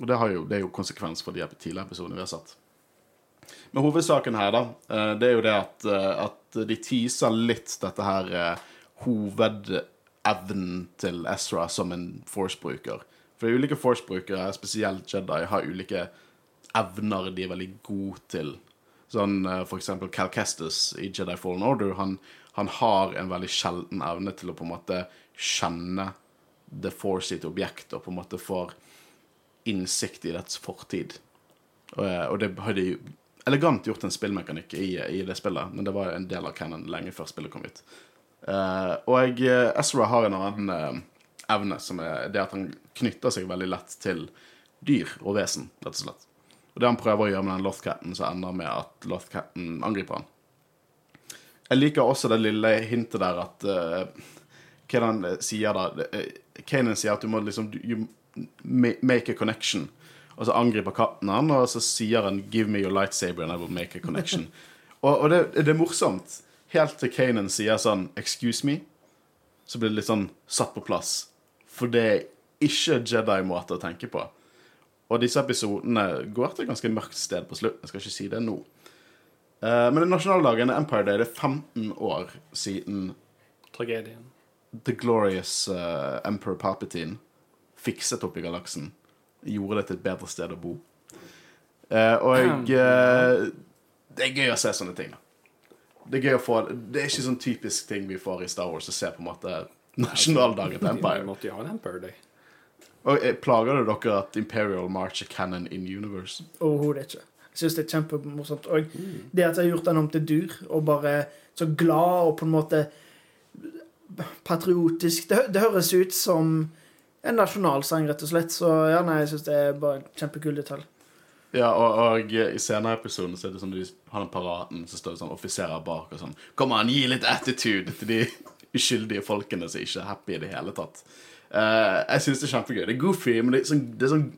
Og 0.00 0.08
det, 0.08 0.16
jo, 0.32 0.44
det 0.48 0.58
er 0.58 0.64
jo 0.64 0.72
konsekvens 0.74 1.22
for 1.24 1.36
de 1.36 1.44
tidligere 1.56 1.86
episodene 1.88 2.16
vi 2.16 2.24
har 2.24 2.30
sett. 2.30 2.56
Men 3.70 3.84
hovedsaken 3.84 4.34
her, 4.34 4.52
da, 4.54 4.62
eh, 4.88 5.12
det 5.20 5.28
er 5.28 5.36
jo 5.36 5.44
det 5.44 5.54
at, 5.54 5.84
eh, 5.84 6.24
at 6.26 6.60
de 6.68 6.76
teaser 6.82 7.34
litt 7.34 7.76
dette 7.82 8.06
her 8.06 8.32
eh, 8.34 8.64
hovedevnen 9.04 10.88
til 11.00 11.22
Ezra 11.30 11.68
som 11.68 11.92
en 11.94 12.08
Force-bruker. 12.28 13.04
For 13.40 13.52
ulike 13.52 13.78
Force-brukere, 13.78 14.50
spesielt 14.56 15.12
Jedi, 15.12 15.44
har 15.52 15.68
ulike 15.68 16.08
evner 16.76 17.30
de 17.34 17.46
er 17.46 17.54
veldig 17.54 17.70
gode 17.86 18.20
til. 18.30 18.50
Sånn 19.10 19.42
for 19.66 19.80
eksempel 19.80 20.10
Cal 20.14 20.28
Kestis 20.30 20.92
i 21.00 21.08
Jedi 21.08 21.34
Fallen 21.40 21.64
Order. 21.66 21.96
Han, 21.98 22.18
han 22.58 22.68
har 22.80 23.14
en 23.14 23.30
veldig 23.30 23.50
sjelden 23.50 24.02
evne 24.02 24.34
til 24.36 24.50
å 24.50 24.56
på 24.58 24.66
en 24.66 24.72
måte 24.74 25.04
kjenne 25.36 26.10
The 26.70 26.90
Force 26.94 27.32
sitt 27.32 27.46
objekt, 27.48 27.92
og 27.94 28.04
på 28.04 28.12
en 28.12 28.20
måte 28.20 28.38
får 28.38 28.74
innsikt 29.70 30.26
i 30.26 30.34
dets 30.34 30.58
fortid. 30.62 31.16
Og, 31.96 32.04
eh, 32.06 32.26
og 32.26 32.38
det 32.42 32.52
har 32.58 32.76
de 32.76 32.92
elegant 33.48 33.86
gjort 33.86 34.04
en 34.04 34.14
spillmekanikk 34.14 34.74
i, 34.74 34.92
i 34.98 35.22
det 35.26 35.36
spillet, 35.38 35.72
men 35.74 35.86
det 35.86 35.94
var 35.96 36.12
en 36.14 36.28
del 36.30 36.46
av 36.46 36.54
canon 36.56 36.86
lenge 36.90 37.14
før 37.16 37.28
spillet 37.30 37.52
kom 37.52 37.66
ut. 37.66 37.82
Uh, 38.40 38.96
og 39.10 39.42
eh, 39.44 39.68
Ezra 39.76 40.06
har 40.08 40.24
en 40.24 40.36
annen 40.38 40.70
uh, 40.72 41.00
evne, 41.52 41.76
som 41.82 42.00
er 42.00 42.30
det 42.32 42.40
at 42.40 42.54
han 42.56 42.70
knytter 42.96 43.34
seg 43.34 43.48
veldig 43.50 43.68
lett 43.68 43.96
til 44.00 44.28
dyr 44.80 45.10
og 45.20 45.36
vesen, 45.36 45.68
rett 45.84 45.98
og 45.98 46.02
slett. 46.06 46.26
Og 46.72 46.80
det 46.80 46.88
han 46.88 47.00
prøver 47.00 47.26
å 47.26 47.32
gjøre 47.34 47.44
med 47.44 47.58
den 47.58 47.66
Lothcatten, 47.66 48.14
så 48.16 48.30
ender 48.30 48.54
med 48.56 48.70
at 48.70 49.08
Lothcatten 49.10 49.82
angriper 49.84 50.20
han. 50.20 50.28
Jeg 51.70 51.78
liker 51.78 52.02
også 52.02 52.28
det 52.32 52.40
lille 52.42 52.72
hintet 52.90 53.22
der 53.22 53.40
at 53.44 53.66
uh, 53.66 54.26
Kanan 54.90 55.22
sier 55.44 55.76
da 55.76 55.88
uh, 55.94 56.26
Kanan 56.66 56.98
sier 56.98 57.14
at 57.14 57.22
du 57.22 57.30
må 57.30 57.40
liksom 57.44 57.70
you 57.78 58.08
make 58.62 59.30
a 59.30 59.34
connection. 59.34 59.88
Og 60.36 60.46
så 60.46 60.56
angriper 60.56 60.94
katten 60.96 61.28
han, 61.28 61.50
og 61.52 61.68
så 61.68 61.82
sier 61.84 62.24
han 62.24 62.42
'give 62.50 62.68
me 62.68 62.80
your 62.80 62.92
lightsaber 62.92 63.42
and 63.42 63.52
I 63.52 63.56
will 63.56 63.72
make 63.72 63.98
a 63.98 64.00
connection'. 64.00 64.46
og 65.06 65.18
og 65.20 65.30
det, 65.30 65.54
det 65.54 65.68
er 65.68 65.78
morsomt. 65.78 66.40
Helt 66.68 66.98
til 66.98 67.12
Kanan 67.12 67.48
sier 67.48 67.76
sånn 67.76 68.08
'excuse 68.16 68.66
me', 68.66 68.80
så 69.66 69.78
blir 69.78 69.90
det 69.90 69.96
litt 69.96 70.10
sånn 70.10 70.30
satt 70.46 70.74
på 70.74 70.80
plass. 70.80 71.28
For 71.66 71.86
det 71.86 72.04
er 72.06 72.24
ikke 72.60 73.02
Jedi-måte 73.06 73.76
å 73.76 73.82
tenke 73.82 74.06
på. 74.10 74.24
Og 75.10 75.20
disse 75.20 75.40
episodene 75.40 76.26
går 76.34 76.54
til 76.54 76.64
et 76.64 76.70
ganske 76.70 76.88
mørkt 76.88 77.18
sted 77.18 77.46
på 77.48 77.58
slutten. 77.58 77.80
Jeg 77.82 77.88
skal 77.88 78.00
ikke 78.00 78.14
si 78.14 78.28
det 78.28 78.42
nå. 78.42 78.58
Eh, 79.60 79.92
men 79.92 80.00
den 80.00 80.10
nasjonaldagen 80.10 80.70
Empire 80.70 81.04
Day 81.04 81.18
det 81.20 81.26
er 81.28 81.34
15 81.34 81.92
år 81.96 82.30
siden 82.52 83.14
Tragedien. 83.76 84.30
The 84.84 84.92
Glorious 84.92 85.68
uh, 85.68 86.20
Emperor 86.24 86.54
Palpatine 86.54 87.18
fikset 87.76 88.22
opp 88.24 88.36
i 88.38 88.44
galaksen. 88.44 88.92
Gjorde 89.42 89.80
det 89.80 89.86
til 89.88 89.98
et 89.98 90.04
bedre 90.04 90.28
sted 90.30 90.52
å 90.54 90.58
bo. 90.60 90.76
Uh, 91.90 92.16
og 92.22 92.70
uh, 92.70 93.48
det 94.14 94.26
er 94.26 94.36
gøy 94.36 94.52
å 94.52 94.58
se 94.60 94.72
sånne 94.76 94.94
ting. 94.98 95.14
Det 96.06 96.20
er 96.20 96.30
gøy 96.30 96.38
å 96.38 96.42
få 96.42 96.60
Det 96.70 97.02
er 97.02 97.10
ikke 97.10 97.26
sånn 97.26 97.40
typisk 97.42 97.90
ting 97.90 98.06
vi 98.08 98.18
får 98.18 98.44
i 98.46 98.50
Star 98.50 98.70
Wars 98.70 98.88
å 98.90 98.94
se 98.94 99.10
på 99.14 99.22
en 99.22 99.30
måte 99.30 99.64
nasjonaldagen 100.00 100.78
til 100.78 100.86
Vi 100.86 100.94
Empire. 100.96 101.26
måtte 101.26 101.50
jo 101.50 101.56
ha 101.58 101.64
en 101.64 101.72
Empire 101.74 102.02
Day. 102.06 102.14
Og 103.10 103.26
Plager 103.42 103.80
det 103.80 103.88
dere 103.88 104.16
at 104.18 104.36
Imperial 104.36 104.88
March 104.92 105.22
er 105.24 105.30
canon 105.32 105.66
in 105.72 105.86
universe? 105.88 106.44
Overhodet 106.60 107.08
ikke. 107.08 107.26
Jeg 107.50 107.62
syns 107.62 107.76
det 107.76 107.84
er 107.84 107.94
kjempemorsomt. 107.96 108.68
Og 108.70 108.92
det 108.94 109.46
at 109.46 109.58
jeg 109.58 109.64
har 109.64 109.70
gjort 109.72 109.88
den 109.90 110.02
om 110.02 110.10
til 110.10 110.26
dyr, 110.28 110.58
og 110.68 110.84
bare 110.88 111.14
så 111.58 111.66
glad 111.66 112.28
og 112.28 112.36
på 112.38 112.46
en 112.46 112.54
måte 112.54 112.84
patriotisk 114.44 115.28
Det, 115.30 115.44
det 115.54 115.60
høres 115.62 115.92
ut 115.94 116.14
som 116.14 116.54
en 117.22 117.36
nasjonalsang, 117.36 118.08
rett 118.08 118.22
og 118.24 118.30
slett. 118.30 118.54
Så 118.54 118.70
ja, 118.90 119.02
nei, 119.06 119.20
jeg 119.22 119.34
syns 119.34 119.46
det 119.46 119.58
er 119.58 119.76
bare 119.78 120.00
en 120.00 120.08
kjempekul 120.18 120.56
detalj. 120.56 120.86
Ja, 121.50 121.72
og, 121.74 121.98
og 121.98 122.30
i 122.30 122.60
senere 122.62 122.94
episoden 123.00 123.34
så 123.38 123.48
er 123.48 123.54
det 123.54 123.62
sånn 123.62 123.74
de 123.74 123.82
har 124.12 124.22
den 124.22 124.30
paraden, 124.30 124.84
så 124.86 125.00
står 125.00 125.16
det 125.16 125.22
sånn 125.24 125.34
offiserer 125.34 125.82
bak 125.82 126.12
og 126.14 126.20
sånn 126.20 126.36
Kom 126.58 126.74
an, 126.76 126.92
gi 126.92 127.08
litt 127.10 127.26
attitude 127.26 127.94
til 127.98 128.12
de 128.12 128.20
uskyldige 128.76 129.24
folkene 129.26 129.66
som 129.70 129.82
ikke 129.82 129.98
er 130.04 130.10
happy 130.12 130.36
i 130.36 130.40
det 130.44 130.52
hele 130.52 130.74
tatt. 130.76 131.02
Uh, 131.50 132.06
jeg 132.06 132.26
syns 132.26 132.42
det 132.42 132.46
er 132.46 132.52
kjempegøy. 132.54 132.84
Det 132.84 132.94
er 132.94 133.00
goofy, 133.02 133.34
men 133.42 133.56
det 133.56 133.64
er 133.64 133.70
sånn, 133.72 133.82
det 133.98 134.06
er 134.06 134.12
sånn, 134.12 134.28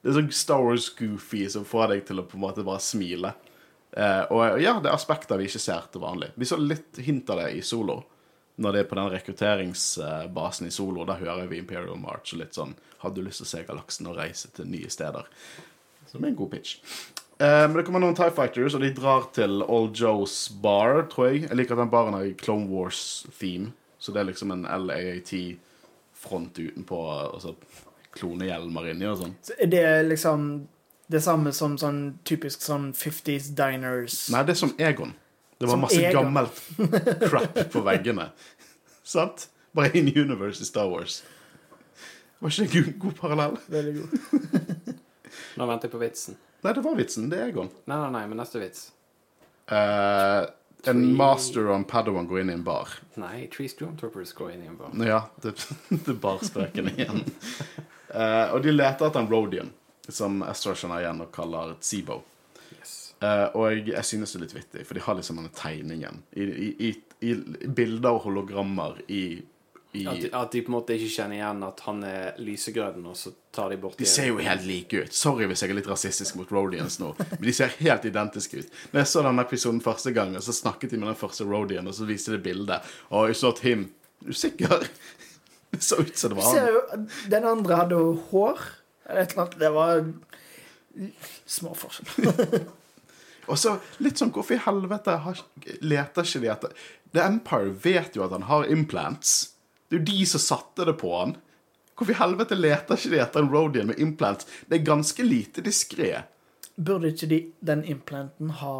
det 0.00 0.10
er 0.10 0.16
sånn 0.16 0.30
Star 0.32 0.62
Wars-goofy 0.64 1.44
som 1.52 1.66
får 1.68 1.92
deg 1.92 2.04
til 2.08 2.22
å 2.22 2.26
på 2.28 2.38
en 2.38 2.44
måte 2.46 2.64
bare 2.64 2.80
smile. 2.84 3.34
Eh, 3.92 4.22
og 4.32 4.60
ja, 4.62 4.78
det 4.80 4.88
er 4.88 4.96
aspekter 4.96 5.40
vi 5.40 5.48
ikke 5.50 5.60
ser 5.60 5.88
til 5.92 6.04
vanlig. 6.04 6.30
Vi 6.40 6.48
så 6.48 6.56
litt 6.60 7.00
hint 7.04 7.30
av 7.32 7.42
det 7.42 7.50
i 7.58 7.62
Solo. 7.66 7.98
Når 8.60 8.74
det 8.76 8.80
er 8.82 8.88
på 8.90 8.96
den 8.98 9.10
rekrutteringsbasen 9.12 10.68
i 10.68 10.72
Solo, 10.74 11.04
da 11.08 11.16
hører 11.20 11.48
vi 11.48 11.60
Imperial 11.60 12.00
March 12.00 12.34
og 12.34 12.42
litt 12.42 12.56
sånn 12.56 12.76
Hadde 13.00 13.16
du 13.16 13.24
lyst 13.24 13.40
til 13.40 13.46
å 13.46 13.48
se 13.48 13.60
galaksen 13.64 14.08
og 14.10 14.18
reise 14.18 14.50
til 14.52 14.66
nye 14.68 14.90
steder? 14.92 15.28
Som 16.10 16.24
er 16.24 16.34
en 16.34 16.36
god 16.36 16.50
pitch. 16.52 16.74
Eh, 17.40 17.64
men 17.64 17.78
det 17.78 17.86
kommer 17.86 18.02
noen 18.02 18.16
TIE 18.18 18.32
Fighters, 18.36 18.76
og 18.76 18.84
de 18.84 18.90
drar 18.92 19.30
til 19.32 19.62
Old 19.64 19.96
Joes 19.96 20.34
bar, 20.60 21.06
tror 21.08 21.30
jeg. 21.30 21.46
Jeg 21.46 21.56
liker 21.56 21.78
at 21.78 21.80
den 21.80 21.92
baren 21.92 22.16
har 22.18 22.28
Clone 22.42 22.68
Wars-theme. 22.68 23.72
Så 24.00 24.12
det 24.12 24.20
er 24.20 24.28
liksom 24.28 24.52
en 24.52 24.66
LAAT-front 24.68 26.60
utenpå, 26.60 27.00
og 27.32 27.40
så 27.40 27.54
klonehjelmer 28.20 28.92
inni 28.92 29.08
og 29.10 29.18
sånn. 29.22 29.34
Så 29.46 29.56
er 29.58 29.72
det 29.72 29.86
liksom 30.10 30.46
det 31.10 31.22
samme 31.24 31.50
som 31.56 31.74
sånn 31.80 32.00
typisk 32.28 32.62
sånn 32.62 32.92
50s 32.94 33.50
diners 33.58 34.20
Nei, 34.30 34.44
det 34.46 34.54
er 34.54 34.60
som 34.60 34.74
Egon. 34.78 35.16
Det 35.58 35.66
var 35.66 35.74
Som 35.74 35.82
masse 35.84 35.98
Egon. 36.00 36.28
gammelt 36.30 36.60
crap 37.24 37.58
på 37.72 37.82
veggene. 37.84 38.30
Sant? 39.14 39.48
Bare 39.76 39.90
in 39.98 40.08
universe 40.14 40.62
i 40.62 40.68
Star 40.68 40.88
Wars. 40.90 41.20
Var 42.40 42.54
ikke 42.54 42.70
det 42.72 42.80
en 42.86 42.94
god, 43.02 43.16
parallell? 43.18 43.58
Veldig 43.68 43.92
god. 43.98 44.94
Nå 45.58 45.66
venter 45.68 45.88
jeg 45.90 45.92
på 45.92 46.00
vitsen. 46.00 46.38
Nei, 46.64 46.72
det 46.76 46.84
var 46.84 46.96
vitsen. 46.96 47.28
Det 47.32 47.40
er 47.40 47.50
Egon. 47.50 47.68
Nei, 47.90 47.98
nei, 47.98 48.08
nei, 48.14 48.24
men 48.30 48.40
neste 48.40 48.62
vits. 48.62 48.86
Uh, 49.70 50.46
en 50.88 51.02
master 51.16 51.68
og 51.68 51.74
en 51.76 51.84
padawan 51.88 52.26
går 52.30 52.42
inn 52.42 52.54
i 52.54 52.56
en 52.56 52.64
bar. 52.64 52.94
Nei, 53.20 53.44
Tree 53.52 53.68
Stormtroopers 53.70 54.32
går 54.38 54.54
inn 54.54 54.64
i 54.64 54.70
en 54.70 54.78
bar. 54.80 54.94
Ja, 55.06 55.20
det, 55.44 55.56
det 55.90 56.14
er 56.14 56.20
barspøken 56.22 56.88
igjen. 56.94 57.24
Eh, 58.14 58.46
og 58.54 58.62
de 58.64 58.74
leter 58.74 59.06
etter 59.06 59.20
en 59.20 59.30
Rodian, 59.30 59.70
som 60.08 60.42
Ezra 60.46 60.74
kjenner 60.74 61.04
igjen 61.04 61.22
og 61.22 61.30
kaller 61.34 61.76
Tsibo. 61.82 62.20
Yes. 62.78 62.96
Uh, 63.20 63.46
og 63.58 63.88
jeg 63.90 64.02
synes 64.06 64.32
det 64.32 64.38
er 64.38 64.44
litt 64.46 64.56
vittig, 64.56 64.82
for 64.88 64.96
de 64.96 65.04
har 65.04 65.16
liksom 65.18 65.38
denne 65.40 65.52
tegningen 65.52 66.22
i, 66.32 66.44
i, 66.46 66.68
i, 66.88 66.90
i 67.28 67.34
bilder 67.68 68.16
og 68.16 68.22
hologrammer 68.24 68.96
i, 69.12 69.24
i 69.92 70.04
At, 70.08 70.22
de, 70.22 70.30
at 70.38 70.54
de 70.54 70.62
på 70.64 70.72
en 70.72 70.76
måte 70.78 70.96
ikke 70.96 71.10
kjenner 71.18 71.36
igjen 71.36 71.60
at 71.66 71.82
han 71.84 72.00
er 72.06 72.40
lysegrønn, 72.40 73.04
og 73.10 73.18
så 73.20 73.34
tar 73.52 73.74
de 73.74 73.78
bort 73.82 74.00
De 74.00 74.08
ser 74.08 74.30
jo 74.30 74.40
helt 74.40 74.64
like 74.64 75.04
ut. 75.04 75.14
Sorry 75.14 75.50
hvis 75.50 75.66
jeg 75.66 75.74
er 75.74 75.80
litt 75.82 75.90
rasistisk 75.90 76.38
mot 76.40 76.50
Rodians 76.54 76.96
nå, 77.02 77.12
men 77.18 77.44
de 77.44 77.54
ser 77.60 77.76
helt 77.82 78.08
identiske 78.08 78.64
ut. 78.64 78.76
Når 78.94 79.02
jeg 79.02 79.12
så 79.12 79.26
denne 79.26 79.44
episoden 79.44 79.84
første 79.84 80.14
gang, 80.16 80.32
og 80.38 80.46
så 80.46 80.56
snakket 80.56 80.94
de 80.94 81.02
med 81.02 81.12
den 81.12 81.20
første 81.20 81.46
Rodian, 81.50 81.90
og 81.90 81.98
så 81.98 82.08
viste 82.08 82.34
de 82.34 82.42
bildet. 82.42 82.94
Og 83.10 83.30
jeg 83.30 83.42
så 83.42 83.52
at 83.52 83.64
him 83.66 83.90
Usikker? 84.20 84.84
Det 85.70 85.82
så 85.88 86.00
ut 86.00 86.16
som 86.18 86.32
det 86.32 86.40
var 86.40 86.50
ser 86.54 86.66
han. 86.66 87.06
jo 87.06 87.30
Den 87.30 87.48
andre 87.52 87.80
hadde 87.82 88.00
jo 88.00 88.12
hår. 88.30 88.66
Eller 89.06 89.22
et 89.22 89.32
eller 89.32 89.46
annet. 89.46 89.58
Det 89.60 89.70
var 89.74 90.04
små 91.46 91.74
forskjell. 91.78 92.66
Og 93.50 93.58
så 93.58 93.76
litt 93.98 94.20
sånn 94.20 94.32
Hvorfor 94.34 94.54
i 94.54 94.62
helvete 94.62 95.16
har, 95.24 95.38
leter 95.82 96.26
ikke 96.26 96.42
de 96.42 96.50
etter 96.52 96.74
The 97.10 97.22
Empire 97.26 97.72
vet 97.82 98.14
jo 98.14 98.22
at 98.22 98.34
han 98.36 98.46
har 98.46 98.68
implants. 98.70 99.54
Det 99.88 99.96
er 99.96 100.02
jo 100.02 100.08
de 100.12 100.26
som 100.30 100.42
satte 100.42 100.86
det 100.86 100.94
på 101.00 101.10
han. 101.16 101.32
Hvorfor 101.98 102.14
i 102.14 102.20
helvete 102.20 102.58
leter 102.58 103.00
ikke 103.00 103.10
de 103.12 103.22
etter 103.24 103.42
en 103.42 103.50
Rodian 103.50 103.90
med 103.90 103.98
implants? 103.98 104.46
Det 104.70 104.78
er 104.78 104.84
ganske 104.86 105.26
lite 105.26 105.64
diskré. 105.66 106.12
Burde 106.78 107.10
ikke 107.10 107.26
de, 107.28 107.40
den 107.66 107.82
implanten 107.90 108.54
ha 108.62 108.76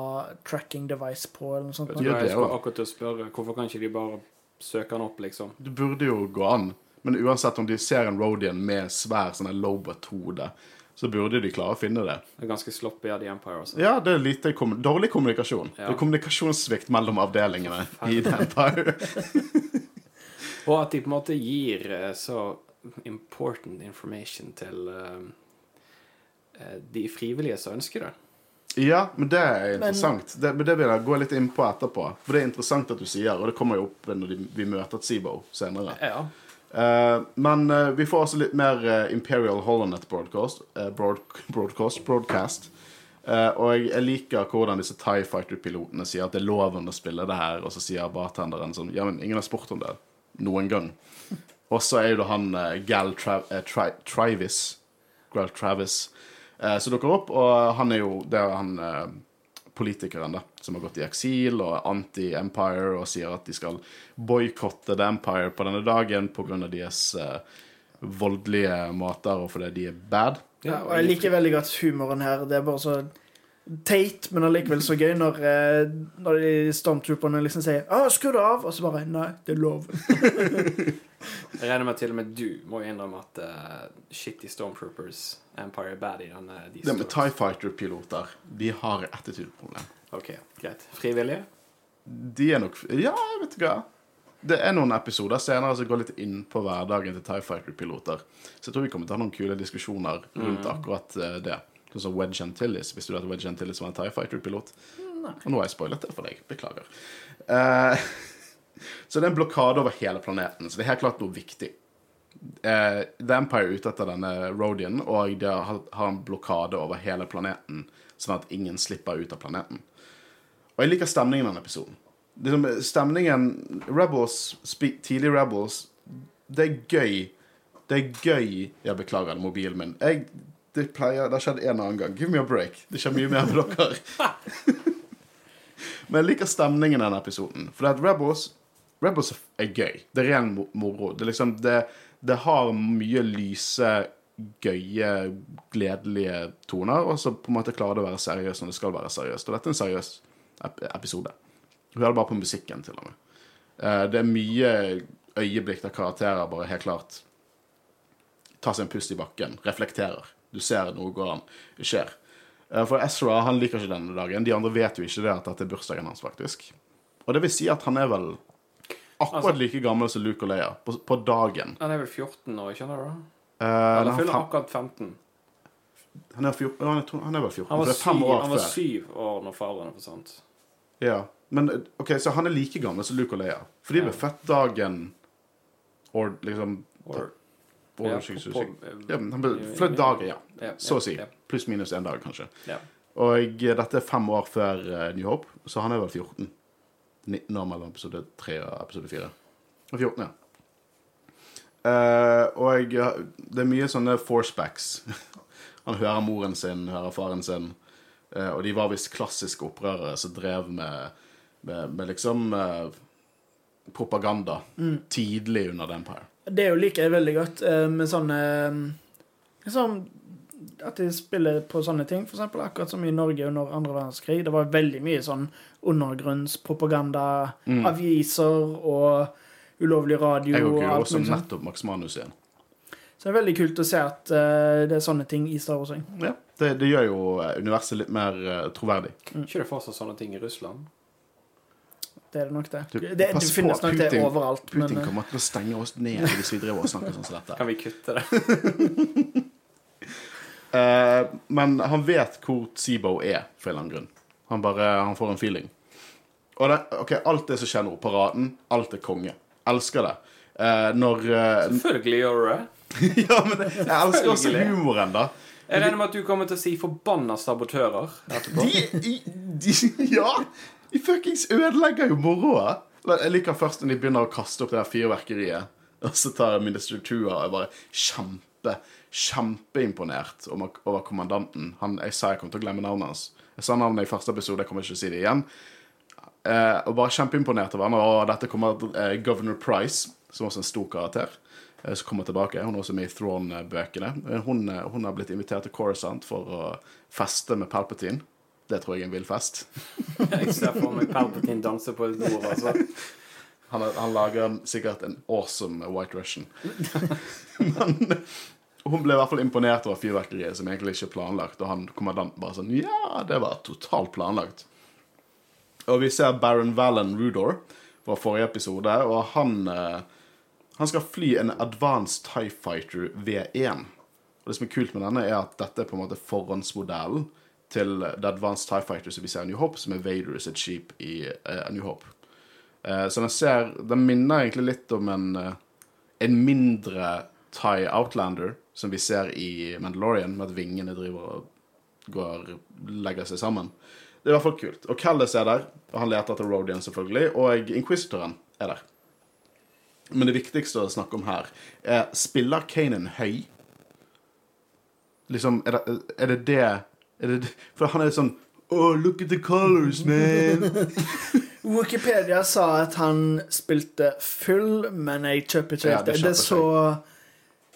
tracking 0.46 0.87
device 0.88 1.29
på, 1.35 1.50
eller 1.57 1.72
noe 1.72 1.76
sånt? 1.76 1.90
Det, 1.98 2.07
det 2.07 2.31
skulle 2.31 2.55
akkurat 2.55 2.79
til 2.79 2.87
å 2.87 2.92
spørre 2.92 3.26
hvorfor 3.35 3.59
kan 3.59 3.66
ikke 3.68 3.83
de 3.83 3.90
bare 3.92 4.20
søke 4.61 4.94
han 4.94 5.05
opp, 5.05 5.20
liksom? 5.20 5.55
Det 5.59 5.70
burde 5.70 6.09
jo 6.09 6.27
gå 6.27 6.44
an. 6.46 6.70
Men 7.03 7.16
uansett 7.16 7.59
om 7.59 7.66
de 7.66 7.79
ser 7.79 8.07
en 8.07 8.18
Rodian 8.20 8.61
med 8.64 8.92
svær 8.92 9.33
sånn 9.33 9.51
Lobot-hode, 9.57 10.51
så 10.94 11.09
burde 11.09 11.40
de 11.40 11.51
klare 11.53 11.73
å 11.73 11.81
finne 11.81 12.05
det. 12.05 12.18
Det 12.37 12.44
er 12.44 12.51
ganske 12.51 12.73
sloppy 12.77 13.09
av 13.09 13.23
The 13.23 13.31
Empire, 13.33 13.62
Også. 13.64 13.79
Ja, 13.81 13.94
det 14.05 14.18
er 14.18 14.20
lite 14.20 14.53
kom 14.53 14.75
dårlig 14.85 15.09
kommunikasjon. 15.14 15.73
Ja. 15.79 15.87
Det 15.87 15.94
er 15.94 16.01
kommunikasjonssvikt 16.03 16.90
mellom 16.92 17.23
avdelingene 17.23 17.87
i 18.12 18.20
The 18.27 18.35
Empire. 18.44 18.96
Og 20.68 20.75
at 20.77 20.92
de 20.92 21.01
på 21.01 21.09
en 21.09 21.14
måte 21.14 21.37
gir 21.38 21.87
eh, 21.88 22.11
så 22.12 22.51
important 23.09 23.81
information 23.83 24.53
til 24.57 24.90
eh, 24.92 26.77
de 26.92 27.07
frivillige 27.09 27.57
som 27.61 27.79
ønsker 27.79 28.05
det. 28.05 28.12
Ja, 28.79 29.09
men 29.17 29.29
det 29.29 29.39
er 29.39 29.73
interessant. 29.75 30.35
det, 30.39 30.53
men 30.55 30.67
det 30.67 30.77
vil 30.79 30.87
jeg 30.87 31.05
gå 31.07 31.17
litt 31.19 31.33
inn 31.35 31.49
på 31.55 31.65
etterpå. 31.67 32.05
For 32.23 32.37
det 32.37 32.43
er 32.43 32.51
interessant 32.51 32.93
at 32.95 33.01
du 33.03 33.09
sier, 33.09 33.33
og 33.35 33.51
det 33.51 33.57
kommer 33.59 33.81
jo 33.81 33.89
opp 33.89 34.13
når 34.13 34.37
vi 34.55 34.67
møter 34.69 35.03
Seabo 35.03 35.41
senere. 35.55 35.97
Ja. 36.05 36.23
Uh, 36.71 37.27
men 37.35 37.65
uh, 37.71 37.91
vi 37.99 38.07
får 38.07 38.29
også 38.29 38.39
litt 38.45 38.53
mer 38.55 38.79
uh, 38.87 39.11
Imperial 39.11 39.65
Holonet 39.67 40.07
broadcast. 40.09 40.63
broad, 40.97 41.19
broadcast, 41.49 42.05
broadcast. 42.07 42.71
Eh, 43.21 43.51
og 43.61 43.75
jeg, 43.75 43.91
jeg 43.91 44.03
liker 44.03 44.47
hvordan 44.49 44.81
disse 44.81 44.95
Tie 44.99 45.27
Fighter-pilotene 45.29 46.07
sier 46.09 46.25
at 46.25 46.33
det 46.33 46.41
er 46.41 46.47
loven 46.49 46.89
å 46.89 46.95
spille 46.95 47.27
det 47.29 47.37
her, 47.37 47.61
og 47.61 47.71
så 47.75 47.83
sier 47.85 48.09
bartenderen 48.11 48.73
sånn 48.75 48.95
Ja, 48.97 49.05
men 49.05 49.21
ingen 49.21 49.37
har 49.37 49.45
spurt 49.45 49.71
om 49.75 49.83
det 49.83 49.93
noen 50.41 50.71
gang. 50.73 50.89
Og 51.71 51.83
så 51.85 52.01
er 52.01 52.09
jo 52.11 52.23
det 52.23 52.31
han 52.31 52.49
Gal 52.89 53.13
Tra 53.21 53.37
Tri 53.69 53.91
Travis. 54.09 54.81
Gal 55.37 55.53
Travis. 55.55 55.99
Eh, 56.62 56.79
som 56.79 56.92
dukker 56.92 57.09
opp, 57.09 57.31
og 57.33 57.75
han 57.79 57.92
er 57.92 58.03
jo 58.03 58.20
Det 58.29 58.37
er 58.37 58.53
han 58.53 58.75
eh, 58.85 59.07
politikeren 59.81 60.35
da, 60.37 60.42
som 60.61 60.77
har 60.77 60.85
gått 60.85 60.99
i 61.01 61.07
eksil 61.07 61.62
og 61.64 61.87
anti-Empire 61.88 62.99
og 62.99 63.09
sier 63.09 63.33
at 63.33 63.49
de 63.49 63.55
skal 63.57 63.79
boikotte 64.16 64.92
The 64.92 65.07
Empire 65.09 65.55
på 65.57 65.64
denne 65.64 65.81
dagen 65.87 66.29
pga. 66.37 66.59
deres 66.68 67.14
eh, 67.16 67.38
voldelige 68.01 68.92
måter 68.92 69.40
og 69.40 69.51
fordi 69.55 69.70
de 69.79 69.88
er 69.88 69.96
bad. 69.96 70.42
Ja, 70.64 70.83
og 70.85 70.92
jeg 70.99 71.09
liker 71.09 71.33
veldig 71.33 71.55
godt 71.57 71.73
humoren 71.81 72.20
her. 72.20 72.44
Det 72.44 72.59
er 72.59 72.64
bare 72.66 72.83
så 72.83 72.99
teit, 73.87 74.29
men 74.33 74.44
allikevel 74.44 74.83
så 74.85 74.96
gøy 75.01 75.14
når, 75.16 75.40
når 76.20 76.40
de 76.42 76.53
stormtrooperne 76.77 77.40
liksom 77.44 77.64
sier 77.64 77.87
'Å, 77.88 78.09
skru 78.12 78.33
det 78.33 78.40
av!' 78.40 78.66
og 78.66 78.75
så 78.75 78.85
bare 78.85 79.05
'Nei, 79.07 79.31
det 79.46 79.57
er 79.57 79.62
lov'. 79.64 79.88
Jeg 81.21 81.69
regner 81.69 81.85
med 81.85 81.93
at 81.93 82.01
til 82.01 82.15
og 82.15 82.17
med 82.17 82.33
du 82.37 82.49
må 82.71 82.81
innrømme 82.87 83.21
at 83.21 83.41
uh, 83.45 84.03
shitty 84.09 84.49
Stormtroopers 84.49 85.41
Empire 85.61 85.97
bad 86.01 86.23
i 86.25 86.31
denne 86.33 86.59
de 86.73 86.85
Det 86.87 86.97
med 86.97 87.11
Tie 87.13 87.33
Fighter-piloter, 87.37 88.31
de 88.63 88.71
har 88.83 89.05
attitude-problem. 89.11 89.89
OK, 90.17 90.33
greit. 90.63 90.87
Frivillige? 90.97 91.45
De 92.05 92.53
er 92.55 92.63
nok 92.63 92.79
Ja, 92.97 93.15
vet 93.43 93.59
du 93.59 93.65
hva. 93.67 93.81
Det 94.41 94.57
er 94.65 94.73
noen 94.73 94.95
episoder 94.97 95.41
senere 95.43 95.77
som 95.77 95.89
går 95.89 96.01
litt 96.01 96.15
inn 96.23 96.41
på 96.49 96.63
hverdagen 96.65 97.19
til 97.19 97.25
Tie 97.27 97.45
Fighter-piloter. 97.45 98.23
Så 98.57 98.71
jeg 98.71 98.77
tror 98.77 98.87
vi 98.87 98.93
kommer 98.95 99.09
til 99.09 99.15
å 99.15 99.19
ha 99.19 99.25
noen 99.27 99.35
kule 99.35 99.57
diskusjoner 99.61 100.25
rundt 100.41 100.69
akkurat 100.71 101.17
eh, 101.21 101.37
det. 101.45 101.59
Sånn 101.93 102.07
som 102.07 102.17
Wedge 102.17 102.41
Antilles. 102.47 102.95
Visste 102.97 103.13
du 103.13 103.19
at 103.19 103.29
Wedge 103.29 103.51
Antilles 103.51 103.83
var 103.83 103.91
en 103.91 103.99
Tie 103.99 104.15
Fighter-pilot? 104.15 104.73
Og 105.21 105.49
nå 105.51 105.59
har 105.59 105.67
jeg 105.67 105.75
spoilet 105.75 106.07
det 106.07 106.15
for 106.17 106.25
deg. 106.25 106.41
Beklager. 106.49 106.89
Eh, 107.45 108.09
så 109.09 109.21
det 109.21 109.29
er 109.29 109.33
en 109.33 109.38
blokade 109.38 109.83
over 109.83 109.95
hele 110.01 110.23
planeten. 110.25 110.71
Så 110.71 110.79
det 110.79 110.87
er 110.87 110.93
helt 110.95 111.05
klart 111.05 111.23
noe 111.23 111.35
viktig. 111.35 111.71
Eh, 112.62 113.01
The 113.19 113.37
Empire 113.37 113.69
er 113.69 113.77
ute 113.77 113.90
etter 113.93 114.09
denne 114.09 114.33
Rodian, 114.55 115.01
og 115.05 115.37
de 115.40 115.51
har, 115.51 115.81
har 115.93 116.12
en 116.12 116.23
blokade 116.25 116.79
over 116.79 117.01
hele 117.03 117.27
planeten, 117.31 117.87
sånn 118.16 118.38
at 118.38 118.53
ingen 118.55 118.79
slipper 118.81 119.21
ut 119.21 119.35
av 119.35 119.43
planeten. 119.43 119.83
Og 120.77 120.85
jeg 120.85 120.95
liker 120.95 121.11
stemningen 121.11 121.45
i 121.45 121.51
denne 121.51 121.61
episoden. 121.61 121.99
Liksom, 122.40 122.69
stemningen 122.87 123.83
Rebels, 123.88 124.57
tidlig 124.81 125.35
Rebels, 125.35 125.83
det 126.51 126.64
er 126.64 126.79
gøy. 126.88 127.19
Det 127.90 127.99
er 127.99 128.23
gøy 128.23 128.71
Jeg 128.85 128.97
beklager, 128.97 129.35
er 129.35 129.43
mobilen 129.43 129.79
min. 129.79 129.97
Jeg, 130.01 130.25
det, 130.75 130.93
pleier, 130.95 131.29
det 131.29 131.37
har 131.37 131.45
skjedd 131.45 131.61
en 131.64 131.83
annen 131.83 131.99
gang. 131.99 132.14
Give 132.16 132.31
me 132.31 132.40
a 132.40 132.47
break. 132.47 132.87
Det 132.88 133.03
skjer 133.03 133.14
mye 133.16 133.31
mer 133.31 133.51
med 133.51 133.75
dere. 133.77 134.31
Men 136.09 136.23
jeg 136.23 136.29
liker 136.31 136.51
stemningen 136.51 137.01
i 137.01 137.05
denne 137.05 137.21
episoden. 137.21 137.69
For 137.75 137.87
det 137.87 137.99
at 137.99 138.03
Rebels 138.05 138.49
Rebels 139.01 139.33
er 139.61 139.71
gøy. 139.73 140.01
Det 140.13 140.25
er 140.25 140.33
ren 140.35 140.55
moro. 140.77 141.13
Det, 141.17 141.29
liksom, 141.29 141.57
det, 141.65 141.85
det 142.21 142.41
har 142.45 142.73
mye 142.77 143.23
lyse, 143.25 143.93
gøye, 144.65 145.13
gledelige 145.73 146.43
toner, 146.69 147.05
og 147.05 147.21
så 147.21 147.33
på 147.37 147.53
en 147.53 147.59
måte 147.59 147.75
klarer 147.77 147.99
det 147.99 148.05
å 148.05 148.09
være 148.11 148.21
seriøst 148.25 148.65
når 148.65 148.73
det 148.73 148.77
skal 148.77 148.95
være 148.97 149.13
seriøst. 149.13 149.49
Og 149.49 149.57
dette 149.57 149.71
er 149.71 149.75
en 149.75 149.81
seriøs 149.81 150.13
episode. 150.61 150.93
episode. 150.95 151.35
hører 151.97 152.17
bare 152.17 152.29
på 152.29 152.39
musikken, 152.41 152.85
til 152.85 153.01
og 153.01 153.09
med. 153.09 153.19
Eh, 153.81 154.05
det 154.13 154.21
er 154.21 154.29
mye 154.29 154.71
øyeblikk 155.41 155.83
der 155.83 155.95
karakterer 155.95 156.49
bare 156.51 156.69
helt 156.69 156.85
klart 156.85 157.23
tar 158.61 158.77
seg 158.77 158.87
en 158.87 158.93
pust 158.93 159.13
i 159.13 159.17
bakken, 159.17 159.57
reflekterer. 159.65 160.27
Du 160.53 160.61
ser 160.61 160.93
noe 160.97 161.15
går 161.17 161.33
an, 161.37 161.43
skjer. 161.81 162.13
Eh, 162.71 162.85
For 162.85 163.01
Ezra 163.01 163.41
han 163.47 163.61
liker 163.61 163.81
ikke 163.81 163.93
denne 163.95 164.17
dagen. 164.17 164.45
De 164.45 164.55
andre 164.55 164.73
vet 164.75 165.01
jo 165.01 165.07
ikke 165.07 165.25
det 165.25 165.33
at 165.33 165.49
dette 165.49 165.65
er 165.65 165.73
bursdagen 165.73 166.09
hans, 166.09 166.23
faktisk. 166.25 166.71
Og 167.27 167.35
det 167.35 167.45
vil 167.45 167.53
si 167.55 167.69
at 167.73 167.85
han 167.89 168.01
er 168.01 168.11
vel 168.11 168.33
akkurat 169.21 169.59
like 169.61 169.81
gammel 169.85 170.09
som 170.13 170.23
Luke 170.25 170.43
og 170.47 170.49
Leia 170.53 170.71
på, 170.85 170.95
på 171.07 171.17
dagen. 171.27 171.77
Han 171.81 171.91
er 171.95 171.99
vel 172.03 172.07
14 172.11 172.55
nå, 172.57 172.69
ikke 172.73 172.87
sant? 172.87 173.27
Eh, 173.61 173.67
Eller 173.67 174.11
han, 174.11 174.19
fyller 174.19 174.33
han 174.33 174.47
akkurat 174.47 174.71
15. 174.71 175.11
han, 176.37 176.45
er 176.49 176.53
14, 176.53 176.87
han, 176.87 176.99
er, 177.03 177.25
han 177.25 177.35
er 177.37 177.41
vel 177.45 177.51
14, 177.51 177.67
Han 177.71 177.79
var, 177.83 177.93
syv, 177.93 178.23
år 178.25 178.41
han 178.45 178.51
var 178.55 178.65
syv 178.65 179.11
år 179.27 179.43
når 179.47 179.57
foreldrene 179.59 179.93
forsvant. 179.99 180.33
Ja. 181.05 181.19
Men 181.51 181.71
ok, 181.99 182.15
så 182.23 182.31
han 182.37 182.47
er 182.47 182.55
like 182.55 182.79
gammel 182.83 183.05
som 183.05 183.17
Luke 183.19 183.35
og 183.37 183.43
Leia. 183.43 183.59
For 183.83 183.95
de 183.99 184.05
ble 184.07 184.13
Ja. 184.15 184.19
født 184.29 184.47
dagen 184.49 185.01
Or 186.13 186.33
liksom 186.43 186.85
Or, 187.07 187.31
or 187.99 188.09
Ja, 188.11 188.19
på- 188.19 189.09
ja, 189.09 189.17
Han 189.19 189.41
ble 189.43 189.53
født 189.79 189.97
dagen, 189.99 190.29
ja. 190.61 190.73
Så 190.79 190.97
å 190.97 191.03
si. 191.03 191.17
Ja, 191.19 191.27
Pluss 191.49 191.67
minus 191.69 191.93
én 191.93 192.03
dag, 192.07 192.21
kanskje. 192.23 192.47
ja. 192.67 192.79
Og 193.21 193.37
eh, 193.63 193.75
dette 193.75 193.97
er 193.99 194.01
fem 194.07 194.29
år 194.31 194.47
før 194.49 194.79
eh, 194.87 195.13
New 195.17 195.27
Hope, 195.29 195.47
så 195.67 195.81
han 195.83 195.93
er 195.93 195.99
vel 195.99 196.09
14. 196.09 196.47
19 197.25 197.57
år 197.57 197.67
mellom 197.69 197.91
episode 197.91 198.23
3 198.41 198.61
og 198.65 198.77
episode 198.85 199.11
4. 199.11 199.31
Og 199.91 199.99
14, 199.99 200.25
ja. 200.25 200.31
Uh, 201.81 202.47
og 202.61 202.93
jeg, 202.93 203.27
det 203.49 203.63
er 203.63 203.69
mye 203.69 203.89
sånne 203.89 204.17
forcebacks. 204.21 205.01
Han 205.87 205.97
hører 206.01 206.25
moren 206.25 206.57
sin, 206.59 206.89
hører 206.93 207.15
faren 207.15 207.45
sin. 207.45 207.71
Uh, 208.37 208.53
og 208.53 208.65
de 208.67 208.75
var 208.77 208.91
visst 208.93 209.13
klassiske 209.15 209.65
opprørere 209.67 210.17
som 210.21 210.35
drev 210.37 210.69
med, 210.69 211.17
med, 211.67 211.95
med 211.97 212.13
liksom 212.13 212.53
uh, 212.53 212.91
propaganda 213.97 214.61
tidlig 215.09 215.71
under 215.71 215.89
The 215.89 216.01
Empire. 216.03 216.27
Det 216.51 216.67
er 216.67 216.75
jo 216.75 216.81
liker 216.81 217.07
jeg 217.07 217.13
veldig 217.13 217.33
godt 217.37 217.61
med 217.93 218.09
sånne 218.09 218.37
Sånn 219.71 219.99
at 220.85 220.99
de 221.01 221.09
spiller 221.14 221.61
på 221.68 221.81
sånne 221.85 222.05
ting, 222.09 222.27
eksempel 222.29 222.62
akkurat 222.64 222.92
som 222.92 223.05
i 223.05 223.12
Norge 223.14 223.46
under 223.49 223.73
andre 223.77 223.94
verdenskrig. 223.96 224.42
Det 224.44 224.53
var 224.55 224.68
veldig 224.73 225.01
mye 225.05 225.23
sånn 225.25 225.46
undergrunnspropaganda, 225.90 227.25
aviser 227.88 228.77
og 228.81 229.81
ulovlig 229.81 230.20
radio 230.20 230.59
Jeg 230.59 230.68
og 230.68 230.85
alt 230.85 231.09
også 231.09 231.23
nettopp 231.25 231.64
Max 231.64 231.85
Manus 231.88 232.18
igjen. 232.18 232.33
Så 233.20 233.29
det 233.29 233.33
er 233.35 233.37
veldig 233.37 233.57
kult 233.57 233.81
å 233.83 233.85
se 233.85 233.99
at 234.01 234.31
uh, 234.33 234.87
det 234.88 234.96
er 234.96 235.03
sånne 235.05 235.27
ting 235.29 235.44
i 235.53 235.59
Star 235.61 235.81
Wars. 235.81 235.92
Ja, 236.23 236.33
det, 236.61 236.70
det 236.81 236.88
gjør 236.88 237.05
jo 237.05 237.18
eh, 237.44 237.59
universet 237.61 237.99
litt 238.01 238.12
mer 238.16 238.37
uh, 238.40 238.62
troverdig. 238.77 239.12
Ikke 239.35 239.61
det 239.61 239.66
fortsatt 239.68 239.96
sånne 239.96 240.16
ting 240.16 240.33
i 240.37 240.40
Russland? 240.40 240.87
Det 242.33 242.40
er 242.40 242.49
det 242.49 242.55
nok 242.55 242.70
det. 242.73 242.83
Du, 242.92 242.99
det, 243.03 243.14
det 243.18 243.44
finnes 243.53 243.83
nok 243.83 243.96
det 243.99 244.09
overalt. 244.23 244.64
Putin 244.70 244.96
men, 244.96 245.05
kommer 245.05 245.29
til 245.29 245.40
å 245.40 245.42
stenge 245.42 245.77
oss 245.77 245.96
ned 245.99 246.25
hvis 246.31 246.55
vi 246.55 246.62
driver 246.62 246.87
og 246.87 246.92
snakker 246.92 247.16
sånn 247.16 247.27
som 247.27 247.40
dette. 247.40 247.61
Kan 247.61 247.68
vi 247.68 247.77
kutte 247.81 248.16
det? 248.20 249.44
Eh, 250.71 251.27
men 251.49 251.81
han 251.81 252.07
vet 252.07 252.39
hvor 252.45 252.69
Seabo 252.79 253.19
er, 253.23 253.47
for 253.59 253.71
en 253.71 253.75
eller 253.75 253.81
annen 253.81 253.93
grunn. 253.95 254.09
Han 254.51 254.65
bare, 254.65 254.89
han 255.03 255.17
får 255.19 255.35
en 255.35 255.41
feeling. 255.41 255.69
Og 256.61 256.69
det, 256.69 256.81
ok, 257.01 257.13
alt 257.25 257.47
det 257.49 257.61
som 257.61 257.71
skjer 257.71 257.87
nå, 257.87 257.95
paraden, 258.03 258.51
alt 258.75 258.95
er 258.95 259.01
konge. 259.03 259.33
Elsker 259.71 260.05
det. 260.05 260.17
Uh, 260.61 260.91
når 260.99 261.23
uh, 261.31 261.69
Selvfølgelig 261.71 262.19
gjør 262.21 262.41
du 262.41 262.49
det. 262.51 262.61
Ja, 263.31 263.39
men 263.47 263.63
jeg 263.65 263.87
elsker 263.87 264.33
også 264.35 264.53
humoren, 264.59 265.15
da. 265.15 265.29
Jeg 265.71 265.85
regner 265.85 265.97
med 266.01 266.09
at 266.11 266.17
du 266.19 266.25
kommer 266.27 266.49
til 266.51 266.59
å 266.59 266.61
si 266.61 266.73
'forbanna 266.77 267.37
sabotører' 267.39 268.17
etterpå. 268.27 268.67
De, 268.67 269.15
de, 269.63 269.75
Ja! 270.19 270.33
De 270.91 270.99
fuckings 270.99 271.47
ødelegger 271.55 272.11
jo 272.11 272.19
moroa. 272.19 272.81
Jeg 273.07 273.31
liker 273.31 273.55
først 273.57 273.85
når 273.85 273.95
de 273.95 273.99
begynner 274.03 274.27
å 274.27 274.33
kaste 274.33 274.67
opp 274.67 274.75
det 274.75 274.81
her 274.83 274.91
fyrverkeriet. 274.91 275.71
Og 276.05 276.17
så 276.19 276.33
tar 276.35 276.59
Minister 276.65 276.99
Tua 277.05 277.37
og 277.37 277.45
jeg 277.45 277.53
bare 277.55 277.71
kjempe, 277.93 278.75
kjempeimponert 279.11 280.46
over, 280.55 281.03
kommandanten. 281.07 281.75
Han, 281.81 281.99
jeg 282.05 282.14
sa 282.14 282.33
jeg 282.35 282.40
kom 282.42 282.51
til 282.53 282.61
å 282.61 282.64
glemme 282.64 282.85
navnet 282.85 283.11
hans. 283.11 283.27
Jeg 283.59 283.66
sa 283.66 283.77
navnet 283.77 284.07
i 284.07 284.11
første 284.11 284.33
episode, 284.33 284.62
jeg 284.62 284.68
kommer 284.70 284.85
ikke 284.85 284.94
til 284.94 284.99
å 284.99 285.03
si 285.03 285.11
det 285.12 285.20
igjen. 285.25 285.44
Eh, 286.46 286.79
og 286.88 286.94
bare 286.96 287.12
kjempeimponert 287.12 287.75
over 287.77 287.88
han. 287.88 287.99
Og 288.01 288.23
dette 288.31 288.49
kommer 288.51 288.79
eh, 288.96 289.16
Governor 289.27 289.59
Price, 289.61 290.12
som 290.33 290.46
også 290.49 290.61
er 290.62 290.64
en 290.64 290.70
stor 290.70 290.88
karakter. 290.94 291.37
eh, 291.83 291.94
som 291.94 292.07
kommer 292.09 292.25
tilbake. 292.29 292.62
Hun 292.62 292.75
er 292.75 292.81
også 292.85 292.94
med 292.96 293.09
i 293.11 293.12
Thrawn-bøkene. 293.12 294.12
Eh, 294.31 294.42
Hun, 294.46 294.68
eh, 294.68 294.83
hun 294.94 295.05
har 295.05 295.12
blitt 295.16 295.31
invitert 295.35 295.62
til 295.66 295.73
Coruscant 295.73 296.25
for 296.25 296.46
å 296.49 296.61
feste 297.11 297.57
med 297.57 297.68
Palpatine. 297.73 298.23
Det 298.70 298.79
tror 298.85 298.94
jeg 298.96 299.03
er 299.03 299.09
en 299.11 299.16
vill 299.16 299.25
fest. 299.27 299.64
Jeg 300.31 300.55
ser 300.55 300.77
for 300.79 300.92
meg 300.94 301.11
Palpatine 301.11 301.61
danse 301.64 301.90
på 301.99 302.07
et 302.07 302.20
bord. 302.20 302.44
Altså. 302.53 302.77
Han, 303.73 303.83
han 303.96 304.12
lager 304.14 304.57
sikkert 304.66 305.03
en 305.07 305.16
awesome 305.31 305.87
White 305.90 306.14
Russian. 306.18 306.46
Men 307.59 308.23
hun 308.85 309.03
ble 309.05 309.14
i 309.14 309.19
hvert 309.21 309.29
fall 309.29 309.43
imponert 309.43 309.87
over 309.88 309.99
fyrverkeriet, 310.01 310.57
som 310.57 310.69
egentlig 310.69 310.95
ikke 310.97 311.11
er 311.11 311.14
planlagt. 311.14 311.61
Og 311.61 311.69
han 311.69 311.87
kommandanten 311.97 312.40
bare 312.40 312.57
sånn 312.57 312.73
Ja, 312.73 313.25
det 313.29 313.40
var 313.43 313.61
totalt 313.66 314.14
planlagt. 314.16 314.64
Og 315.90 316.01
vi 316.05 316.11
ser 316.12 316.38
Baron 316.40 316.73
Valen 316.79 317.16
Rudor 317.19 317.59
fra 318.07 318.16
forrige 318.16 318.49
episode, 318.51 318.95
og 319.05 319.35
han 319.35 319.69
eh, 319.69 320.01
Han 320.81 320.88
skal 320.88 321.03
fly 321.05 321.35
en 321.37 321.51
Advanced 321.61 322.25
Tie 322.25 322.49
Fighter 322.49 323.11
V1. 323.12 323.83
Og 324.40 324.49
det 324.49 324.55
som 324.57 324.64
er 324.64 324.71
kult 324.73 324.95
med 324.95 325.03
denne, 325.05 325.27
er 325.29 325.37
at 325.37 325.59
dette 325.61 325.83
er 325.83 325.88
på 325.90 325.93
en 325.99 326.01
måte 326.07 326.16
forhåndsmodellen 326.16 327.27
til 327.69 328.01
The 328.01 328.31
Advanced 328.31 328.71
Tie 328.71 328.87
Fighter 328.88 329.12
som 329.12 329.27
vi 329.27 329.29
ser 329.29 329.45
i 329.45 329.51
New 329.51 329.61
Hope, 329.61 329.77
som 329.77 329.93
er 329.93 330.01
Vader 330.01 330.40
sitt 330.40 330.57
skip 330.57 330.95
i 330.97 331.27
uh, 331.29 331.66
New 331.69 331.85
Hope. 331.85 332.09
Uh, 332.81 333.09
så 333.12 333.21
den 333.21 333.29
ser 333.29 333.75
Den 333.77 334.07
minner 334.09 334.47
egentlig 334.47 334.64
litt 334.71 334.97
om 334.97 335.12
en, 335.12 335.29
uh, 335.37 335.53
en 336.19 336.40
mindre 336.49 337.11
Tie 337.53 337.85
Outlander 337.93 338.57
som 338.75 338.93
vi 338.93 338.99
ser 338.99 339.33
i 339.39 339.77
Mandalorian, 339.81 340.37
med 340.37 340.51
at 340.51 340.57
vingene 340.57 340.95
driver 340.97 341.35
og 341.35 342.13
går, 342.15 342.47
legger 343.05 343.29
seg 343.29 343.41
sammen. 343.43 343.71
Det 344.21 344.29
er 344.29 344.35
i 344.35 344.37
hvert 344.37 344.47
fall 344.47 344.59
kult. 344.61 344.87
Og 344.93 344.99
Callis 345.01 345.35
er 345.39 345.47
der, 345.49 345.67
og 345.93 346.03
han 346.03 346.11
leter 346.13 346.35
etter 346.35 346.49
Rodian, 346.49 346.83
selvfølgelig. 346.85 347.31
Og 347.41 347.71
Inquisitoren 347.77 348.37
er 348.61 348.75
der. 348.75 348.83
Men 350.11 350.29
det 350.29 350.37
viktigste 350.37 350.83
å 350.83 350.91
snakke 350.91 351.17
om 351.17 351.27
her 351.29 351.49
er 351.87 352.09
Spiller 352.19 352.67
Kanan 352.69 353.09
høy? 353.19 353.45
Liksom, 355.31 355.61
er 355.67 355.77
det 355.77 355.99
er 356.19 356.33
det, 356.33 356.39
det, 356.49 356.61
er 357.23 357.35
det? 357.37 357.53
For 357.79 357.93
han 357.93 358.05
er 358.05 358.15
sånn 358.15 358.35
Oh, 358.71 358.95
look 358.95 359.23
at 359.23 359.29
the 359.29 359.39
colors, 359.39 360.05
man! 360.05 360.63
Wikipedia 361.63 362.45
sa 362.47 362.85
at 362.85 362.95
han 363.03 363.41
spilte 363.51 364.13
full, 364.23 364.87
men 364.95 365.27
jeg 365.27 365.49
kjøper 365.51 365.77
ikke 365.81 365.91
Ja, 365.91 366.03
det 366.07 366.21
Det 366.23 366.37
så 366.39 366.61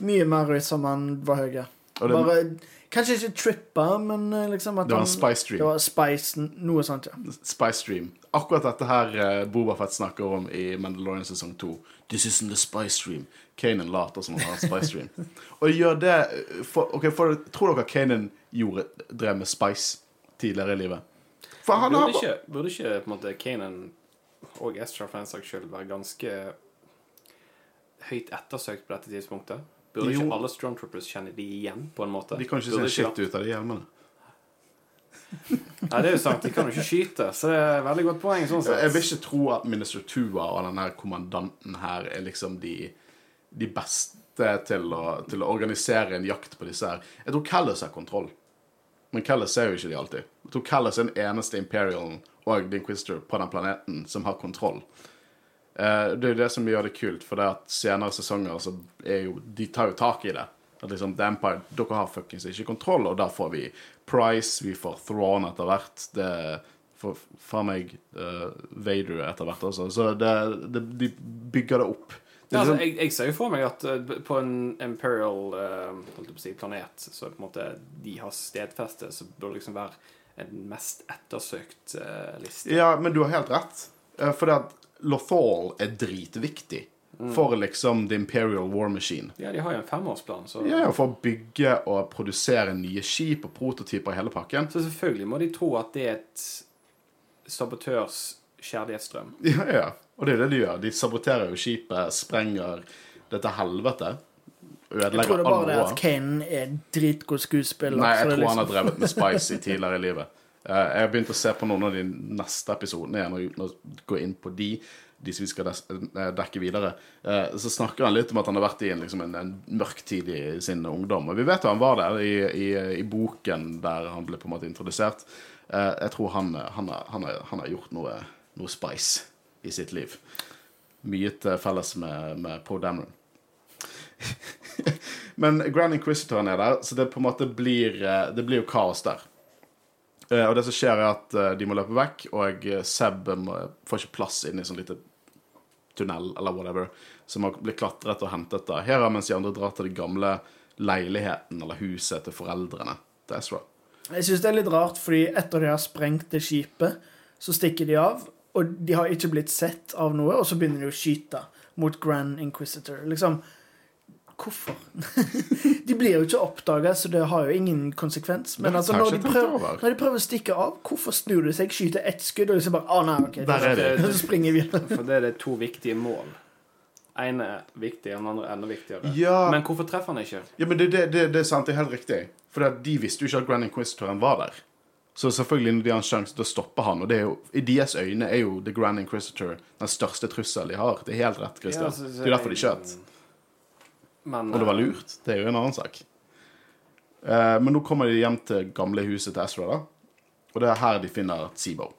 mye 0.00 0.24
mer 0.24 0.50
ut 0.54 0.64
som 0.64 0.84
han 0.84 1.20
var 1.24 1.36
høy. 1.36 1.50
Det- 1.52 1.68
Bare, 2.10 2.56
kanskje 2.90 3.14
ikke 3.14 3.36
trippa, 3.36 3.98
men 3.98 4.32
eh, 4.32 4.48
liksom 4.50 4.78
at 4.78 4.88
Det 4.88 4.94
var 4.94 5.00
en 5.00 5.06
Spice 5.06 5.40
Stream. 5.40 5.58
Det 5.58 5.66
var 5.66 5.78
Spice, 5.78 6.40
noe 6.56 6.82
sånt, 6.82 7.06
ja. 7.06 7.32
Spice 7.42 7.78
Stream. 7.78 8.12
Akkurat 8.34 8.62
dette 8.62 8.84
her 8.84 9.10
Bobafett 9.12 9.52
Boba 9.52 9.76
Fett 9.76 9.92
snakker 9.92 10.24
om 10.24 10.48
i 10.50 10.76
Mandalorian 10.76 11.24
sesong 11.24 11.54
2. 11.54 11.78
This 12.08 12.26
isn't 12.26 12.48
the 12.50 12.56
Spice 12.56 12.94
Stream. 12.98 13.26
Kanan 13.56 13.92
later 13.92 14.22
som 14.22 14.34
han 14.34 14.42
har 14.42 14.52
en 14.52 14.58
Spice 14.58 14.86
Stream. 14.86 15.08
Og 15.60 15.70
gjør 15.70 16.00
det 16.00 16.14
eh, 16.14 16.62
for, 16.64 16.94
okay, 16.94 17.10
for, 17.10 17.34
Tror 17.52 17.74
dere 17.74 17.86
Kanan 17.86 18.30
gjorde, 18.50 18.88
drev 19.10 19.36
med 19.36 19.46
Spice 19.46 19.98
tidligere 20.38 20.72
i 20.72 20.76
livet? 20.76 20.98
For 21.62 21.74
han 21.74 21.94
har 21.94 22.10
Burde 22.10 22.18
ikke, 22.18 22.52
burde 22.52 22.68
ikke 22.68 23.00
på 23.04 23.10
en 23.10 23.14
måte 23.16 23.34
Kanan 23.38 23.78
og 24.60 24.76
Estra 24.78 25.06
for 25.06 25.18
den 25.18 25.26
saks 25.26 25.48
skyld 25.48 25.70
være 25.70 25.88
ganske 25.88 26.34
høyt 28.10 28.32
ettersøkt 28.34 28.86
på 28.86 28.94
dette 28.96 29.10
tidspunktet? 29.10 29.62
Burde 29.94 30.12
Jo. 30.12 30.20
ikke 30.24 30.34
alle 30.34 30.48
Stormtroopers 30.50 31.06
kjenne 31.06 31.32
de 31.36 31.44
igjen, 31.60 31.88
på 31.94 32.02
en 32.04 32.10
måte? 32.10 32.38
De 32.38 32.46
kan 32.50 32.58
ikke 32.58 32.74
Burde 32.74 32.88
se 32.90 33.02
shit 33.02 33.20
ut 33.24 33.34
av 33.38 33.44
de 33.44 33.52
hjelmene. 33.52 33.86
Nei, 35.34 36.00
det 36.02 36.08
er 36.08 36.12
jo 36.14 36.20
sant. 36.22 36.42
De 36.44 36.50
kan 36.54 36.68
jo 36.68 36.74
ikke 36.74 36.84
skyte, 36.86 37.28
så 37.34 37.50
det 37.50 37.56
er 37.58 37.78
et 37.80 37.86
veldig 37.88 38.04
godt 38.08 38.20
poeng. 38.22 38.44
sånn 38.50 38.62
sett. 38.64 38.82
Jeg 38.82 38.92
vil 38.94 39.06
ikke 39.06 39.22
tro 39.24 39.40
at 39.56 39.64
Minister 39.70 40.04
Tua 40.06 40.44
og 40.54 40.60
den 40.68 40.78
her 40.78 40.92
kommandanten 40.98 41.78
her 41.82 42.06
er 42.10 42.22
liksom 42.26 42.58
de, 42.62 42.74
de 43.50 43.68
beste 43.74 44.52
til 44.68 44.94
å, 44.94 45.02
til 45.30 45.42
å 45.42 45.50
organisere 45.50 46.16
en 46.16 46.26
jakt 46.26 46.56
på 46.58 46.68
disse 46.68 46.86
her. 46.88 47.02
Jeg 47.24 47.34
tror 47.34 47.44
Callis 47.50 47.82
har 47.86 47.92
kontroll. 47.94 48.30
Men 49.14 49.22
Callis 49.26 49.54
ser 49.54 49.70
jo 49.70 49.78
ikke 49.78 49.90
de 49.92 49.98
alltid. 49.98 50.30
Jeg 50.46 50.54
tror 50.54 50.64
Callis 50.70 50.98
er 50.98 51.10
den 51.10 51.24
eneste 51.26 51.58
Imperialen 51.58 52.20
og 52.44 52.70
The 52.70 52.80
Inquisitor 52.82 53.20
på 53.30 53.38
den 53.38 53.50
planeten 53.52 54.00
som 54.10 54.26
har 54.26 54.38
kontroll. 54.42 54.82
Eh, 55.74 56.08
det 56.08 56.28
er 56.28 56.34
jo 56.34 56.42
det 56.42 56.50
som 56.54 56.68
gjør 56.68 56.86
det 56.86 56.94
kult, 56.94 57.24
for 57.26 57.40
det 57.40 57.48
at 57.56 57.64
senere 57.70 58.14
sesonger 58.14 58.60
så 58.62 58.76
er 59.02 59.24
jo 59.26 59.40
De 59.42 59.66
tar 59.74 59.90
jo 59.90 59.98
tak 59.98 60.24
i 60.28 60.34
det. 60.36 60.46
At 60.80 60.90
liksom 60.90 61.16
The 61.18 61.26
Empire 61.32 61.62
Dere 61.74 61.98
har 61.98 62.10
fuckings 62.12 62.46
ikke 62.46 62.68
kontroll, 62.68 63.08
og 63.10 63.18
da 63.18 63.28
får 63.32 63.50
vi 63.54 63.64
Price, 64.06 64.64
vi 64.64 64.74
får 64.76 65.00
Thrawn 65.06 65.48
etter 65.48 65.70
hvert. 65.70 66.08
Det 66.14 66.30
får 67.00 67.22
faen 67.40 67.70
meg 67.70 67.94
uh, 68.18 68.50
Vader 68.84 69.24
etter 69.30 69.48
hvert 69.48 69.64
også. 69.70 69.88
Så 69.90 70.10
det, 70.20 70.34
det, 70.74 70.84
de 71.00 71.08
bygger 71.54 71.82
det 71.82 71.88
opp. 71.88 72.14
Det 72.44 72.58
Ja, 72.58 72.60
altså, 72.60 72.76
liksom, 72.76 72.82
jeg, 72.84 72.96
jeg 73.00 73.16
ser 73.16 73.30
jo 73.30 73.36
for 73.38 73.54
meg 73.54 73.64
at 73.66 73.86
uh, 73.88 74.14
på 74.28 74.38
en 74.42 74.54
Imperial 74.84 75.56
uh, 75.56 76.36
si, 76.36 76.52
planet, 76.52 77.08
så 77.08 77.32
på 77.32 77.40
en 77.40 77.46
måte 77.48 77.66
de 78.04 78.18
har 78.20 78.36
stedfeste, 78.36 79.08
så 79.08 79.26
bør 79.32 79.54
det 79.54 79.62
liksom 79.62 79.80
være 79.80 79.96
en 80.44 80.54
mest 80.68 81.04
ettersøkt 81.08 81.94
liste. 82.42 82.72
ja, 82.74 82.92
men 83.00 83.14
du 83.14 83.22
har 83.22 83.30
helt 83.36 83.52
rett. 83.54 83.84
For 84.34 84.50
det 84.50 84.56
at 84.56 84.83
Lothal 85.04 85.72
er 85.82 85.94
dritviktig 86.00 86.86
for 87.34 87.54
liksom 87.56 88.08
The 88.10 88.16
Imperial 88.18 88.66
War 88.72 88.88
Machine. 88.90 89.30
Ja, 89.38 89.52
de 89.54 89.60
har 89.62 89.72
jo 89.72 89.78
en 89.78 89.86
femårsplan. 89.86 90.48
så 90.50 90.64
Ja, 90.66 90.90
For 90.92 91.12
å 91.12 91.16
bygge 91.22 91.76
og 91.86 92.08
produsere 92.10 92.74
nye 92.74 93.02
skip 93.06 93.44
og 93.46 93.54
prototyper 93.54 94.12
i 94.12 94.18
hele 94.18 94.32
pakken. 94.34 94.66
Så 94.72 94.82
selvfølgelig 94.82 95.28
må 95.30 95.38
de 95.38 95.50
tro 95.54 95.68
at 95.78 95.92
det 95.94 96.06
er 96.08 96.16
et 96.18 96.44
sabotørs 97.46 98.36
kjærlighetsstrøm. 98.64 99.34
Ja, 99.54 99.66
ja. 99.72 99.86
Og 100.16 100.26
det 100.26 100.36
er 100.36 100.44
det 100.44 100.50
de 100.52 100.62
gjør. 100.62 100.78
De 100.82 100.92
saboterer 100.94 101.50
jo 101.50 101.58
skipet, 101.58 102.14
sprenger 102.14 102.84
dette 103.32 103.50
helvete. 103.56 104.12
Jeg 104.94 105.10
tror 105.10 105.40
det 105.40 105.46
bare 105.46 105.72
er 105.74 105.80
at 105.82 105.90
råd. 105.90 106.44
Er 106.46 106.76
dritgod 106.94 107.42
skuespiller. 107.42 107.98
Nei, 107.98 108.12
jeg 108.20 108.28
tror 108.28 108.42
liksom... 108.42 108.48
han 108.48 108.58
har 108.58 108.64
liksom- 108.64 108.74
drevet 108.74 108.98
med 109.02 109.10
Spice 109.10 109.54
i 109.54 109.62
tidligere 109.68 109.98
i 109.98 110.04
livet. 110.04 110.40
Eh, 110.64 110.88
Jeg 110.96 111.00
har 111.04 111.10
begynt 111.12 111.30
å 111.32 111.36
se 111.36 111.52
på 111.52 111.66
noen 111.68 111.88
av 111.88 111.92
de 111.96 112.04
neste 112.08 112.72
episodene 112.72 113.20
igjen, 113.20 113.34
og 113.36 113.48
uten 113.48 113.64
å 113.66 114.04
gå 114.08 114.20
inn 114.22 114.34
på 114.40 114.52
de, 114.56 114.68
de 115.24 115.32
som 115.36 115.44
vi 115.44 115.50
skal 115.50 115.68
eh, 115.68 116.30
dekke 116.38 116.62
videre. 116.62 116.94
Eh, 117.22 117.56
Så 117.60 117.72
snakker 117.72 118.06
han 118.06 118.14
litt 118.16 118.32
om 118.32 118.40
at 118.40 118.48
han 118.48 118.56
har 118.56 118.64
vært 118.68 118.84
i 118.86 118.92
en, 118.94 119.02
liksom 119.04 119.24
en, 119.26 119.34
en 119.40 119.52
mørk 119.80 120.00
tid 120.08 120.30
i 120.32 120.42
sin 120.64 120.84
ungdom. 120.88 121.28
Og 121.28 121.36
vi 121.36 121.44
vet 121.48 121.64
jo 121.64 121.72
han 121.72 121.82
var 121.82 122.00
der 122.00 122.20
i, 122.24 122.32
i, 122.48 122.68
i 123.00 123.04
boken 123.04 123.82
der 123.84 124.08
han 124.14 124.24
ble 124.28 124.40
på 124.40 124.48
en 124.48 124.56
måte 124.56 124.68
introdusert. 124.70 125.26
Jeg 125.64 126.10
tror 126.12 126.28
han, 126.34 126.50
han, 126.76 126.90
han, 127.08 127.22
han 127.48 127.60
har 127.62 127.68
gjort 127.72 127.92
noe, 127.96 128.18
noe 128.60 128.68
Spice 128.68 129.22
i 129.64 129.72
sitt 129.72 129.94
liv. 129.96 130.12
Mye 131.08 131.30
til 131.40 131.56
felles 131.60 131.94
med, 132.00 132.40
med 132.44 132.60
Poe 132.68 132.82
Dameron. 132.84 133.08
Men 135.40 135.62
Grand 135.72 135.96
Inquisitoren 135.96 136.48
er 136.52 136.60
der, 136.60 136.76
så 136.84 136.96
det 136.98 137.08
på 137.12 137.18
en 137.20 137.26
måte 137.26 137.48
blir 137.48 137.96
Det 138.36 138.44
blir 138.44 138.60
jo 138.60 138.68
kaos 138.68 139.02
der. 139.08 139.24
Eh, 140.30 140.44
Og 140.46 140.54
det 140.56 140.64
som 140.66 140.74
skjer, 140.74 140.96
er 140.96 141.10
at 141.10 141.34
eh, 141.34 141.50
de 141.58 141.66
må 141.68 141.76
løpe 141.76 141.96
vekk, 141.96 142.28
og 142.32 142.66
eh, 142.68 142.84
Seb 142.86 143.28
får 143.88 144.04
ikke 144.04 144.16
plass 144.18 144.44
inn 144.48 144.60
i 144.60 144.66
sånn 144.66 144.80
lite 144.80 144.96
tunnel 145.94 146.32
eller 146.34 146.54
whatever, 146.56 146.88
som 147.26 147.44
må 147.46 147.52
bli 147.54 147.74
klatret 147.76 148.22
og 148.24 148.32
hentet 148.32 148.66
da. 148.66 148.80
Hera 148.82 149.10
mens 149.12 149.30
de 149.30 149.36
andre 149.36 149.54
drar 149.54 149.74
til 149.76 149.88
den 149.90 149.98
gamle 149.98 150.38
leiligheten 150.82 151.60
eller 151.62 151.78
huset 151.78 152.24
til 152.26 152.34
foreldrene 152.34 152.96
til 153.28 153.38
Ezra. 153.38 153.60
Jeg 154.10 154.26
syns 154.26 154.42
det 154.42 154.48
er 154.50 154.56
litt 154.58 154.72
rart, 154.72 154.98
fordi 155.00 155.26
etter 155.30 155.62
de 155.62 155.70
har 155.70 155.80
sprengt 155.80 156.26
det 156.34 156.42
skipet, 156.44 156.98
så 157.38 157.54
stikker 157.54 157.86
de 157.88 157.94
av, 158.00 158.24
og 158.54 158.74
de 158.86 158.96
har 158.96 159.10
ikke 159.10 159.30
blitt 159.32 159.52
sett 159.52 159.94
av 159.98 160.16
noe, 160.16 160.34
og 160.40 160.48
så 160.48 160.58
begynner 160.58 160.84
de 160.84 160.90
å 160.90 160.96
skyte 160.96 161.40
mot 161.80 161.96
Grand 162.02 162.42
Inquisitor. 162.42 163.00
Liksom 163.08 163.40
Hvorfor? 164.44 164.76
de 165.88 165.94
blir 165.96 166.18
jo 166.18 166.22
ikke 166.26 166.40
oppdaga, 166.44 166.90
så 166.94 167.08
det 167.08 167.22
har 167.30 167.46
jo 167.48 167.54
ingen 167.56 167.92
konsekvens. 167.96 168.58
Men 168.60 168.76
altså, 168.76 168.92
når 168.98 169.10
de, 169.16 169.20
prøver, 169.24 169.78
når 169.80 169.94
de 169.94 169.98
prøver 170.02 170.20
å 170.20 170.24
stikke 170.24 170.54
av, 170.54 170.74
hvorfor 170.84 171.16
snur 171.16 171.46
de 171.48 171.54
seg, 171.56 171.72
skyter 171.72 172.04
ett 172.04 172.20
skudd, 172.24 172.50
og 172.52 172.58
liksom 172.60 172.76
bare 172.76 172.88
Å, 172.92 173.02
nei, 173.08 173.18
OK. 173.24 173.38
Der 173.48 173.66
er 173.70 173.80
det. 173.80 173.86
Så 174.04 174.18
springer 174.26 174.52
vi. 174.56 174.66
For 174.70 175.00
det 175.08 175.16
er 175.16 175.24
det 175.30 175.34
to 175.40 175.56
viktige 175.60 175.96
mål. 175.96 176.28
ene 177.24 177.44
er 177.46 177.64
viktig, 177.78 178.10
den 178.10 178.26
andre 178.26 178.48
er 178.48 178.52
enda 178.56 178.68
viktigere. 178.68 179.12
Ja. 179.16 179.38
Men 179.54 179.62
hvorfor 179.64 179.86
treffer 179.88 180.12
han 180.12 180.20
ikke? 180.24 180.40
Ja, 180.60 180.66
men 180.66 180.78
det, 180.80 180.90
det, 180.92 181.06
det, 181.14 181.26
det 181.32 181.40
er 181.44 181.48
sant, 181.48 181.66
det 181.66 181.72
er 181.76 181.80
helt 181.84 181.92
riktig. 181.94 182.20
For 182.54 182.68
de 182.84 182.94
visste 183.02 183.24
jo 183.24 183.30
ikke 183.30 183.42
at 183.44 183.48
Grand 183.48 183.64
Inquisitoren 183.68 184.20
var 184.22 184.40
der. 184.44 184.60
Så 185.14 185.30
selvfølgelig 185.30 185.72
når 185.76 185.82
de 185.86 185.90
har 185.94 186.00
en 186.02 186.06
sjanse 186.08 186.34
til 186.34 186.42
å 186.42 186.46
stoppe 186.50 186.82
han, 186.82 187.04
og 187.04 187.08
det 187.10 187.20
er 187.20 187.24
jo, 187.28 187.36
i 187.54 187.62
deres 187.62 187.94
øyne 187.94 188.26
er 188.34 188.40
jo 188.42 188.56
The 188.66 188.72
Grand 188.74 188.98
Inquisitor 188.98 189.52
den 189.78 189.90
største 189.90 190.26
trusselen 190.32 190.72
de 190.74 190.78
har. 190.80 191.04
Det 191.06 191.14
er 191.14 191.20
helt 191.28 191.38
rett, 191.38 191.60
Christian. 191.62 191.86
Ja, 191.86 191.94
så- 191.94 192.08
så- 192.10 192.18
det 192.24 192.26
er 192.26 192.34
derfor 192.34 192.50
de 192.50 192.58
skjøt. 192.58 192.96
Men, 194.24 194.52
Og 194.52 194.60
det 194.60 194.66
var 194.66 194.78
eh, 194.78 194.84
lurt. 194.86 195.16
Det 195.24 195.34
er 195.34 195.42
jo 195.42 195.50
en 195.50 195.58
annen 195.60 195.76
sak. 195.76 196.00
Eh, 197.24 197.56
men 197.60 197.72
nå 197.76 197.80
kommer 197.84 198.08
de 198.08 198.18
hjem 198.20 198.38
til 198.48 198.70
gamle 198.76 199.04
huset 199.08 199.34
til 199.34 199.44
Ezra, 199.44 199.68
da. 199.76 199.80
Og 200.54 200.62
det 200.62 200.70
er 200.70 200.80
her 200.80 201.00
de 201.02 201.10
finner 201.12 201.48
Seabo. 201.58 201.90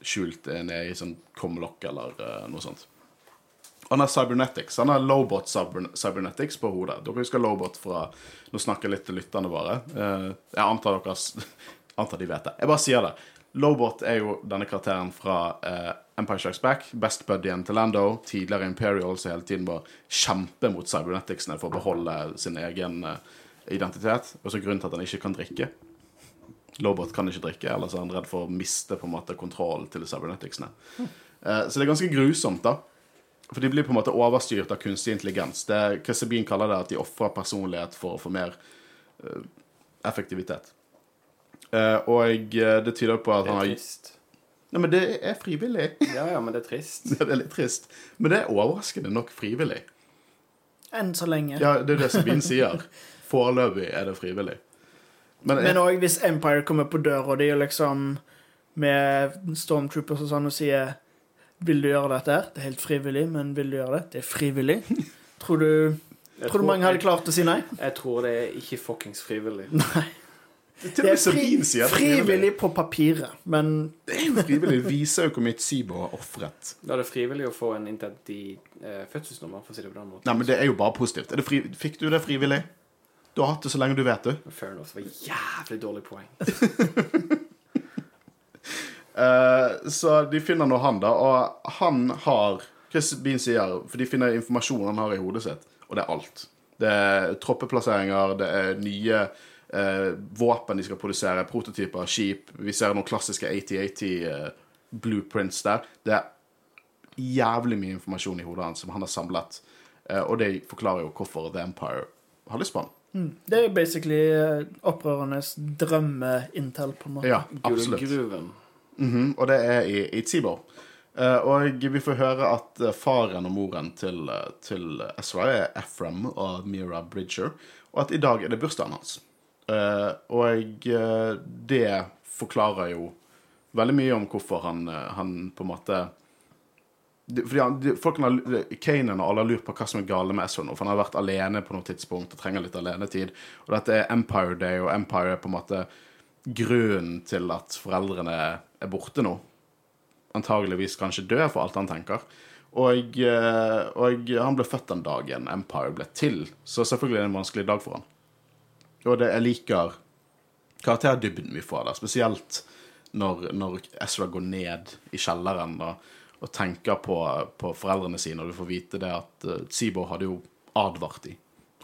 Skjult 0.00 0.46
eh, 0.50 0.62
nede 0.66 0.90
i 0.90 0.96
sånn 0.98 1.16
kumlokk 1.38 1.88
eller 1.90 2.14
eh, 2.22 2.46
noe 2.50 2.62
sånt. 2.64 2.86
Han 3.88 4.02
har 4.04 4.10
cybernetics. 4.12 4.76
Han 4.82 4.90
har 4.92 5.00
lowbot 5.00 5.48
cybernetics 5.48 6.58
på 6.60 6.70
hodet. 6.74 6.98
Dere 7.06 7.22
husker 7.22 7.40
Lowbot 7.40 7.78
fra 7.80 8.02
Nå 8.52 8.60
snakker 8.60 8.88
jeg 8.88 8.92
litt 8.98 9.06
til 9.06 9.16
lytterne 9.16 9.48
våre. 9.52 9.78
Eh, 9.94 10.26
jeg 10.56 10.64
antar 10.64 10.98
dere 10.98 11.16
antar 12.02 12.20
de 12.20 12.28
vet 12.28 12.50
det. 12.50 12.54
Jeg 12.60 12.70
bare 12.72 12.84
sier 12.84 13.06
det. 13.06 13.14
Lobot 13.58 14.04
er 14.04 14.20
jo 14.20 14.36
denne 14.44 14.68
karakteren 14.68 15.08
fra 15.14 15.38
Empire 16.18 16.38
Strikes 16.38 16.60
Back. 16.60 16.84
Best 16.92 17.26
buddyen 17.26 17.62
til 17.64 17.74
Lando. 17.78 18.18
Tidligere 18.26 18.66
Imperial 18.66 19.18
som 19.18 19.30
hele 19.30 19.44
tiden 19.46 19.66
må 19.68 19.78
kjempe 20.10 20.70
mot 20.74 20.88
cyberneticsene 20.90 21.58
for 21.60 21.70
å 21.70 21.76
beholde 21.78 22.16
sin 22.42 22.58
egen 22.58 23.04
eh, 23.06 23.20
identitet. 23.76 24.32
Og 24.42 24.50
så 24.50 24.58
grunnen 24.58 24.82
til 24.82 24.90
at 24.90 24.96
han 24.96 25.04
ikke 25.06 25.22
kan 25.22 25.36
drikke. 25.36 25.68
Lobot 26.82 27.14
kan 27.14 27.30
ikke 27.30 27.44
drikke, 27.46 27.70
ellers 27.74 27.94
er 27.94 28.02
han 28.02 28.12
redd 28.14 28.26
for 28.30 28.46
å 28.46 28.50
miste 28.50 28.98
på 28.98 29.06
en 29.06 29.14
måte 29.14 29.38
kontrollen 29.38 29.86
til 29.92 30.06
cyberneticsene. 30.10 30.72
Eh, 30.98 31.62
så 31.68 31.78
det 31.78 31.86
er 31.86 31.92
ganske 31.92 32.10
grusomt, 32.10 32.66
da. 32.66 32.76
For 33.48 33.62
de 33.64 33.70
blir 33.72 33.86
på 33.86 33.94
en 33.94 34.00
måte 34.00 34.12
overstyrt 34.12 34.74
av 34.74 34.82
kunstig 34.82 35.14
intelligens. 35.14 35.62
Det 35.70 36.02
Chris 36.02 36.24
Sabine 36.24 36.46
kaller 36.46 36.68
det 36.68 36.82
at 36.82 36.90
de 36.90 36.98
ofrer 37.00 37.30
personlighet 37.36 37.94
for 37.96 38.18
å 38.18 38.20
få 38.20 38.34
mer 38.34 38.58
eh, 39.22 39.46
effektivitet. 40.08 40.74
Og 42.08 42.54
det 42.54 42.94
tyder 42.96 43.18
på 43.20 43.32
at 43.34 43.44
han 43.44 43.58
har. 43.60 43.72
Nei, 44.68 44.80
men 44.84 44.92
det 44.92 45.02
er 45.24 45.36
frivillig. 45.40 45.90
Ja, 46.12 46.26
ja, 46.28 46.40
men 46.44 46.52
det 46.52 46.60
er 46.64 46.68
trist. 46.68 47.06
Det 47.14 47.24
er 47.24 47.38
litt 47.40 47.52
trist. 47.54 47.88
Men 48.18 48.34
det 48.34 48.42
er 48.42 48.50
overraskende 48.52 49.12
nok 49.12 49.30
frivillig. 49.32 49.80
Enn 50.92 51.14
så 51.16 51.28
lenge. 51.28 51.56
Ja, 51.60 51.78
det 51.84 51.96
er 51.96 52.02
det 52.04 52.10
Sabine 52.12 52.44
sier. 52.44 52.84
Foreløpig 53.28 53.88
er 53.92 54.08
det 54.08 54.16
frivillig. 54.16 54.58
Men, 55.48 55.62
Men 55.62 55.80
òg 55.80 56.00
hvis 56.02 56.18
Empire 56.26 56.64
kommer 56.68 56.88
på 56.90 57.00
døra 57.04 57.36
di 57.38 57.48
liksom 57.54 58.16
med 58.80 59.36
stormtroopers 59.58 60.24
og 60.26 60.32
sånn 60.32 60.48
og 60.50 60.54
sier 60.54 60.96
Vil 61.66 61.80
du 61.82 61.88
gjøre 61.90 62.12
dette 62.16 62.34
her? 62.34 62.48
Det 62.54 62.60
er 62.62 62.68
helt 62.68 62.82
frivillig, 62.82 63.24
men 63.32 63.54
vil 63.56 63.72
du 63.72 63.76
gjøre 63.80 63.96
det? 63.98 64.04
Det 64.12 64.20
er 64.20 64.26
frivillig. 64.26 64.76
Tror 65.42 65.58
du, 65.62 65.70
tror 66.44 66.62
du 66.62 66.66
mange 66.68 66.86
hadde 66.86 67.00
klart 67.02 67.26
å 67.30 67.34
si 67.34 67.42
nei? 67.46 67.60
Jeg 67.80 67.94
tror 67.98 68.22
det 68.26 68.32
er 68.36 68.56
ikke 68.60 68.78
fuckings 68.78 69.22
frivillig. 69.26 69.66
Nei. 69.74 70.04
Til 70.78 70.90
og 70.90 70.96
Det 70.96 71.04
med 71.04 71.12
er 71.12 71.20
Sabine 71.22 71.66
sier 71.66 71.84
det 71.84 71.90
er 71.90 71.94
frivillig. 71.96 72.24
frivillig 72.24 72.50
på 72.60 72.68
papiret, 72.74 73.36
men 73.44 73.92
Det 74.06 74.14
er 74.14 74.26
jo 74.26 74.34
frivillig. 74.42 74.82
Det 74.84 74.90
viser 74.90 75.28
jo 75.28 75.34
hvor 75.34 75.42
mye 75.42 75.58
Tsibo 75.58 76.00
har 76.04 76.14
ofret. 76.14 76.74
Da 76.82 76.94
er 76.94 77.02
det 77.02 77.06
frivillig 77.08 77.48
å 77.48 77.54
få 77.54 77.72
en 77.76 77.88
identity 77.90 78.56
eh, 78.82 79.04
fødselsnummer, 79.10 79.64
for 79.64 79.74
å 79.74 79.76
si 79.76 79.82
det 79.82 79.90
på 79.90 79.98
den 79.98 80.10
måten. 80.12 80.26
Nei, 80.28 80.36
men 80.38 80.46
det 80.46 80.58
er 80.58 80.70
jo 80.70 80.76
bare 80.78 80.94
positivt. 80.94 81.32
Er 81.32 81.42
det 81.42 81.46
fri... 81.48 81.62
Fikk 81.74 81.98
du 81.98 82.08
det 82.12 82.22
frivillig? 82.22 82.62
Du 83.34 83.42
har 83.42 83.52
hatt 83.54 83.66
det 83.66 83.70
så 83.74 83.78
lenge 83.78 83.98
du 83.98 84.04
vet, 84.06 84.22
du. 84.22 84.50
Fair 84.50 84.72
enough. 84.72 84.94
Det 84.94 85.02
var 85.02 85.10
jævlig 85.26 85.80
dårlig 85.82 86.02
poeng. 86.06 86.26
uh, 89.18 89.88
så 89.98 90.22
de 90.30 90.40
finner 90.40 90.66
nå 90.70 90.78
han, 90.82 91.02
da, 91.02 91.10
og 91.10 91.74
han 91.80 92.08
har 92.26 92.62
Chris 92.92 93.12
Bean 93.20 93.38
sier 93.42 93.82
For 93.90 94.00
de 94.00 94.06
finner 94.08 94.34
informasjonen 94.38 94.92
han 94.92 95.02
har 95.02 95.14
i 95.14 95.20
hodet 95.22 95.44
sitt, 95.44 95.68
og 95.88 95.98
det 95.98 96.06
er 96.06 96.14
alt. 96.14 96.48
Det 96.78 96.90
er 96.90 97.36
troppeplasseringer, 97.42 98.34
det 98.38 98.48
er 98.62 98.82
nye 98.82 99.22
eh, 99.72 100.12
våpen 100.38 100.76
de 100.76 100.82
skal 100.86 101.00
produsere, 101.00 101.44
prototyper, 101.44 102.06
skip. 102.06 102.50
Vi 102.58 102.72
ser 102.72 102.94
noen 102.94 103.08
klassiske 103.08 103.48
AT-AT-blueprints 103.48 105.62
der. 105.66 105.78
Det 106.04 106.12
er 106.16 106.24
jævlig 107.18 107.78
mye 107.80 107.90
informasjon 107.96 108.40
i 108.40 108.46
hodet 108.46 108.64
hans 108.64 108.80
som 108.84 108.90
han 108.94 109.04
har 109.04 109.12
samlet. 109.12 109.50
Eh, 110.10 110.22
og 110.22 110.38
det 110.42 110.50
forklarer 110.70 111.00
jo 111.06 111.14
hvorfor 111.16 111.42
The 111.54 111.62
Empire 111.66 112.02
har 112.48 112.58
lyst 112.58 112.74
på 112.74 112.80
han. 112.84 112.90
det 113.46 113.64
er 113.64 113.68
basically 113.74 114.30
eh, 114.30 114.66
opprørernes 114.82 115.54
drømme-intel, 115.56 116.92
på 117.00 117.08
en 117.08 117.14
måte. 117.14 117.28
Ja, 117.28 117.42
absolutt. 117.62 118.00
Gruven. 118.00 118.50
Mm 118.98 119.14
-hmm. 119.14 119.34
og 119.38 119.46
det 119.46 119.64
er 119.64 119.82
i, 119.82 120.18
i 120.18 120.22
Tibor. 120.22 120.58
Uh, 121.18 121.42
og 121.50 121.82
vi 121.82 122.00
får 122.00 122.14
høre 122.14 122.48
at 122.54 122.80
eh, 122.80 122.94
faren 122.94 123.46
og 123.48 123.50
moren 123.50 123.88
til, 123.98 124.28
eh, 124.30 124.52
til 124.62 125.00
Ezra 125.18 125.48
er 125.50 125.64
Ephraim 125.80 126.28
og 126.28 126.68
Mira 126.70 127.00
Bridger, 127.02 127.56
og 127.90 128.04
at 128.04 128.12
i 128.14 128.20
dag 128.22 128.44
er 128.44 128.52
det 128.52 128.60
bursdagen 128.62 128.94
hans. 128.94 129.16
Eh, 129.68 130.10
og 130.32 130.86
eh, 130.88 131.32
det 131.68 132.04
forklarer 132.24 132.94
jo 132.94 133.10
veldig 133.76 133.96
mye 133.98 134.14
om 134.16 134.24
hvorfor 134.30 134.64
han, 134.64 134.86
eh, 134.88 135.10
han 135.18 135.34
på 135.56 135.66
en 135.66 135.72
måte 135.74 135.98
fordi 137.28 137.60
han, 137.60 137.74
folkene 138.00 138.62
Kanan 138.80 139.20
og 139.20 139.26
alle 139.26 139.42
har 139.42 139.48
lurt 139.50 139.64
på 139.66 139.74
hva 139.76 139.84
som 139.90 140.00
er 140.00 140.06
gale 140.08 140.32
med 140.32 140.48
nå, 140.48 140.72
for 140.72 140.80
han 140.80 140.94
har 140.94 141.02
vært 141.02 141.18
alene 141.20 141.60
på 141.60 141.74
noe 141.76 141.84
tidspunkt 141.84 142.32
og 142.32 142.40
trenger 142.40 142.64
litt 142.64 142.78
alenetid. 142.80 143.34
Og 143.66 143.74
dette 143.74 143.98
er 143.98 144.06
Empire 144.14 144.56
Day, 144.56 144.78
og 144.80 144.88
Empire 144.94 145.34
er 145.34 145.42
på 145.42 145.50
en 145.50 145.56
måte 145.58 145.82
grunnen 146.46 147.18
til 147.28 147.52
at 147.52 147.76
foreldrene 147.76 148.38
er 148.40 148.88
borte 148.88 149.20
nå. 149.20 149.34
Antageligvis 150.40 150.96
kanskje 150.96 151.26
dø, 151.28 151.42
for 151.52 151.66
alt 151.66 151.76
han 151.76 151.90
tenker. 151.90 152.24
Og, 152.80 153.20
og 153.20 154.32
han 154.32 154.56
ble 154.56 154.70
født 154.72 154.88
den 154.94 155.04
dagen 155.04 155.52
Empire 155.52 155.92
ble 156.00 156.08
til, 156.16 156.46
så 156.64 156.80
selvfølgelig 156.88 157.20
er 157.20 157.26
det 157.26 157.32
en 157.34 157.40
vanskelig 157.42 157.68
dag 157.68 157.84
for 157.84 157.98
han. 157.98 158.08
Og 159.08 159.18
det, 159.20 159.32
jeg 159.32 159.44
liker 159.44 159.96
karakterdybden 160.84 161.54
vi 161.54 161.64
får 161.64 161.88
der, 161.88 161.98
spesielt 161.98 162.62
når, 163.18 163.48
når 163.56 163.80
Ezra 164.04 164.28
går 164.30 164.44
ned 164.46 164.94
i 165.10 165.20
kjelleren 165.20 165.78
og, 165.82 166.08
og 166.38 166.52
tenker 166.54 167.00
på, 167.02 167.18
på 167.58 167.72
foreldrene 167.74 168.20
sine, 168.20 168.44
og 168.44 168.52
du 168.52 168.58
får 168.58 168.68
vite 168.68 169.00
det 169.02 169.10
at 169.10 169.48
uh, 169.48 170.02
hadde 170.12 170.28
jo 170.28 170.40
advart 170.78 171.24
dem 171.24 171.38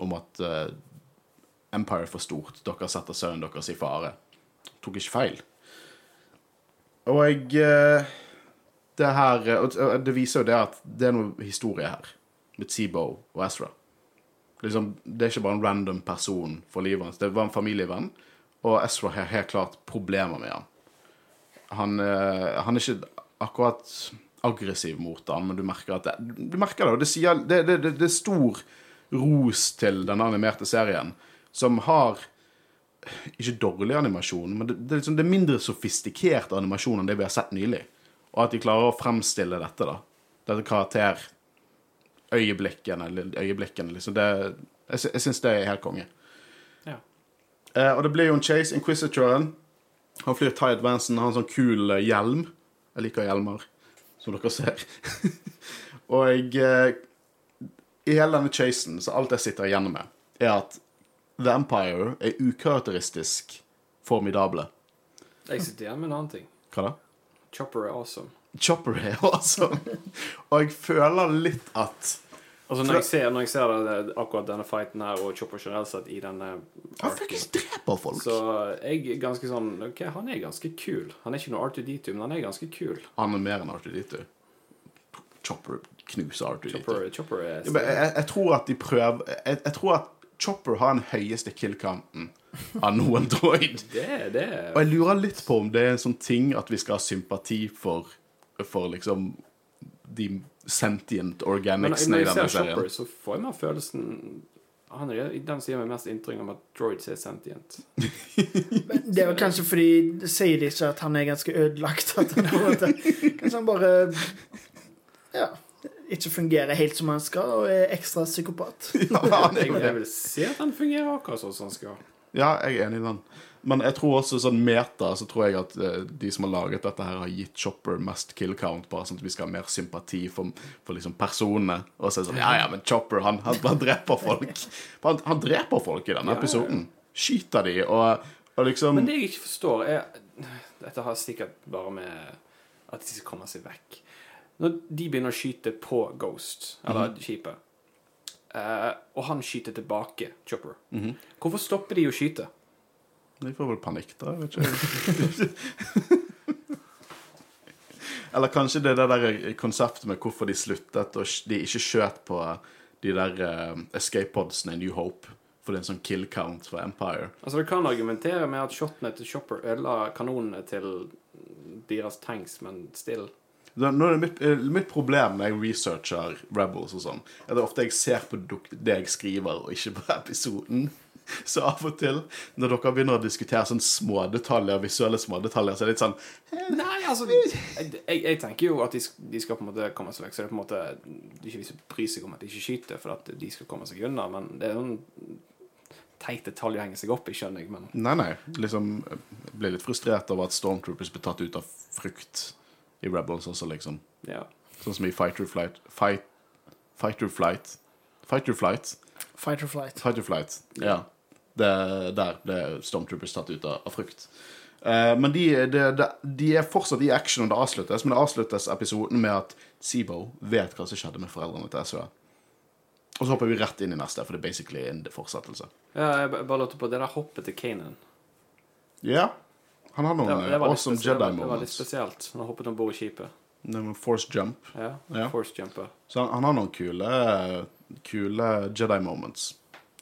om 0.04 0.12
at 0.16 0.42
uh, 0.42 0.68
Empire 1.74 2.06
er 2.06 2.10
for 2.10 2.22
stort, 2.22 2.60
dere 2.66 2.88
setter 2.90 3.16
sønnen 3.16 3.42
deres 3.42 3.70
i 3.72 3.78
fare. 3.78 4.12
Tok 4.84 5.00
ikke 5.00 5.10
feil. 5.10 5.40
Og 7.10 7.56
eh, 7.58 8.12
Det 8.96 9.08
her 9.16 9.48
og 9.58 10.04
Det 10.06 10.14
viser 10.14 10.40
jo 10.40 10.46
det 10.48 10.54
at 10.54 10.76
det 10.84 11.08
er 11.08 11.16
noe 11.16 11.34
historie 11.42 11.88
her, 11.90 12.12
med 12.56 12.70
Tsibo 12.70 13.02
og 13.34 13.42
Ezra. 13.44 13.68
Liksom, 14.62 14.94
det 15.04 15.26
er 15.26 15.32
ikke 15.32 15.44
bare 15.44 15.58
en 15.58 15.64
random 15.64 16.00
person 16.06 16.60
for 16.70 16.86
livet 16.86 17.08
hans. 17.08 17.18
Det 17.20 17.32
var 17.34 17.48
en 17.48 17.54
familievenn, 17.54 18.10
og 18.64 18.78
Ezra 18.80 19.10
har 19.16 19.32
helt 19.32 19.50
klart 19.52 19.80
problemer 19.88 20.40
med 20.40 20.54
han. 20.54 20.68
Han, 21.74 21.98
eh, 22.00 22.62
han 22.64 22.76
er 22.76 22.84
ikke 22.84 23.24
akkurat 23.44 23.90
aggressiv 24.44 25.00
mot 25.00 25.28
han, 25.28 25.46
men 25.48 25.56
du 25.56 25.64
merker 25.66 25.96
at 25.96 26.06
det, 26.06 26.14
du 26.52 26.56
merker 26.60 26.86
det, 26.86 26.92
og 26.94 27.02
det, 27.02 27.08
sier, 27.08 27.40
det, 27.48 27.62
det, 27.68 27.78
det, 27.86 28.04
er 28.04 28.12
stor 28.12 28.60
ros 29.14 29.66
til 29.80 30.04
denne 30.08 30.28
animerte 30.28 30.68
serien, 30.68 31.14
som 31.54 31.80
har 31.86 32.20
ikke 33.36 33.56
dårlig 33.60 33.96
animasjon, 33.98 34.56
men 34.58 34.68
det, 34.70 34.76
er 34.90 35.00
liksom, 35.00 35.16
det 35.18 35.24
er 35.24 35.32
mindre 35.32 35.58
sofistikert 35.60 36.52
animasjon 36.56 37.00
enn 37.02 37.08
det 37.08 37.18
vi 37.18 37.26
har 37.26 37.32
sett 37.32 37.52
nylig. 37.56 37.82
Og 38.34 38.46
at 38.46 38.54
de 38.54 38.62
klarer 38.62 38.90
å 38.90 38.96
fremstille 38.98 39.60
dette, 39.60 39.86
da. 39.86 39.96
Dette 40.48 40.64
karakterøyeblikkene, 40.68 41.33
eller 43.06 43.32
øyeblikkene, 43.40 43.92
liksom. 43.92 44.14
Det, 44.14 44.54
jeg, 44.90 45.10
jeg 45.12 45.24
syns 45.24 45.40
det 45.44 45.50
er 45.50 45.68
helt 45.68 45.84
konge. 45.84 46.06
Ja. 46.84 46.98
Eh, 47.74 47.92
og 47.92 48.02
det 48.06 48.12
blir 48.14 48.30
jo 48.30 48.38
en 48.38 48.42
chase. 48.44 48.74
Inquisitoren 48.76 49.52
han 50.22 50.34
flyr 50.34 50.50
Ty 50.50 50.64
Advancen, 50.64 51.18
har 51.18 51.32
en 51.32 51.38
sånn 51.40 51.50
kul 51.50 51.90
eh, 51.90 52.04
hjelm. 52.04 52.46
Jeg 52.94 53.08
liker 53.08 53.26
hjelmer, 53.26 53.64
som 54.22 54.36
dere 54.36 54.52
ser. 54.52 54.84
og 56.14 56.56
eh, 56.60 56.94
i 58.04 58.16
hele 58.18 58.38
denne 58.38 58.52
chasen, 58.52 59.00
så 59.02 59.16
alt 59.18 59.34
jeg 59.34 59.48
sitter 59.48 59.68
igjen 59.68 59.90
med, 59.92 60.12
er 60.38 60.54
at 60.58 60.78
The 61.40 61.50
Empire 61.50 62.14
er 62.22 62.38
ukarakteristisk 62.38 63.58
formidable. 64.06 64.68
Jeg 65.48 65.64
sitter 65.64 65.88
igjen 65.88 66.00
med 66.00 66.10
en 66.10 66.16
annen 66.20 66.32
ting. 66.36 66.46
Hva 66.74 66.88
da? 66.88 66.94
Chopper 67.54 67.88
er 67.88 67.94
awesome. 67.94 68.30
Chopper 68.58 68.98
er 68.98 69.18
awesome. 69.26 69.80
og 70.50 70.62
jeg 70.62 70.74
føler 70.76 71.34
litt 71.48 71.72
at 71.78 72.14
Altså 72.64 72.84
Når 72.84 72.94
jeg 72.94 73.04
ser, 73.04 73.30
når 73.30 73.44
jeg 73.44 73.48
ser 73.52 73.72
det, 73.84 73.96
akkurat 74.16 74.46
denne 74.48 74.64
fighten 74.64 75.02
her 75.04 75.20
og 75.20 75.34
Chopper 75.36 75.60
generelt 75.60 75.88
sett 75.90 76.06
i 76.08 76.16
denne 76.24 76.46
han 77.02 77.16
faktisk 77.18 77.58
dreper 77.58 77.98
folk. 78.00 78.22
så 78.24 78.36
jeg 78.80 79.02
er 79.12 79.18
ganske 79.20 79.50
sånn 79.50 79.68
Ok, 79.90 80.00
han 80.14 80.30
er 80.32 80.40
ganske 80.40 80.70
kul. 80.80 81.12
Han 81.26 81.34
er 81.34 81.42
ikke 81.42 81.52
noe 81.52 81.68
R2D2, 81.68 82.14
men 82.14 82.24
han 82.24 82.32
er 82.32 82.40
ganske 82.46 82.70
kul. 82.72 83.02
Han 83.18 83.36
er 83.36 83.42
mer 83.44 83.64
enn 83.66 83.72
R2D2. 83.74 84.22
Chopper 85.44 85.82
knuser 86.14 86.56
R2D2. 86.56 86.72
Chopper, 86.78 87.10
Chopper 87.12 87.44
er 87.44 87.60
Ja, 87.66 87.74
men 87.76 87.84
jeg, 87.90 88.12
jeg 88.16 88.26
tror 88.32 88.56
at 88.56 88.72
de 88.72 88.78
prøver 88.86 89.34
jeg, 89.34 89.60
jeg 89.60 89.76
tror 89.76 89.94
at 89.98 90.10
Chopper 90.44 90.80
har 90.80 90.96
den 90.96 91.04
høyeste 91.12 91.52
kill-kanten 91.54 92.30
av 92.80 92.96
noen 92.96 93.28
droid. 93.34 93.84
Det, 93.92 94.32
det 94.34 94.48
Og 94.72 94.80
jeg 94.80 94.90
lurer 94.90 95.20
litt 95.20 95.44
på 95.46 95.60
om 95.62 95.68
det 95.74 95.84
er 95.84 95.94
en 95.94 96.00
sånn 96.00 96.16
ting 96.16 96.54
at 96.56 96.72
vi 96.72 96.80
skal 96.80 96.96
ha 96.96 97.02
sympati 97.02 97.66
for, 97.68 98.08
for 98.64 98.88
liksom 98.92 99.34
de 100.16 100.30
sentient 100.66 101.42
Men 101.44 101.92
når 102.12 102.20
i 102.20 102.24
jeg 102.24 102.34
denne 102.34 102.48
ser 102.48 102.64
Chopper, 102.74 102.88
så 102.88 103.06
får 103.24 103.34
jeg 103.36 103.42
mer 103.44 103.52
følelsen 103.58 104.04
Han 104.94 105.10
er 105.10 105.32
den 105.34 105.60
som 105.60 105.72
gir 105.72 105.80
meg 105.80 105.88
mest 105.90 106.06
inntrykk 106.06 106.40
av 106.44 106.50
at 106.54 106.60
droids 106.78 107.08
er 107.10 107.16
sentient. 107.18 107.80
Men 108.88 109.02
Det 109.10 109.22
er 109.24 109.26
vel 109.32 109.38
kanskje 109.40 109.64
fordi 109.66 109.88
det 110.22 110.30
sier 110.30 110.60
de 110.60 110.68
ikke 110.70 110.90
at 110.94 111.00
han 111.02 111.16
er 111.18 111.24
ganske 111.32 111.50
ødelagt. 111.64 112.14
At 112.22 112.32
han 112.38 112.46
måte, 112.62 112.92
kanskje 113.40 113.56
han 113.58 113.66
bare 113.66 113.90
ja, 115.34 115.48
ikke 116.14 116.30
fungerer 116.30 116.78
helt 116.78 116.94
som 116.96 117.10
han 117.10 117.20
skal, 117.24 117.50
og 117.58 117.66
er 117.72 117.90
ekstra 117.96 118.22
psykopat. 118.28 118.92
Ja, 119.10 119.18
han 119.48 119.56
er 119.56 119.64
Jeg, 119.64 119.68
jo 119.72 119.74
det. 119.74 119.82
jeg 119.88 119.94
vil 119.98 120.06
si 120.12 120.44
at 120.46 120.60
han 120.62 120.70
fungerer 120.76 121.10
akkurat 121.16 121.42
sånn 121.42 121.56
som 121.56 121.66
han 121.68 121.74
skal. 121.74 121.98
Ja, 122.34 122.52
jeg 122.62 122.78
er 122.78 122.86
enig 122.86 123.02
i 123.02 123.04
den. 123.08 123.18
Men 123.66 123.80
jeg 123.80 123.94
tror 123.96 124.18
også 124.20 124.38
sånn 124.42 124.58
meta, 124.64 125.14
så 125.16 125.26
tror 125.28 125.46
jeg 125.46 125.56
at 125.60 125.76
eh, 125.80 126.00
de 126.04 126.30
som 126.30 126.44
har 126.44 126.52
laget 126.54 126.82
dette 126.84 127.02
her, 127.06 127.16
har 127.22 127.28
gitt 127.32 127.54
Chopper 127.56 127.98
mest 127.98 128.34
kill 128.38 128.54
count, 128.54 128.88
bare 128.92 129.06
sånn 129.08 129.16
at 129.18 129.24
vi 129.24 129.30
skal 129.32 129.46
ha 129.46 129.52
mer 129.54 129.68
sympati 129.72 130.28
for, 130.28 130.50
for 130.84 130.94
liksom 130.98 131.14
personene. 131.16 131.78
Og 131.98 132.12
så 132.12 132.20
er 132.20 132.24
det 132.26 132.30
sånn 132.32 132.40
Ja, 132.42 132.52
ja, 132.60 132.68
men 132.68 132.82
Chopper, 132.84 133.20
han, 133.24 133.38
han, 133.46 133.56
han 133.64 133.78
dreper 133.80 134.20
folk. 134.20 134.64
Han, 135.06 135.20
han 135.26 135.40
dreper 135.40 135.80
folk 135.84 136.08
i 136.08 136.16
denne 136.18 136.36
episoden. 136.36 136.86
Skyter 137.14 137.62
de, 137.64 137.76
og 137.86 138.24
Og 138.56 138.66
liksom 138.68 138.94
Men 138.94 139.06
det 139.06 139.14
jeg 139.18 139.28
ikke 139.32 139.44
forstår, 139.48 139.84
er 139.88 140.04
Dette 140.84 141.02
har 141.02 141.14
sikkert 141.18 141.54
bare 141.70 141.90
med 141.90 142.34
at 142.92 143.00
de 143.00 143.06
skal 143.16 143.26
komme 143.26 143.46
seg 143.50 143.62
vekk. 143.64 144.00
Når 144.62 144.74
de 144.90 145.06
begynner 145.10 145.32
å 145.32 145.34
skyte 145.34 145.72
på 145.82 146.04
Ghost, 146.18 146.76
eller 146.84 147.08
Mhm. 147.10 147.16
skipet, 147.22 147.56
eh, 148.54 148.92
og 149.16 149.24
han 149.24 149.40
skyter 149.42 149.72
tilbake, 149.74 150.28
Chopper, 150.46 150.74
Mhm. 150.92 151.16
hvorfor 151.40 151.58
stopper 151.58 151.94
de 151.94 152.04
å 152.06 152.12
skyte? 152.12 152.46
De 153.44 153.54
får 153.56 153.70
vel 153.72 153.80
panikk, 153.84 154.14
da. 154.20 154.34
Jeg 154.34 154.40
vet 154.42 154.52
ikke. 154.58 156.20
Eller 158.34 158.50
kanskje 158.50 158.82
det 158.82 158.96
er 158.98 159.06
der 159.06 159.52
konseptet 159.58 160.08
med 160.10 160.18
hvorfor 160.18 160.48
de 160.50 160.56
sluttet 160.58 161.16
og 161.20 161.34
de 161.46 161.60
ikke 161.62 161.82
skjøt 161.82 162.24
på 162.26 162.40
de 163.04 163.12
der 163.14 163.38
uh, 163.38 163.78
escape 163.94 164.32
podsene 164.34 164.74
i 164.74 164.80
New 164.80 164.94
Hope. 164.96 165.30
For 165.64 165.72
det 165.72 165.78
er 165.78 165.84
en 165.84 165.90
sånn 165.94 166.02
kill 166.04 166.26
count 166.32 166.66
for 166.68 166.82
Empire. 166.82 167.30
Altså, 167.42 167.62
Du 167.62 167.68
kan 167.68 167.86
argumentere 167.86 168.48
med 168.50 168.60
at 168.66 168.74
shotene 168.74 169.14
til 169.16 169.28
Chopper 169.28 169.62
ødela 169.62 170.10
kanonene 170.16 170.60
til 170.68 171.08
deres 171.88 172.18
tanks, 172.20 172.60
men 172.64 172.88
still 172.96 173.30
Da, 173.74 173.90
nå 173.90 174.06
er 174.06 174.12
det 174.14 174.20
mitt, 174.22 174.42
eh, 174.42 174.60
mitt 174.70 174.86
problem 174.86 175.38
når 175.38 175.48
jeg 175.48 175.60
researcher 175.62 176.36
Rebels 176.54 176.92
og 176.94 177.00
sånn, 177.02 177.22
er 177.48 177.56
det 177.56 177.62
ofte 177.64 177.82
jeg 177.82 177.96
ser 177.96 178.20
på 178.30 178.38
det 178.70 179.00
jeg 179.00 179.08
skriver, 179.10 179.64
og 179.64 179.72
ikke 179.74 179.96
på 179.96 180.04
episoden. 180.14 180.84
Så 181.52 181.62
av 181.64 181.80
og 181.86 181.96
til, 182.00 182.20
når 182.60 182.74
dere 182.74 182.92
begynner 182.96 183.18
å 183.18 183.22
diskutere 183.22 183.64
sånne 183.68 183.84
smådetaljer, 183.84 184.80
visuelle 184.82 185.18
smådetaljer, 185.20 185.76
så 185.76 185.84
er 185.84 185.90
det 185.90 185.94
litt 185.94 186.02
sånn 186.02 186.16
Nei, 186.76 186.98
altså 187.10 187.26
jeg, 187.28 187.50
jeg, 188.06 188.20
jeg 188.24 188.40
tenker 188.42 188.68
jo 188.70 188.82
at 188.84 188.94
de, 188.94 189.00
de 189.32 189.40
skal 189.42 189.58
på 189.58 189.64
en 189.66 189.70
måte 189.72 189.88
komme 189.96 190.12
seg 190.14 190.26
vekk. 190.26 190.36
Så 190.36 190.42
det 190.42 190.46
er 190.46 190.52
på 190.52 190.56
en 190.56 190.60
måte 190.62 190.80
er 190.80 191.00
ikke 191.48 191.60
viser 191.62 191.80
bryr 191.90 192.10
seg 192.12 192.26
om 192.28 192.36
at 192.36 192.44
de 192.44 192.48
ikke 192.50 192.62
skyter 192.68 193.00
for 193.02 193.16
at 193.16 193.32
de 193.40 193.50
skal 193.52 193.68
komme 193.70 193.88
seg 193.90 194.04
unna. 194.08 194.26
Men 194.32 194.48
det 194.60 194.70
er 194.70 194.78
jo 194.78 194.84
en 194.84 195.40
teit 196.24 196.46
detalj 196.48 196.78
å 196.78 196.84
henge 196.86 196.96
seg 197.00 197.12
opp 197.12 197.28
i, 197.28 197.36
skjønner 197.36 197.64
jeg. 197.64 197.72
Men 197.74 197.88
Nei, 197.92 198.14
nei. 198.20 198.30
Liksom 198.60 198.92
jeg 199.10 199.22
ble 199.60 199.74
litt 199.74 199.84
frustrert 199.84 200.30
over 200.32 200.48
at 200.48 200.56
Stormtroopers 200.56 201.12
ble 201.12 201.24
tatt 201.24 201.42
ut 201.44 201.58
av 201.60 201.68
frukt 201.94 202.50
i 203.04 203.12
Rebels 203.12 203.48
også, 203.50 203.68
liksom. 203.70 204.00
ja. 204.30 204.44
Sånn 204.84 204.96
som 204.96 205.06
i 205.06 205.12
Fighter 205.14 205.46
Flight 205.48 205.76
Fight 205.92 206.24
Fighter 207.00 207.28
Flight 207.32 207.76
Fighter 208.26 208.56
Flight 208.56 208.96
Fight 209.36 209.62
or 209.62 209.66
flight. 209.66 210.00
Fighter 210.00 210.22
Flight. 210.22 210.62
Ja. 210.80 211.04
Det 211.54 211.70
der 212.18 212.38
ble 212.42 212.58
Stormtroopers 212.82 213.32
tatt 213.36 213.50
ut 213.54 213.64
av, 213.64 213.84
av 213.86 213.94
frukt. 213.94 214.26
Uh, 214.84 215.14
men 215.16 215.32
de, 215.32 215.44
de, 215.70 215.84
de, 215.96 216.08
de 216.42 216.48
er 216.58 216.66
fortsatt 216.66 217.02
i 217.06 217.12
action, 217.14 217.46
og 217.46 217.52
det 217.52 217.60
avsluttes. 217.62 218.04
Men 218.04 218.16
det 218.16 218.22
avsluttes 218.24 218.66
episoden 218.74 219.22
med 219.22 219.32
at 219.32 219.54
Seabo 219.84 220.32
vet 220.40 220.74
hva 220.76 220.86
som 220.90 220.98
skjedde 220.98 221.22
med 221.22 221.30
foreldrene 221.32 221.70
til 221.72 221.86
SOA. 221.88 222.08
Og 223.14 223.22
så 223.22 223.30
hopper 223.30 223.46
vi 223.46 223.56
rett 223.60 223.80
inn 223.86 223.94
i 223.94 223.98
neste, 224.00 224.24
for 224.26 224.34
det 224.34 224.40
er 224.42 224.48
basically 224.48 224.82
en 224.90 225.04
fortsettelse. 225.14 225.68
ja 225.94 226.10
jeg 226.24 226.32
bare 226.34 226.58
lurte 226.64 226.76
på 226.80 226.88
det 226.90 226.98
der 226.98 227.12
hoppet 227.14 227.46
til 227.46 227.54
Kanan. 227.54 227.94
Ja. 229.06 229.28
Han 229.94 230.08
har 230.08 230.16
noen 230.18 230.32
Det, 230.32 230.50
det, 230.50 230.58
awesome 230.58 230.98
Jedi 230.98 231.14
det 231.14 231.20
var 231.20 231.30
litt 231.30 231.38
moments. 231.46 231.74
spesielt. 231.78 232.30
Han 232.34 232.46
hoppet 232.48 232.66
om 232.66 232.76
bord 232.76 232.90
i 232.90 232.98
skipet. 232.98 233.28
Force 233.96 234.28
jump. 234.34 234.66
Ja. 234.74 234.96
Ja. 235.14 235.28
Force 235.30 235.54
jumper. 235.56 235.86
Så 236.10 236.20
han, 236.20 236.32
han 236.34 236.44
har 236.44 236.56
noen 236.58 236.72
kule, 236.74 237.10
kule 238.02 238.48
Jedi 238.74 238.98
moments 239.00 239.54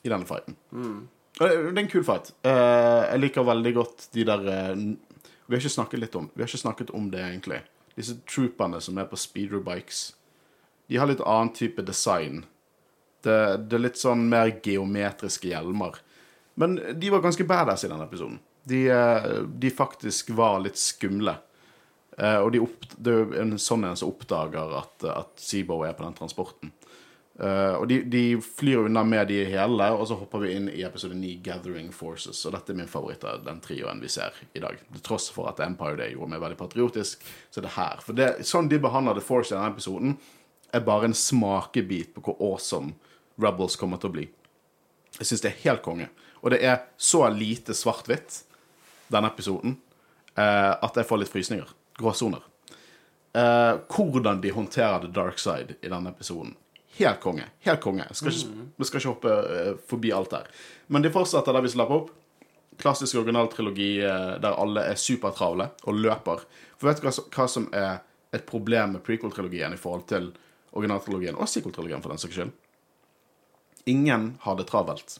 i 0.02 0.08
denne 0.08 0.26
fighten. 0.26 0.56
Mm. 0.72 1.02
Og 1.40 1.48
Det 1.48 1.56
er 1.56 1.78
en 1.80 1.90
kul 1.90 2.04
fight. 2.04 2.32
Eh, 2.44 3.02
jeg 3.08 3.20
liker 3.22 3.46
veldig 3.48 3.74
godt 3.74 4.08
de 4.12 4.24
der 4.28 4.48
eh, 4.52 4.82
Vi 5.46 5.54
har 5.54 5.62
ikke 5.62 5.76
snakket 5.76 6.02
litt 6.02 6.16
om 6.18 6.28
Vi 6.34 6.42
har 6.42 6.50
ikke 6.50 6.64
snakket 6.66 6.92
om 6.96 7.10
det, 7.10 7.22
egentlig. 7.24 7.62
Disse 7.96 8.18
trooperne 8.28 8.80
som 8.80 8.98
er 8.98 9.08
på 9.08 9.20
speeder 9.20 9.62
bikes. 9.64 10.12
De 10.88 10.98
har 11.00 11.08
litt 11.08 11.24
annen 11.24 11.52
type 11.56 11.82
design. 11.84 12.44
Det, 13.22 13.36
det 13.68 13.78
er 13.78 13.84
litt 13.86 14.00
sånn 14.00 14.26
mer 14.28 14.50
geometriske 14.64 15.48
hjelmer. 15.48 16.00
Men 16.60 16.76
de 17.00 17.12
var 17.12 17.22
ganske 17.24 17.46
badass 17.48 17.84
i 17.86 17.90
denne 17.90 18.04
episoden. 18.08 18.38
De, 18.68 18.84
eh, 18.92 19.42
de 19.46 19.72
faktisk 19.72 20.34
var 20.36 20.60
litt 20.64 20.80
skumle. 20.80 21.36
Eh, 22.18 22.38
og 22.38 22.52
de 22.52 22.60
opp, 22.62 22.86
det 22.96 23.12
er 23.12 23.36
en 23.42 23.54
sånn 23.60 23.86
en 23.88 23.96
som 23.98 24.12
oppdager 24.12 24.76
at, 24.82 25.06
at 25.08 25.32
Seabo 25.40 25.80
er 25.86 25.96
på 25.96 26.04
den 26.04 26.16
transporten. 26.18 26.72
Eh, 27.42 27.74
og 27.74 27.88
de, 27.90 28.02
de 28.06 28.40
flyr 28.40 28.84
unna 28.86 29.02
med 29.04 29.26
de 29.32 29.40
hele, 29.50 29.88
og 29.96 30.04
så 30.06 30.14
hopper 30.20 30.44
vi 30.44 30.52
inn 30.54 30.68
i 30.70 30.84
episode 30.86 31.16
9, 31.18 31.32
Gathering 31.42 31.88
Forces. 31.94 32.38
Og 32.46 32.54
dette 32.54 32.70
er 32.70 32.78
min 32.78 32.90
favoritt 32.90 33.24
av 33.26 33.42
den 33.42 33.58
trioen 33.64 34.02
vi 34.02 34.10
ser 34.12 34.36
i 34.54 34.62
dag. 34.62 34.78
Til 34.94 35.02
tross 35.02 35.26
for 35.34 35.50
at 35.50 35.62
Empire 35.64 35.98
Day 35.98 36.14
gjorde 36.14 36.30
meg 36.36 36.44
veldig 36.44 36.60
patriotisk, 36.60 37.24
så 37.50 37.58
er 37.58 37.66
det 37.66 37.74
her. 37.74 38.04
For 38.06 38.18
det, 38.18 38.28
sånn 38.46 38.70
de 38.70 38.78
behandler 38.82 39.18
The 39.18 39.26
Force 39.26 39.50
i 39.50 39.56
denne 39.56 39.72
episoden, 39.74 40.14
er 40.72 40.86
bare 40.86 41.10
en 41.10 41.18
smakebit 41.18 42.14
på 42.14 42.22
hvor 42.28 42.38
awesome 42.38 42.94
Rebels 43.42 43.76
kommer 43.80 43.98
til 43.98 44.12
å 44.12 44.16
bli. 44.20 44.28
Jeg 45.18 45.28
syns 45.28 45.42
det 45.42 45.50
er 45.50 45.60
helt 45.66 45.82
konge. 45.84 46.08
Og 46.42 46.54
det 46.54 46.62
er 46.64 46.86
så 46.96 47.26
lite 47.34 47.74
svart-hvitt, 47.76 48.44
denne 49.12 49.28
episoden, 49.28 49.76
uh, 50.38 50.78
at 50.78 50.96
jeg 50.96 51.08
får 51.10 51.20
litt 51.20 51.32
frysninger. 51.32 51.74
Gråsoner. 51.98 52.46
Uh, 53.36 53.82
hvordan 53.92 54.40
de 54.40 54.54
håndterer 54.54 55.04
the 55.04 55.12
dark 55.12 55.42
side 55.42 55.76
i 55.82 55.90
denne 55.90 56.14
episoden. 56.14 56.54
Helt 57.04 57.20
konge. 57.22 57.44
Helt 57.66 57.80
konge. 57.84 58.06
Skal 58.14 58.32
ikke, 58.32 58.66
Vi 58.78 58.84
skal 58.88 59.00
ikke 59.02 59.12
hoppe 59.12 59.32
eh, 59.58 59.72
forbi 59.90 60.12
alt 60.16 60.32
her. 60.36 60.46
Men 60.88 61.02
de 61.04 61.10
fortsetter 61.14 61.52
der 61.56 61.64
vi 61.66 61.72
slapp 61.74 61.90
opp. 61.94 62.10
Klassisk 62.80 63.18
originaltrilogi 63.20 63.90
eh, 64.00 64.32
der 64.42 64.56
alle 64.58 64.86
er 64.92 64.98
supertravle 65.00 65.70
og 65.84 65.98
løper. 66.00 66.44
For 66.80 66.88
vet 66.90 67.02
du 67.02 67.06
hva, 67.08 67.12
som- 67.12 67.28
hva 67.34 67.46
som 67.48 67.68
er 67.76 68.00
et 68.32 68.46
problem 68.48 68.94
med 68.96 69.02
prequel-trilogien 69.04 69.74
i 69.74 69.80
forhold 69.80 70.06
til 70.08 70.30
originaltrilogien, 70.72 71.36
og 71.36 71.48
sequel-trilogien 71.52 72.00
for 72.02 72.08
den 72.14 72.18
saks 72.22 72.34
skyld? 72.38 72.52
Ingen 73.86 74.38
har 74.40 74.56
det 74.56 74.66
travelt. 74.70 75.18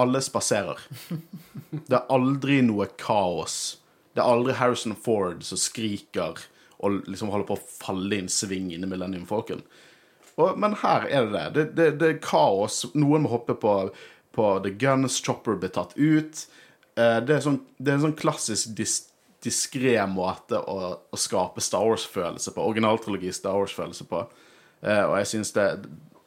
Alle 0.00 0.20
spaserer. 0.24 0.78
Det 1.88 1.92
er 1.98 2.06
aldri 2.12 2.60
noe 2.64 2.86
kaos. 3.00 3.78
Det 4.14 4.22
er 4.22 4.30
aldri 4.30 4.54
Harrison 4.56 4.94
Ford 4.96 5.42
som 5.44 5.58
skriker 5.58 6.38
og 6.84 7.00
liksom 7.08 7.30
holder 7.32 7.48
på 7.48 7.56
å 7.58 7.64
falle 7.82 8.14
i 8.16 8.22
en 8.22 8.30
sving 8.30 8.70
inne 8.74 8.86
i 8.86 8.90
Millennium 8.90 9.26
Falcon. 9.26 9.62
Og, 10.40 10.58
men 10.58 10.76
her 10.82 11.06
er 11.06 11.28
det 11.28 11.32
det. 11.32 11.46
Det, 11.54 11.64
det. 11.78 11.88
det 12.00 12.10
er 12.10 12.20
kaos. 12.24 12.82
Noen 12.94 13.24
må 13.24 13.32
hoppe 13.32 13.56
på, 13.58 13.74
på 14.34 14.50
The 14.64 14.72
Guns. 14.80 15.20
Chopper 15.22 15.58
blir 15.60 15.72
tatt 15.74 15.94
ut. 15.96 16.46
Eh, 16.96 17.18
det, 17.26 17.36
er 17.36 17.44
sånn, 17.44 17.60
det 17.78 17.92
er 17.92 17.98
en 17.98 18.06
sånn 18.08 18.18
klassisk 18.18 18.74
dis, 18.78 18.96
diskré 19.44 19.96
måte 20.10 20.58
å, 20.58 20.94
å 20.98 21.20
skape 21.20 21.62
Star 21.64 21.86
Wars-følelse 21.86 22.54
på. 22.54 22.64
Originaltrilogi 22.64 23.32
Star 23.34 23.58
Wars-følelse 23.58 24.08
på. 24.10 24.24
Eh, 24.82 25.04
og 25.04 25.16
jeg 25.20 25.30
syns 25.34 25.54
det 25.56 25.68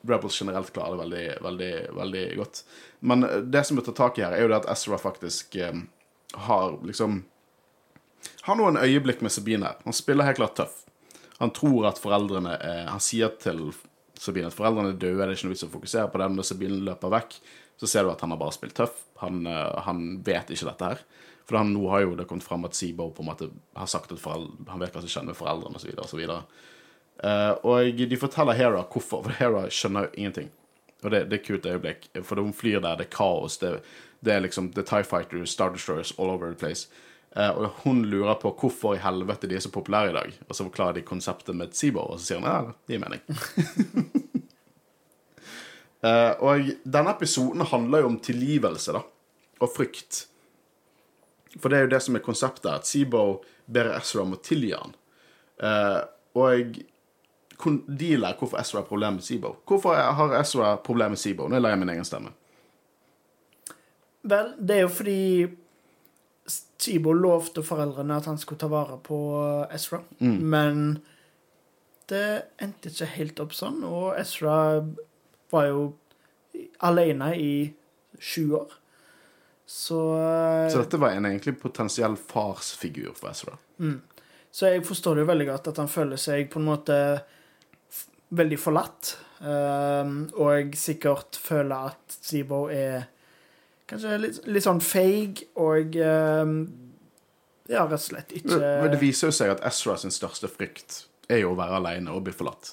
Rebels 0.07 0.39
generelt 0.39 0.71
klarer 0.71 0.95
det 0.95 1.03
veldig, 1.03 1.25
veldig, 1.43 1.71
veldig 1.97 2.25
godt. 2.39 2.63
Men 2.99 3.25
det 3.51 3.63
som 3.67 3.79
er 3.79 3.87
tatt 3.87 3.99
tak 3.99 4.19
i 4.19 4.23
her, 4.23 4.35
er 4.35 4.45
jo 4.45 4.51
det 4.51 4.61
at 4.61 4.69
Ezra 4.71 4.99
faktisk 5.01 5.57
eh, 5.59 5.83
har 6.47 6.79
liksom 6.85 7.25
Har 8.47 8.57
noen 8.57 8.79
øyeblikk 8.81 9.21
med 9.21 9.31
Sabine. 9.31 9.75
Han 9.83 9.93
spiller 9.93 10.25
helt 10.25 10.39
klart 10.39 10.55
tøff. 10.57 10.77
Han 11.37 11.51
tror 11.53 11.85
at 11.91 11.99
foreldrene 12.01 12.55
er 12.55 12.87
Han 12.89 13.03
sier 13.03 13.29
til 13.39 13.69
Sabine 14.21 14.49
at 14.49 14.55
foreldrene 14.55 14.93
er 14.93 14.99
døde, 14.99 15.19
det 15.21 15.27
er 15.29 15.37
ikke 15.37 15.47
noe 15.49 15.55
vits 15.55 15.65
å 15.67 15.71
fokusere 15.71 16.11
på 16.11 16.21
det. 16.21 16.27
Når 16.33 16.47
Sabine 16.49 16.79
løper 16.87 17.13
vekk, 17.13 17.37
så 17.77 17.89
ser 17.89 18.05
du 18.05 18.11
at 18.11 18.23
han 18.25 18.33
har 18.33 18.41
bare 18.41 18.55
spilt 18.55 18.75
tøff. 18.77 19.03
Han, 19.21 19.45
eh, 19.49 19.79
han 19.85 20.05
vet 20.25 20.51
ikke 20.53 20.69
dette 20.69 20.91
her. 20.91 21.03
For 21.47 21.59
han, 21.61 21.71
nå 21.71 21.85
har 21.93 22.03
jo 22.03 22.15
det 22.19 22.27
kommet 22.27 22.43
fram 22.43 22.65
at 22.67 22.75
Seabo 22.75 23.09
på 23.15 23.23
en 23.23 23.29
måte 23.29 23.49
har 23.77 23.87
sagt 23.87 24.11
at 24.11 24.19
foreldre, 24.19 24.67
han 24.67 24.81
vet 24.83 24.95
hva 24.95 25.03
som 25.03 25.13
skjer 25.13 25.27
med 25.29 25.37
foreldrene 25.37 25.79
osv. 25.79 25.93
Og, 25.93 26.09
så 26.09 26.19
videre, 26.19 26.41
og, 26.43 27.21
uh, 27.23 27.53
og 27.71 28.01
de 28.11 28.19
forteller 28.19 28.57
Hera 28.57 28.83
hvorfor, 28.83 29.23
for 29.23 29.37
Hera 29.39 29.63
skjønner 29.71 30.09
jo 30.09 30.17
ingenting. 30.17 30.51
Og 31.05 31.13
det, 31.13 31.27
det 31.29 31.37
er 31.37 31.39
et 31.39 31.47
kult 31.47 31.69
øyeblikk, 31.69 32.09
for 32.25 32.41
hun 32.41 32.55
flyr 32.57 32.81
der, 32.81 32.97
det 32.99 33.07
er 33.07 33.13
kaos, 33.13 33.59
det, 33.61 33.77
det 34.25 34.33
er 34.33 34.43
liksom 34.43 34.73
The 34.73 34.83
Tie 34.83 35.05
Fighters, 35.07 35.53
Star 35.53 35.71
Destroyers 35.71 36.11
all 36.17 36.33
over 36.33 36.51
the 36.51 36.59
place. 36.59 36.89
Eh, 37.37 37.49
og 37.53 37.83
hun 37.83 38.01
lurer 38.09 38.37
på 38.41 38.51
hvorfor 38.57 38.95
i 38.97 39.01
helvete 39.03 39.49
de 39.49 39.57
er 39.57 39.61
så 39.61 39.69
populære 39.73 40.09
i 40.09 40.15
dag. 40.15 40.39
Og 40.47 40.55
så 40.57 40.65
forklarer 40.65 40.97
de 40.97 41.05
konseptet 41.05 41.57
med 41.57 41.75
Seabo, 41.77 42.01
og 42.01 42.17
så 42.17 42.31
sier 42.31 42.41
hun 42.41 42.49
ja, 42.49 42.73
det 42.87 42.97
gir 42.97 43.03
mening. 43.05 43.23
Eh, 46.05 46.43
og 46.45 46.67
denne 46.85 47.09
episoden 47.09 47.63
handler 47.65 48.03
jo 48.03 48.09
om 48.11 48.19
tilgivelse, 48.21 48.93
da. 48.93 48.99
Og 49.65 49.71
frykt. 49.73 50.19
For 51.57 51.73
det 51.73 51.79
er 51.79 51.87
jo 51.87 51.89
det 51.95 51.99
som 52.05 52.15
er 52.15 52.23
konseptet, 52.23 52.67
at 52.69 52.85
Seabo 52.85 53.39
ber 53.65 53.89
Ezra 53.95 54.21
om 54.21 54.35
å 54.37 54.39
tilgi 54.45 54.69
han. 54.77 54.93
Eh, 55.57 55.97
og 56.37 56.77
dealer 57.97 58.37
hvorfor 58.37 58.61
Ezra 58.61 58.83
har 58.83 58.87
problemer 58.91 59.17
med 59.17 59.25
Seabo. 59.25 59.55
Hvorfor 59.67 59.97
har 60.19 60.37
Ezra 60.37 60.75
problemer 60.85 61.17
med 61.17 61.23
Seabo? 61.23 61.49
Nå 61.49 61.63
lar 61.65 61.73
jeg 61.73 61.81
min 61.81 61.95
egen 61.95 62.07
stemme. 62.07 62.35
Vel, 64.29 64.53
det 64.61 64.77
er 64.77 64.85
jo 64.85 64.93
fordi 65.01 65.19
Sibo 66.47 67.11
lovte 67.13 67.63
foreldrene 67.65 68.17
at 68.21 68.27
han 68.29 68.37
skulle 68.39 68.61
ta 68.61 68.69
vare 68.71 68.99
på 69.03 69.17
Ezra, 69.73 69.99
men 70.19 70.99
det 72.07 72.27
endte 72.63 72.91
ikke 72.91 73.09
helt 73.17 73.39
opp 73.43 73.55
sånn, 73.57 73.81
og 73.83 74.13
Ezra 74.19 74.57
var 75.51 75.65
jo 75.67 75.81
alene 76.87 77.31
i 77.35 77.53
sju 78.19 78.53
år. 78.61 78.75
Så, 79.67 79.99
Så 80.71 80.79
dette 80.79 80.99
var 81.01 81.11
en 81.11 81.25
egentlig 81.27 81.57
potensiell 81.59 82.15
farsfigur 82.15 83.11
for 83.17 83.33
Ezra. 83.33 83.57
så 84.51 84.71
jeg 84.71 84.85
forstår 84.87 85.15
det 85.15 85.25
jo 85.25 85.31
veldig 85.33 85.47
godt 85.49 85.67
at 85.73 85.81
han 85.83 85.91
føler 85.91 86.21
seg 86.21 86.47
på 86.49 86.61
en 86.61 86.69
måte 86.69 86.95
veldig 88.37 88.59
forlatt, 88.59 89.17
um, 89.43 90.15
og 90.39 90.53
jeg 90.55 90.79
sikkert 90.79 91.39
føler 91.39 91.91
at 91.91 92.15
Zibo 92.23 92.65
er 92.71 93.09
Kanskje 93.87 94.17
litt, 94.19 94.41
litt 94.51 94.65
sånn 94.65 94.81
feig 94.83 95.45
og 95.55 95.95
eh, 95.95 96.49
Ja, 97.71 97.85
rett 97.85 97.99
og 97.99 98.03
slett 98.03 98.33
ikke 98.35 98.57
Men 98.59 98.91
det 98.91 98.99
viser 98.99 99.31
jo 99.31 99.35
seg 99.35 99.53
at 99.53 99.63
Ezra 99.67 99.95
sin 99.99 100.13
største 100.15 100.49
frykt 100.51 101.05
er 101.31 101.43
jo 101.43 101.53
å 101.53 101.59
være 101.59 101.79
alene 101.81 102.13
og 102.15 102.21
bli 102.23 102.31
forlatt. 102.31 102.69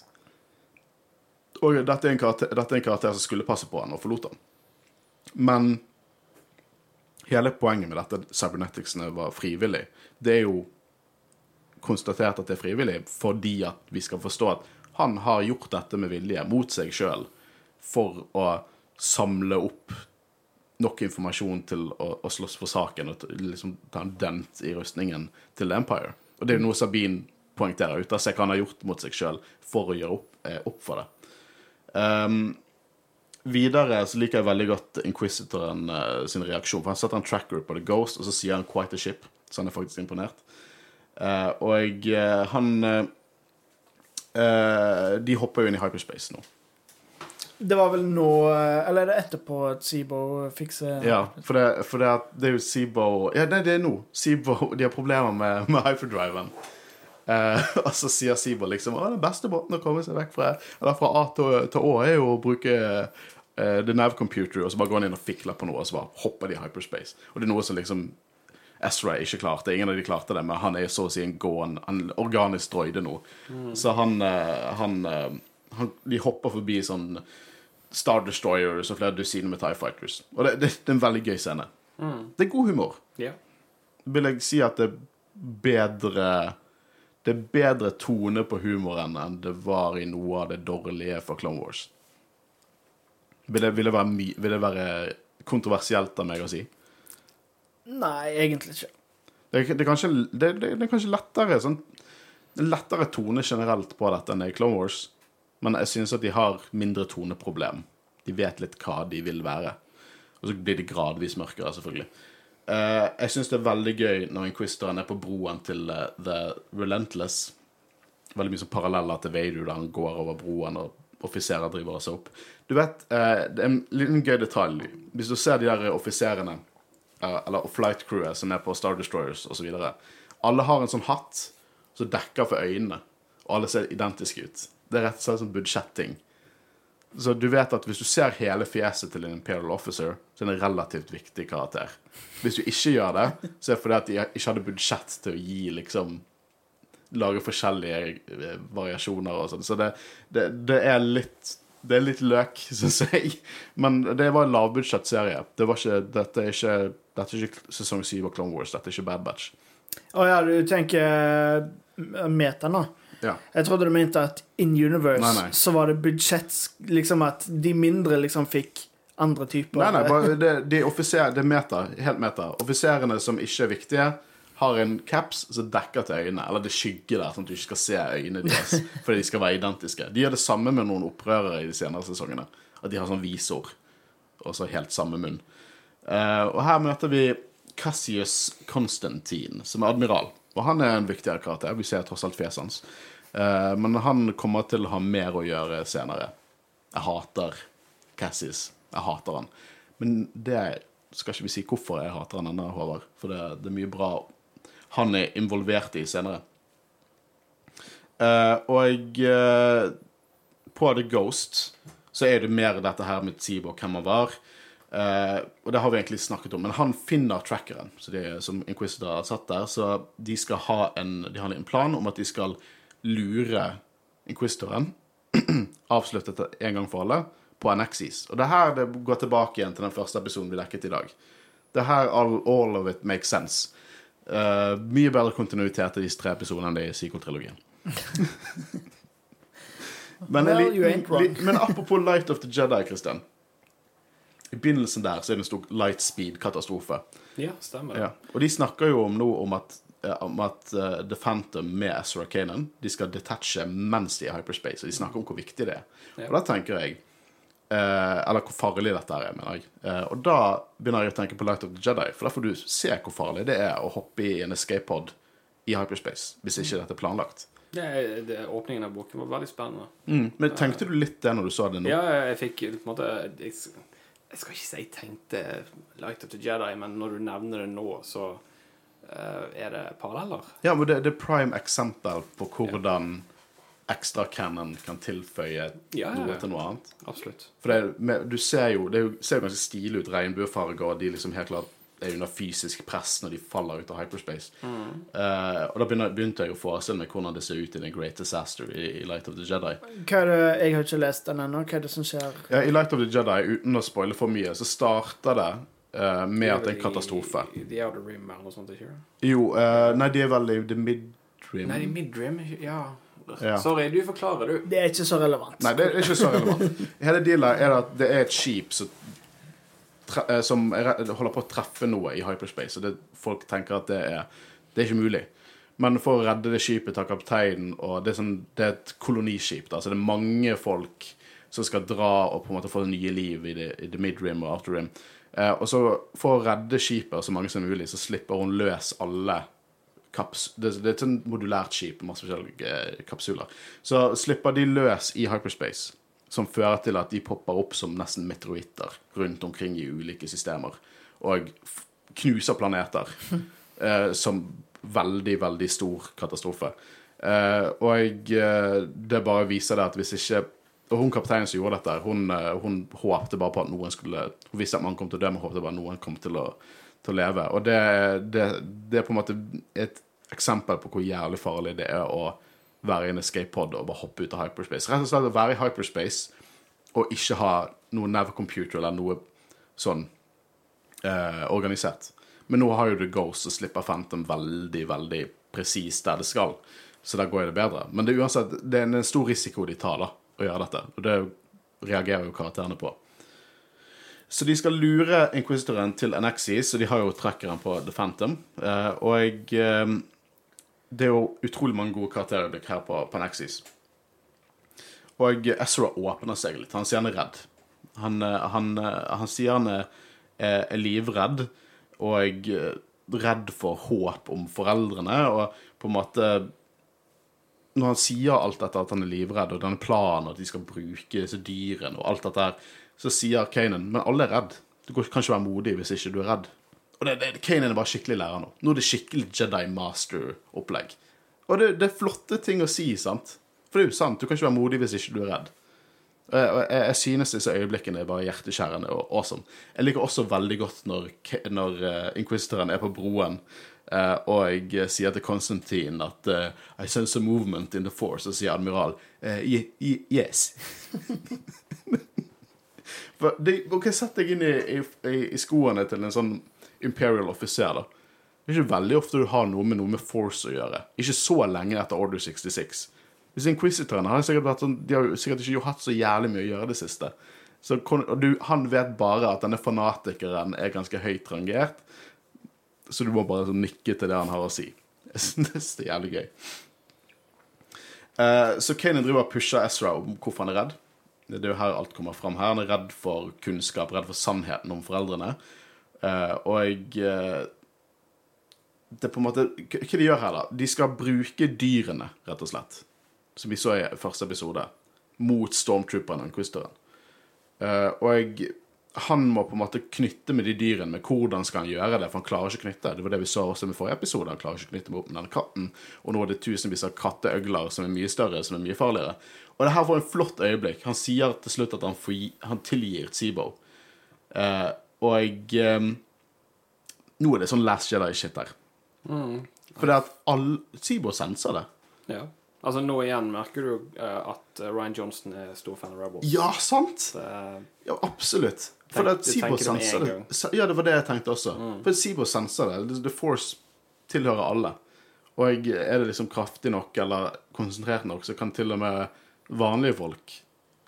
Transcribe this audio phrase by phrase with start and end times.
[1.67, 4.29] Og dette er, karakter, dette er en karakter som skulle passe på han og forlot
[4.29, 4.39] han.
[5.35, 5.73] Men
[7.27, 9.85] hele poenget med dette cyberneticsene var frivillig.
[10.19, 10.62] Det er jo
[11.85, 15.99] konstatert at det er frivillig fordi at vi skal forstå at han har gjort dette
[16.01, 17.27] med vilje mot seg sjøl
[17.83, 18.47] for å
[19.01, 19.93] samle opp
[20.83, 25.29] nok informasjon til å, å slåss for saken og liksom ta en dent i rustningen
[25.55, 26.14] til The Empire.
[26.41, 27.22] Og det er jo noe Sabine
[27.55, 30.29] poengterer ut av seg hva han har gjort mot seg sjøl for å gjøre opp,
[30.49, 31.31] eh, opp for det.
[31.95, 32.57] Um,
[33.47, 36.83] videre så liker jeg veldig godt Inquisitoren eh, sin reaksjon.
[36.83, 39.29] For Han setter en tracker på The Ghost, og så sier han 'quite a ship'.
[39.51, 40.43] Så han er faktisk imponert.
[41.14, 43.11] Uh, og eh, han
[44.35, 46.41] De hopper jo inn i hyperspace nå.
[47.65, 50.21] Det var vel nå eh, Eller er det etterpå at Seabo
[50.57, 53.05] fikser Ja, for det, for det, det er jo Seabo
[53.37, 53.97] Ja, nei, det er nå.
[54.12, 56.51] Seabo De har problemer med, med hyperdriven.
[57.27, 60.51] Eh, og så sier Seabo liksom at den beste måten å komme seg vekk fra
[60.81, 64.73] Eller fra A til, til Å er jo å bruke eh, the nav computer, og
[64.73, 66.61] så bare går han inn og fikler på noe, og så bare hopper de i
[66.61, 67.17] hyperspace.
[67.33, 68.09] Og det er noe som liksom
[68.85, 69.73] Ezra ikke klarte.
[69.73, 72.75] Ingen av de klarte det, men han er så å si en gåen en organisk
[72.75, 73.17] droide nå.
[73.79, 75.37] Så han, eh, han, eh,
[75.79, 77.19] han De hopper forbi sånn
[77.95, 80.21] Star Destroyers og flere dusiner med Tie Fighters.
[80.35, 81.67] Og det, det, det er en veldig gøy scene.
[82.37, 82.97] Det er god humor.
[83.21, 83.37] Yeah.
[84.05, 84.97] Vil jeg si at det er
[85.65, 86.29] bedre
[87.25, 91.41] Det er bedre tone på humoren enn det var i noe av det dårlige for
[91.41, 91.87] Clone Wars.
[93.47, 94.85] Vil det, vil det, være, my, vil det være
[95.49, 96.61] kontroversielt av meg å si?
[97.89, 98.91] Nei, egentlig ikke.
[99.55, 101.79] Det er, det kanskje, det, er kanskje lettere sånn
[102.59, 105.01] er lettere tone generelt på dette enn i Clone Wars.
[105.65, 107.83] Men jeg synes at de har mindre toneproblem.
[108.25, 109.75] De vet litt hva de vil være.
[110.43, 112.09] Og så blir det gradvis mørkere, selvfølgelig.
[112.65, 116.55] Uh, jeg syns det er veldig gøy når Inquisitoren er på broen til uh, The
[116.77, 117.55] Relentless.
[118.35, 122.19] Veldig mye som paralleller til Vader, da han går over broen, og offiserer driver seg
[122.19, 122.31] opp.
[122.69, 124.89] Du vet, uh, det er en liten gøy detalj.
[125.17, 126.59] Hvis du ser de der offiserene,
[127.25, 129.69] eller flight crewet som er på Star Destroyers osv.
[130.45, 131.47] Alle har en sånn hatt
[131.97, 132.99] som dekker for øynene,
[133.47, 134.65] og alle ser identiske ut.
[134.95, 136.15] Det er rett og slett sånn budsjetting.
[137.17, 140.51] Så du vet at hvis du ser hele fjeset til en Imperial Officer, så er
[140.51, 141.93] det en relativt viktig karakter.
[142.43, 143.27] Hvis du ikke gjør det,
[143.61, 146.23] så er det fordi at de ikke hadde budsjett til å gi liksom
[147.15, 147.99] Lage forskjellige
[148.35, 149.61] eh, variasjoner og sånn.
[149.63, 149.93] Så det,
[150.35, 151.53] det, det er litt
[151.85, 153.37] det er litt løk, syns jeg.
[153.79, 155.45] Men det var en lavbudsjettserie.
[155.55, 155.69] Det
[156.11, 156.79] dette, er ikke,
[157.15, 158.73] dette er ikke sesong 7 av Clone Wars.
[158.75, 159.53] Dette er ikke Bad Batch.
[160.17, 162.83] Å ja, du tenker eh, meta nå?
[163.25, 163.37] Ja.
[163.55, 165.47] Jeg trodde du mente at in universe Nei, nei.
[165.57, 166.53] så var det budsjett
[166.91, 168.85] Liksom at de mindre liksom fikk
[169.16, 171.85] andre typer Nei, nei, bare det, de offiser, det er meta.
[172.03, 172.49] Helt meta.
[172.62, 174.07] Offiserene som ikke er viktige,
[174.59, 176.49] har en caps som dekker til øynene.
[176.49, 178.75] Eller det skygger der, sånn at du ikke skal se øynene deres.
[179.07, 180.11] Fordi de skal være identiske.
[180.14, 182.47] De gjør det samme med noen opprørere i de senere sesongene.
[182.81, 183.72] At de har sånn visor.
[184.45, 185.41] Og så helt samme munn.
[186.05, 187.25] Uh, og her møter vi
[187.81, 190.31] Cassius Constantine, som er admiral.
[190.55, 191.75] Og han er en viktigere karakter.
[191.75, 192.83] Vi ser tross alt fjeset hans.
[193.35, 196.30] Eh, men han kommer til å ha mer å gjøre senere.
[196.95, 197.59] Jeg hater
[198.18, 198.68] Cassis.
[198.95, 199.49] Jeg hater han.
[199.99, 200.62] Men det
[201.14, 203.07] skal ikke vi si hvorfor jeg hater han ennå, Håvard.
[203.18, 204.12] For det, det er mye bra
[204.95, 206.45] han er involvert i senere.
[208.22, 209.87] Eh, og eh,
[210.74, 211.64] på The Ghost
[212.14, 214.37] så er det mer dette her med Tibo og hvem han var.
[214.95, 216.62] Uh, og det har vi egentlig snakket om.
[216.62, 219.64] Men han finner trackeren de, som Inquisitor har satt der.
[219.66, 219.89] Så
[220.22, 222.55] de skal ha en, de har en plan om at de skal
[223.05, 223.65] lure
[224.27, 224.93] inquistoren,
[225.93, 227.25] avsluttet en gang for alle,
[227.61, 228.25] på Anexis.
[228.31, 231.07] Og det her det går tilbake igjen til den første episoden vi dekket i dag.
[231.75, 233.69] Det her, all, all of it makes sense.
[234.25, 237.57] Uh, mye bedre kontinuitet i disse tre episodene enn det er i Psycho-trilogien.
[240.33, 243.21] men, Well, li, li, men apropos Light of the Jedi, Christian.
[244.55, 247.01] I begynnelsen der så er det en stor light speed-katastrofe.
[247.37, 247.99] ja, stemmer.
[247.99, 248.09] Ja.
[248.33, 249.81] Og de snakker jo om nå om at,
[250.13, 254.37] om at eh, The Phantom med Ezra Kanan De skal detache mens de er i
[254.39, 255.85] hyperspace, og de snakker om hvor viktig det er.
[256.17, 256.29] Ja.
[256.29, 259.67] Og da tenker jeg eh, Eller hvor farlig dette er, mener jeg.
[259.83, 260.39] Eh, og da
[260.79, 263.17] begynner jeg å tenke på Light of the Jedi, for da får du se hvor
[263.17, 265.15] farlig det er å hoppe i en escape pod
[265.65, 267.47] i hyperspace, hvis ikke dette er planlagt.
[267.75, 267.87] Det,
[268.29, 269.87] det, åpningen av boken var veldig spennende.
[270.07, 270.27] Mm.
[270.39, 271.91] Men tenkte du litt det når du så det nå?
[271.91, 273.09] Ja, jeg fikk på en måte
[273.41, 273.55] jeg,
[274.31, 275.41] jeg skal ikke si jeg tenkte
[276.03, 278.54] Light of the Jedi, men når du nevner det nå, så eh,
[279.11, 280.43] er det paralleller.
[280.67, 283.23] Ja, men det, det er prime eksempel på hvordan
[283.91, 286.93] ekstra canon kan tilføye Ja, ja, noe til noe annet.
[287.05, 287.49] Absolutt.
[287.61, 291.01] For det, med, du ser jo, det er ser jo ganske stilig ut, regnbuefarger, og
[291.03, 291.73] de liksom helt klart
[292.05, 294.53] er under fysisk press når de faller ut av hyperspace.
[294.65, 297.93] Eh, og da begynner, begynte jeg å forestille meg hvordan det ser ut i The
[297.95, 299.77] Great Disaster i, i Light of the Jedi.
[300.09, 301.63] Hva er det, Jeg har ikke lest den ennå.
[301.65, 302.43] Hva er det som skjer?
[302.51, 305.51] Ja, I Light of the Jedi, uten å spoile for mye, så starter det
[305.95, 307.47] eh, med at det er en katastrofe.
[307.55, 308.91] I, i The Outer Rim eller noe sånt, ikke?
[309.25, 311.71] Jo, uh, nei, de er vel i The Midrim.
[311.71, 312.83] Nei, i Midrim, ja.
[313.41, 313.59] Ja.
[313.59, 314.67] Sorry, du forklarer, du.
[314.69, 315.57] Det er ikke så relevant.
[315.65, 316.83] Nei, det er ikke så relevant.
[317.01, 318.91] Hele dealet er at det er et skip som,
[320.27, 323.89] eh, som er, holder på å treffe noe i hyperspace, og det, folk tenker at
[323.89, 325.25] det er, det er ikke mulig.
[325.83, 328.95] Men for å redde det skipet tar kapteinen, og det er, sånn, det er et
[329.03, 331.09] koloniskip, da, så det er mange folk
[331.55, 334.43] som skal dra og på en måte få nye liv i The, i det midrim
[334.45, 334.89] og outer rim.
[335.37, 335.80] Eh, og så
[336.18, 339.41] for å redde skipet så mange som mulig, så slipper hun løs alle
[340.14, 340.53] kaps...
[340.57, 343.51] Det, det er et sånn modulært skip, masse forskjellige eh, kapsuler.
[343.82, 345.95] Så slipper de løs i hyperspace,
[346.32, 350.78] som fører til at de popper opp som nesten meteoritter rundt omkring i ulike systemer,
[351.24, 351.51] og
[352.14, 353.11] knuser planeter
[353.82, 354.45] eh, som
[354.85, 356.74] veldig, veldig stor katastrofe.
[357.24, 360.45] Eh, og eh, det bare viser det at hvis ikke
[360.93, 364.28] Og hun kapteinen som gjorde dette, hun, eh, hun håpte bare på at noen skulle
[364.51, 366.37] Hun visste at man kom til å dø, men håpte bare at noen kom til
[366.41, 366.49] å,
[367.03, 367.47] til å leve.
[367.57, 367.78] Og det,
[368.35, 368.49] det,
[368.91, 369.39] det er på en måte
[369.74, 370.03] et
[370.35, 372.35] eksempel på hvor jævlig farlig det er å
[372.85, 374.91] være i en escape pod og bare hoppe ut av hyperspace.
[374.91, 376.35] Rett og slett å være i hyperspace
[376.95, 377.55] og ikke ha
[377.97, 379.16] noe nav-computer eller noe
[379.80, 380.05] sånn
[381.03, 382.12] eh, organisert.
[382.47, 385.22] Men nå har jo du Ghost og slipper Phantom veldig, veldig
[385.55, 386.59] presist der det skal.
[387.05, 387.87] Så der går jo det bedre.
[387.93, 390.85] Men det er uansett det er en stor risiko de tar da, å gjøre dette.
[390.95, 391.16] Og det
[391.85, 392.93] reagerer jo karakterene på.
[394.35, 398.39] Så de skal lure Inquisitoren til Anexis, og de har jo trekkeren på The Phantom.
[398.59, 399.93] Eh, og eh,
[400.91, 403.61] det er jo utrolig mange gode karakterøyeblikk her på, på Anexis.
[405.22, 406.74] Og Ezra åpner seg litt.
[406.74, 407.39] Han sier han er redd.
[408.03, 409.87] Han, eh, han, han sier han er,
[410.43, 411.47] er livredd
[412.03, 412.51] og
[413.22, 415.20] redd for håp om foreldrene.
[415.30, 416.32] Og på en måte
[417.75, 420.62] Når han sier alt dette, at han er livredd, og denne planen, at de skal
[420.66, 422.68] bruke disse dyrene og alt dette her,
[423.01, 424.59] så sier Kanan Men alle er redd.
[424.87, 426.47] Du kan ikke være modig hvis ikke du er redd.
[427.01, 428.53] Og det, det, Kanan er bare skikkelig lærer nå.
[428.62, 430.95] Nå er det skikkelig Jedi Master-opplegg.
[431.51, 433.37] Og det, det er flotte ting å si, sant?
[433.68, 434.20] For det er jo sant.
[434.20, 435.51] Du kan ikke være modig hvis ikke du er redd.
[436.33, 439.45] Og jeg, jeg, jeg synes disse øyeblikkene er bare hjerteskjærende og awesome.
[439.77, 441.11] Jeg liker også veldig godt når,
[441.53, 443.41] når uh, Inquisitoren er på broen,
[443.93, 448.28] eh, og jeg sier til Konstantin at uh, I sense a movement in the force,
[448.28, 449.64] og sier admiral ye,
[450.12, 450.55] yes.
[453.18, 456.35] For det, ok, Sett deg inn i, i, i skoene til en sånn
[456.85, 457.85] imperial offiser.
[458.45, 460.82] Det er ikke veldig ofte du har noe med noe med force å gjøre.
[461.01, 462.82] Ikke så lenge etter Order 66.
[463.35, 466.51] Hvis Inquisitorene har sikkert vært sånn, de har sikkert ikke hatt så jævlig mye å
[466.51, 467.11] gjøre det siste.
[467.64, 471.80] Så og du, Han vet bare at denne fanatikeren er ganske høyt rangert,
[472.91, 474.68] så du må bare sånn nikke til det han har å si.
[475.14, 476.28] Jeg synes det er jævlig gøy.
[478.14, 480.74] Uh, så Kanan driver og pusher Ezra om hvorfor han er redd.
[481.24, 482.37] Det er jo her alt kommer fram.
[482.37, 485.35] Her Han er redd for kunnskap, redd for sannheten om foreldrene.
[486.05, 487.45] Uh, og uh,
[488.95, 490.43] det er på en måte Hva de gjør her, da?
[490.53, 492.82] De skal bruke dyrene, rett og slett.
[493.41, 494.66] Som vi så i første episode.
[495.24, 496.76] Mot stormtrooperne og inquisitoren.
[497.62, 498.45] Uh, og
[498.95, 502.09] han må på en måte knytte med de dyrene, men hvordan skal han gjøre det?
[502.13, 502.93] For han klarer ikke å knytte.
[502.95, 504.31] Det var det vi så også i forrige episode.
[504.31, 505.65] Han klarer ikke å knytte meg opp med denne katten.
[506.05, 509.17] Og nå er det tusenvis av katteøgler som er mye større, som er mye farligere.
[509.57, 510.87] Og det her var en flott øyeblikk.
[510.87, 513.49] Han sier til slutt at han, får, han tilgir Tsibo.
[514.31, 514.71] Eh,
[515.11, 515.91] og eh,
[517.19, 518.55] nå er det sånn Last Jedi-shit her.
[519.75, 521.67] For det at all Tsibo senser det.
[522.15, 522.25] Ja.
[522.65, 526.25] Altså, nå igjen merker du uh, at eh, Ryan Johnson er stor fan av Rebels.
[526.33, 527.11] Ja, sant!
[527.13, 527.25] Det,
[527.85, 528.71] Ja, absolutt.
[528.95, 530.41] For det Sibo senser en det.
[530.57, 531.55] Ja, det var det jeg tenkte også.
[531.85, 532.99] For Sibo senser det.
[533.03, 533.57] The- Force
[534.13, 534.75] tilhører alle.
[535.35, 539.09] Og er det liksom kraftig nok eller konsentrert nok, så kan til og med
[539.51, 540.37] vanlige folk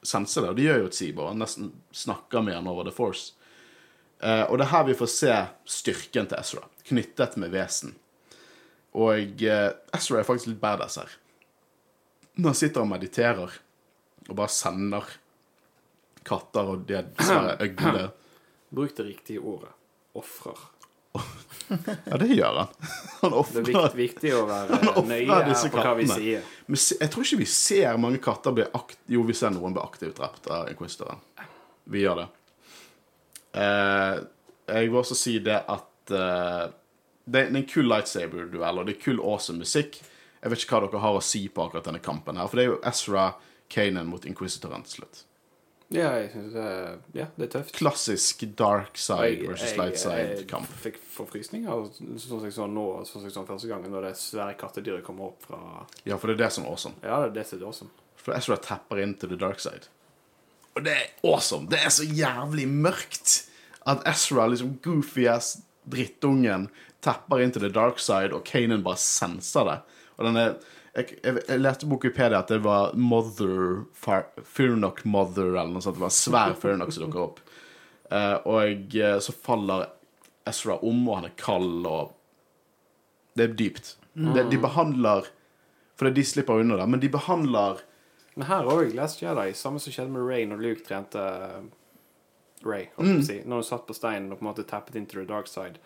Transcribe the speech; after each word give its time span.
sense 0.06 0.40
det. 0.40 0.52
Og 0.52 0.56
det 0.58 0.68
gjør 0.68 0.84
jo 0.84 0.92
Sibo. 0.94 1.26
Han 1.26 1.42
nesten 1.42 1.72
snakker 1.90 2.44
med 2.46 2.54
han 2.54 2.70
over 2.70 2.86
The 2.86 2.94
Force. 2.94 3.32
Uh, 4.22 4.46
og 4.48 4.56
det 4.56 4.64
er 4.64 4.72
her 4.72 4.84
vi 4.88 4.94
får 4.96 5.10
se 5.12 5.32
styrken 5.68 6.28
til 6.30 6.38
Ezra, 6.38 6.62
knyttet 6.88 7.34
med 7.36 7.50
vesen. 7.52 7.92
Og 8.96 9.42
uh, 9.44 9.70
Ezra 9.92 10.22
er 10.22 10.28
faktisk 10.28 10.54
litt 10.54 10.62
badass 10.62 10.96
her. 11.02 11.10
Når 12.36 12.52
han 12.52 12.58
sitter 12.62 12.84
og 12.84 12.88
mediterer 12.94 13.58
og 14.26 14.34
bare 14.38 14.52
sender 14.52 15.10
katter 16.26 16.72
og 16.74 16.86
de 16.88 17.02
svære 17.18 17.58
øglene. 17.66 18.06
bruk 18.76 18.96
det 18.96 19.06
riktige 19.06 19.40
ordet. 19.40 19.70
Ofrer. 20.16 20.58
Ja, 22.04 22.16
det 22.20 22.26
gjør 22.26 22.54
han. 22.60 22.66
Han 23.20 23.32
Det 23.54 23.74
er 23.74 23.94
viktig, 23.96 24.32
å 24.36 24.44
være 24.48 24.80
nøye 25.06 25.26
her 25.26 25.70
på 25.72 25.82
hva 25.82 25.94
vi 25.98 26.06
sier. 26.10 26.48
Men 26.66 26.80
jeg 27.00 27.10
tror 27.12 27.26
ikke 27.26 27.40
vi 27.40 27.48
ser 27.50 28.00
mange 28.00 28.20
katter 28.22 28.54
bli 28.56 28.66
akt... 28.76 28.98
Jo, 29.10 29.24
vi 29.26 29.36
ser 29.36 29.54
noen 29.54 29.76
bli 29.76 29.82
aktivt 29.82 30.18
drept 30.20 30.48
av 30.52 30.70
Inquisitoren. 30.72 31.22
Vi 31.90 32.02
gjør 32.02 32.22
det. 32.22 32.26
Eh, 33.56 34.14
jeg 34.76 34.90
vil 34.90 35.00
også 35.00 35.16
si 35.18 35.38
det 35.42 35.58
at 35.72 36.14
eh, 36.14 36.66
det 37.26 37.42
er 37.42 37.54
en 37.54 37.68
kul 37.68 37.88
lightsaber-duell, 37.90 38.82
og 38.82 38.86
det 38.86 38.96
er 38.96 39.02
kul 39.02 39.22
awesome 39.22 39.64
musikk. 39.64 39.98
Jeg 40.42 40.52
vet 40.52 40.62
ikke 40.62 40.76
hva 40.76 40.86
dere 40.86 41.02
har 41.02 41.18
å 41.18 41.24
si 41.24 41.46
på 41.50 41.64
akkurat 41.64 41.88
denne 41.88 42.02
kampen 42.04 42.38
her, 42.38 42.50
for 42.50 42.60
det 42.60 42.66
er 42.66 42.74
jo 42.74 42.82
Ezra 42.86 43.30
Kanan 43.72 44.10
mot 44.10 44.26
Inquisitoren 44.28 44.84
til 44.86 45.00
slutt. 45.00 45.24
Ja, 45.94 46.08
jeg 46.18 46.30
synes 46.32 46.52
det, 46.52 46.70
ja, 47.14 47.26
det 47.38 47.44
er 47.46 47.50
tøft. 47.60 47.72
Klassisk 47.78 48.40
dark 48.58 48.96
side 48.98 49.28
Jeg- 49.28 49.48
versus 49.48 49.68
jeg- 49.70 49.78
light 49.78 49.98
side-kamp. 49.98 50.66
Jeg 50.82 50.92
fikk 50.92 50.96
forfrysninger 51.14 51.68
sånn 51.68 52.18
som 52.18 52.42
jeg 52.44 52.52
så 52.52 52.66
nå, 52.66 52.86
sånn 53.06 53.12
som 53.20 53.22
jeg 53.22 53.32
så 53.36 53.44
første 53.46 53.68
gangen, 53.68 53.90
når 53.92 54.02
det 54.08 54.16
svære 54.16 54.56
kattedyret 54.58 55.04
kommer 55.04 55.26
opp 55.28 55.42
fra 55.46 55.86
Ja, 56.04 56.16
for 56.16 56.26
det 56.26 56.40
er 56.40 56.44
det 56.46 56.52
som 56.52 56.64
er 56.64 56.70
awesome. 56.70 56.94
Ja, 57.04 57.20
det 57.28 57.30
er 57.30 57.34
det 57.42 57.46
som 57.46 57.60
er 57.62 57.66
awesome. 57.66 57.90
For 58.16 58.32
Ezra 58.34 58.56
tapper 58.56 58.98
inn 59.02 59.14
til 59.14 59.28
the 59.28 59.36
dark 59.36 59.60
side. 59.60 59.86
Og 60.74 60.82
det 60.84 60.92
er 60.92 61.06
awesome! 61.24 61.68
Det 61.68 61.78
er 61.78 61.88
så 61.88 62.02
jævlig 62.04 62.66
mørkt 62.68 63.46
at 63.86 64.02
Ezra, 64.06 64.48
liksom 64.48 64.78
goofy 64.82 65.26
ass 65.28 65.62
drittungen, 65.88 66.68
tapper 67.00 67.40
inn 67.44 67.52
til 67.52 67.62
the 67.62 67.70
dark 67.70 67.98
side, 68.00 68.32
og 68.34 68.44
Kanan 68.44 68.82
bare 68.82 68.96
senser 68.98 69.64
det. 69.64 69.78
Og 70.18 70.24
den 70.26 70.36
er 70.36 70.56
jeg, 70.96 71.18
jeg, 71.22 71.40
jeg 71.48 71.60
leste 71.60 71.86
på 71.86 71.96
Wikipedia 71.98 72.38
at 72.40 72.48
det 72.48 72.62
var 72.64 72.94
Mother 72.96 73.84
Fearnock 74.44 75.04
Mother, 75.04 75.52
eller 75.54 75.72
noe 75.76 75.84
sånt. 75.84 75.96
Det 75.98 76.04
var 76.06 76.12
en 76.12 76.18
svær 76.18 76.54
Fearnock 76.60 76.92
som 76.96 77.06
dukker 77.06 77.22
opp. 77.26 77.40
Uh, 78.10 78.36
og 78.46 78.94
eh, 78.96 79.18
så 79.20 79.32
faller 79.34 79.88
Ezra 80.46 80.76
om, 80.86 81.00
og 81.08 81.16
han 81.18 81.24
er 81.28 81.34
kald, 81.36 81.86
og 81.90 82.12
Det 83.36 83.44
er 83.50 83.54
dypt. 83.58 83.96
Mm. 84.16 84.48
de 84.48 84.56
behandler 84.62 85.26
Fordi 85.98 86.14
de 86.16 86.22
slipper 86.24 86.60
unna 86.62 86.76
det, 86.80 86.86
men 86.88 87.00
de 87.02 87.08
behandler 87.12 87.82
Men 88.34 88.46
her 88.48 88.64
òg, 88.64 88.94
Last 88.96 89.20
Jedi, 89.20 89.50
samme 89.52 89.78
som 89.80 89.92
skjedde 89.92 90.10
med 90.14 90.24
Ray 90.24 90.46
når 90.48 90.62
Luke 90.64 90.84
trente 90.86 91.20
Ray, 92.64 92.86
holdt 92.96 93.10
Mm. 93.18 93.22
si. 93.22 93.42
Når 93.44 93.60
hun 93.60 93.62
satt 93.68 93.86
på 93.86 93.94
steinen 93.94 94.32
og 94.32 94.38
på 94.38 94.44
en 94.46 94.48
måte 94.54 94.64
tappet 94.66 94.96
into 94.96 95.18
the 95.20 95.24
dark 95.28 95.46
side. 95.46 95.78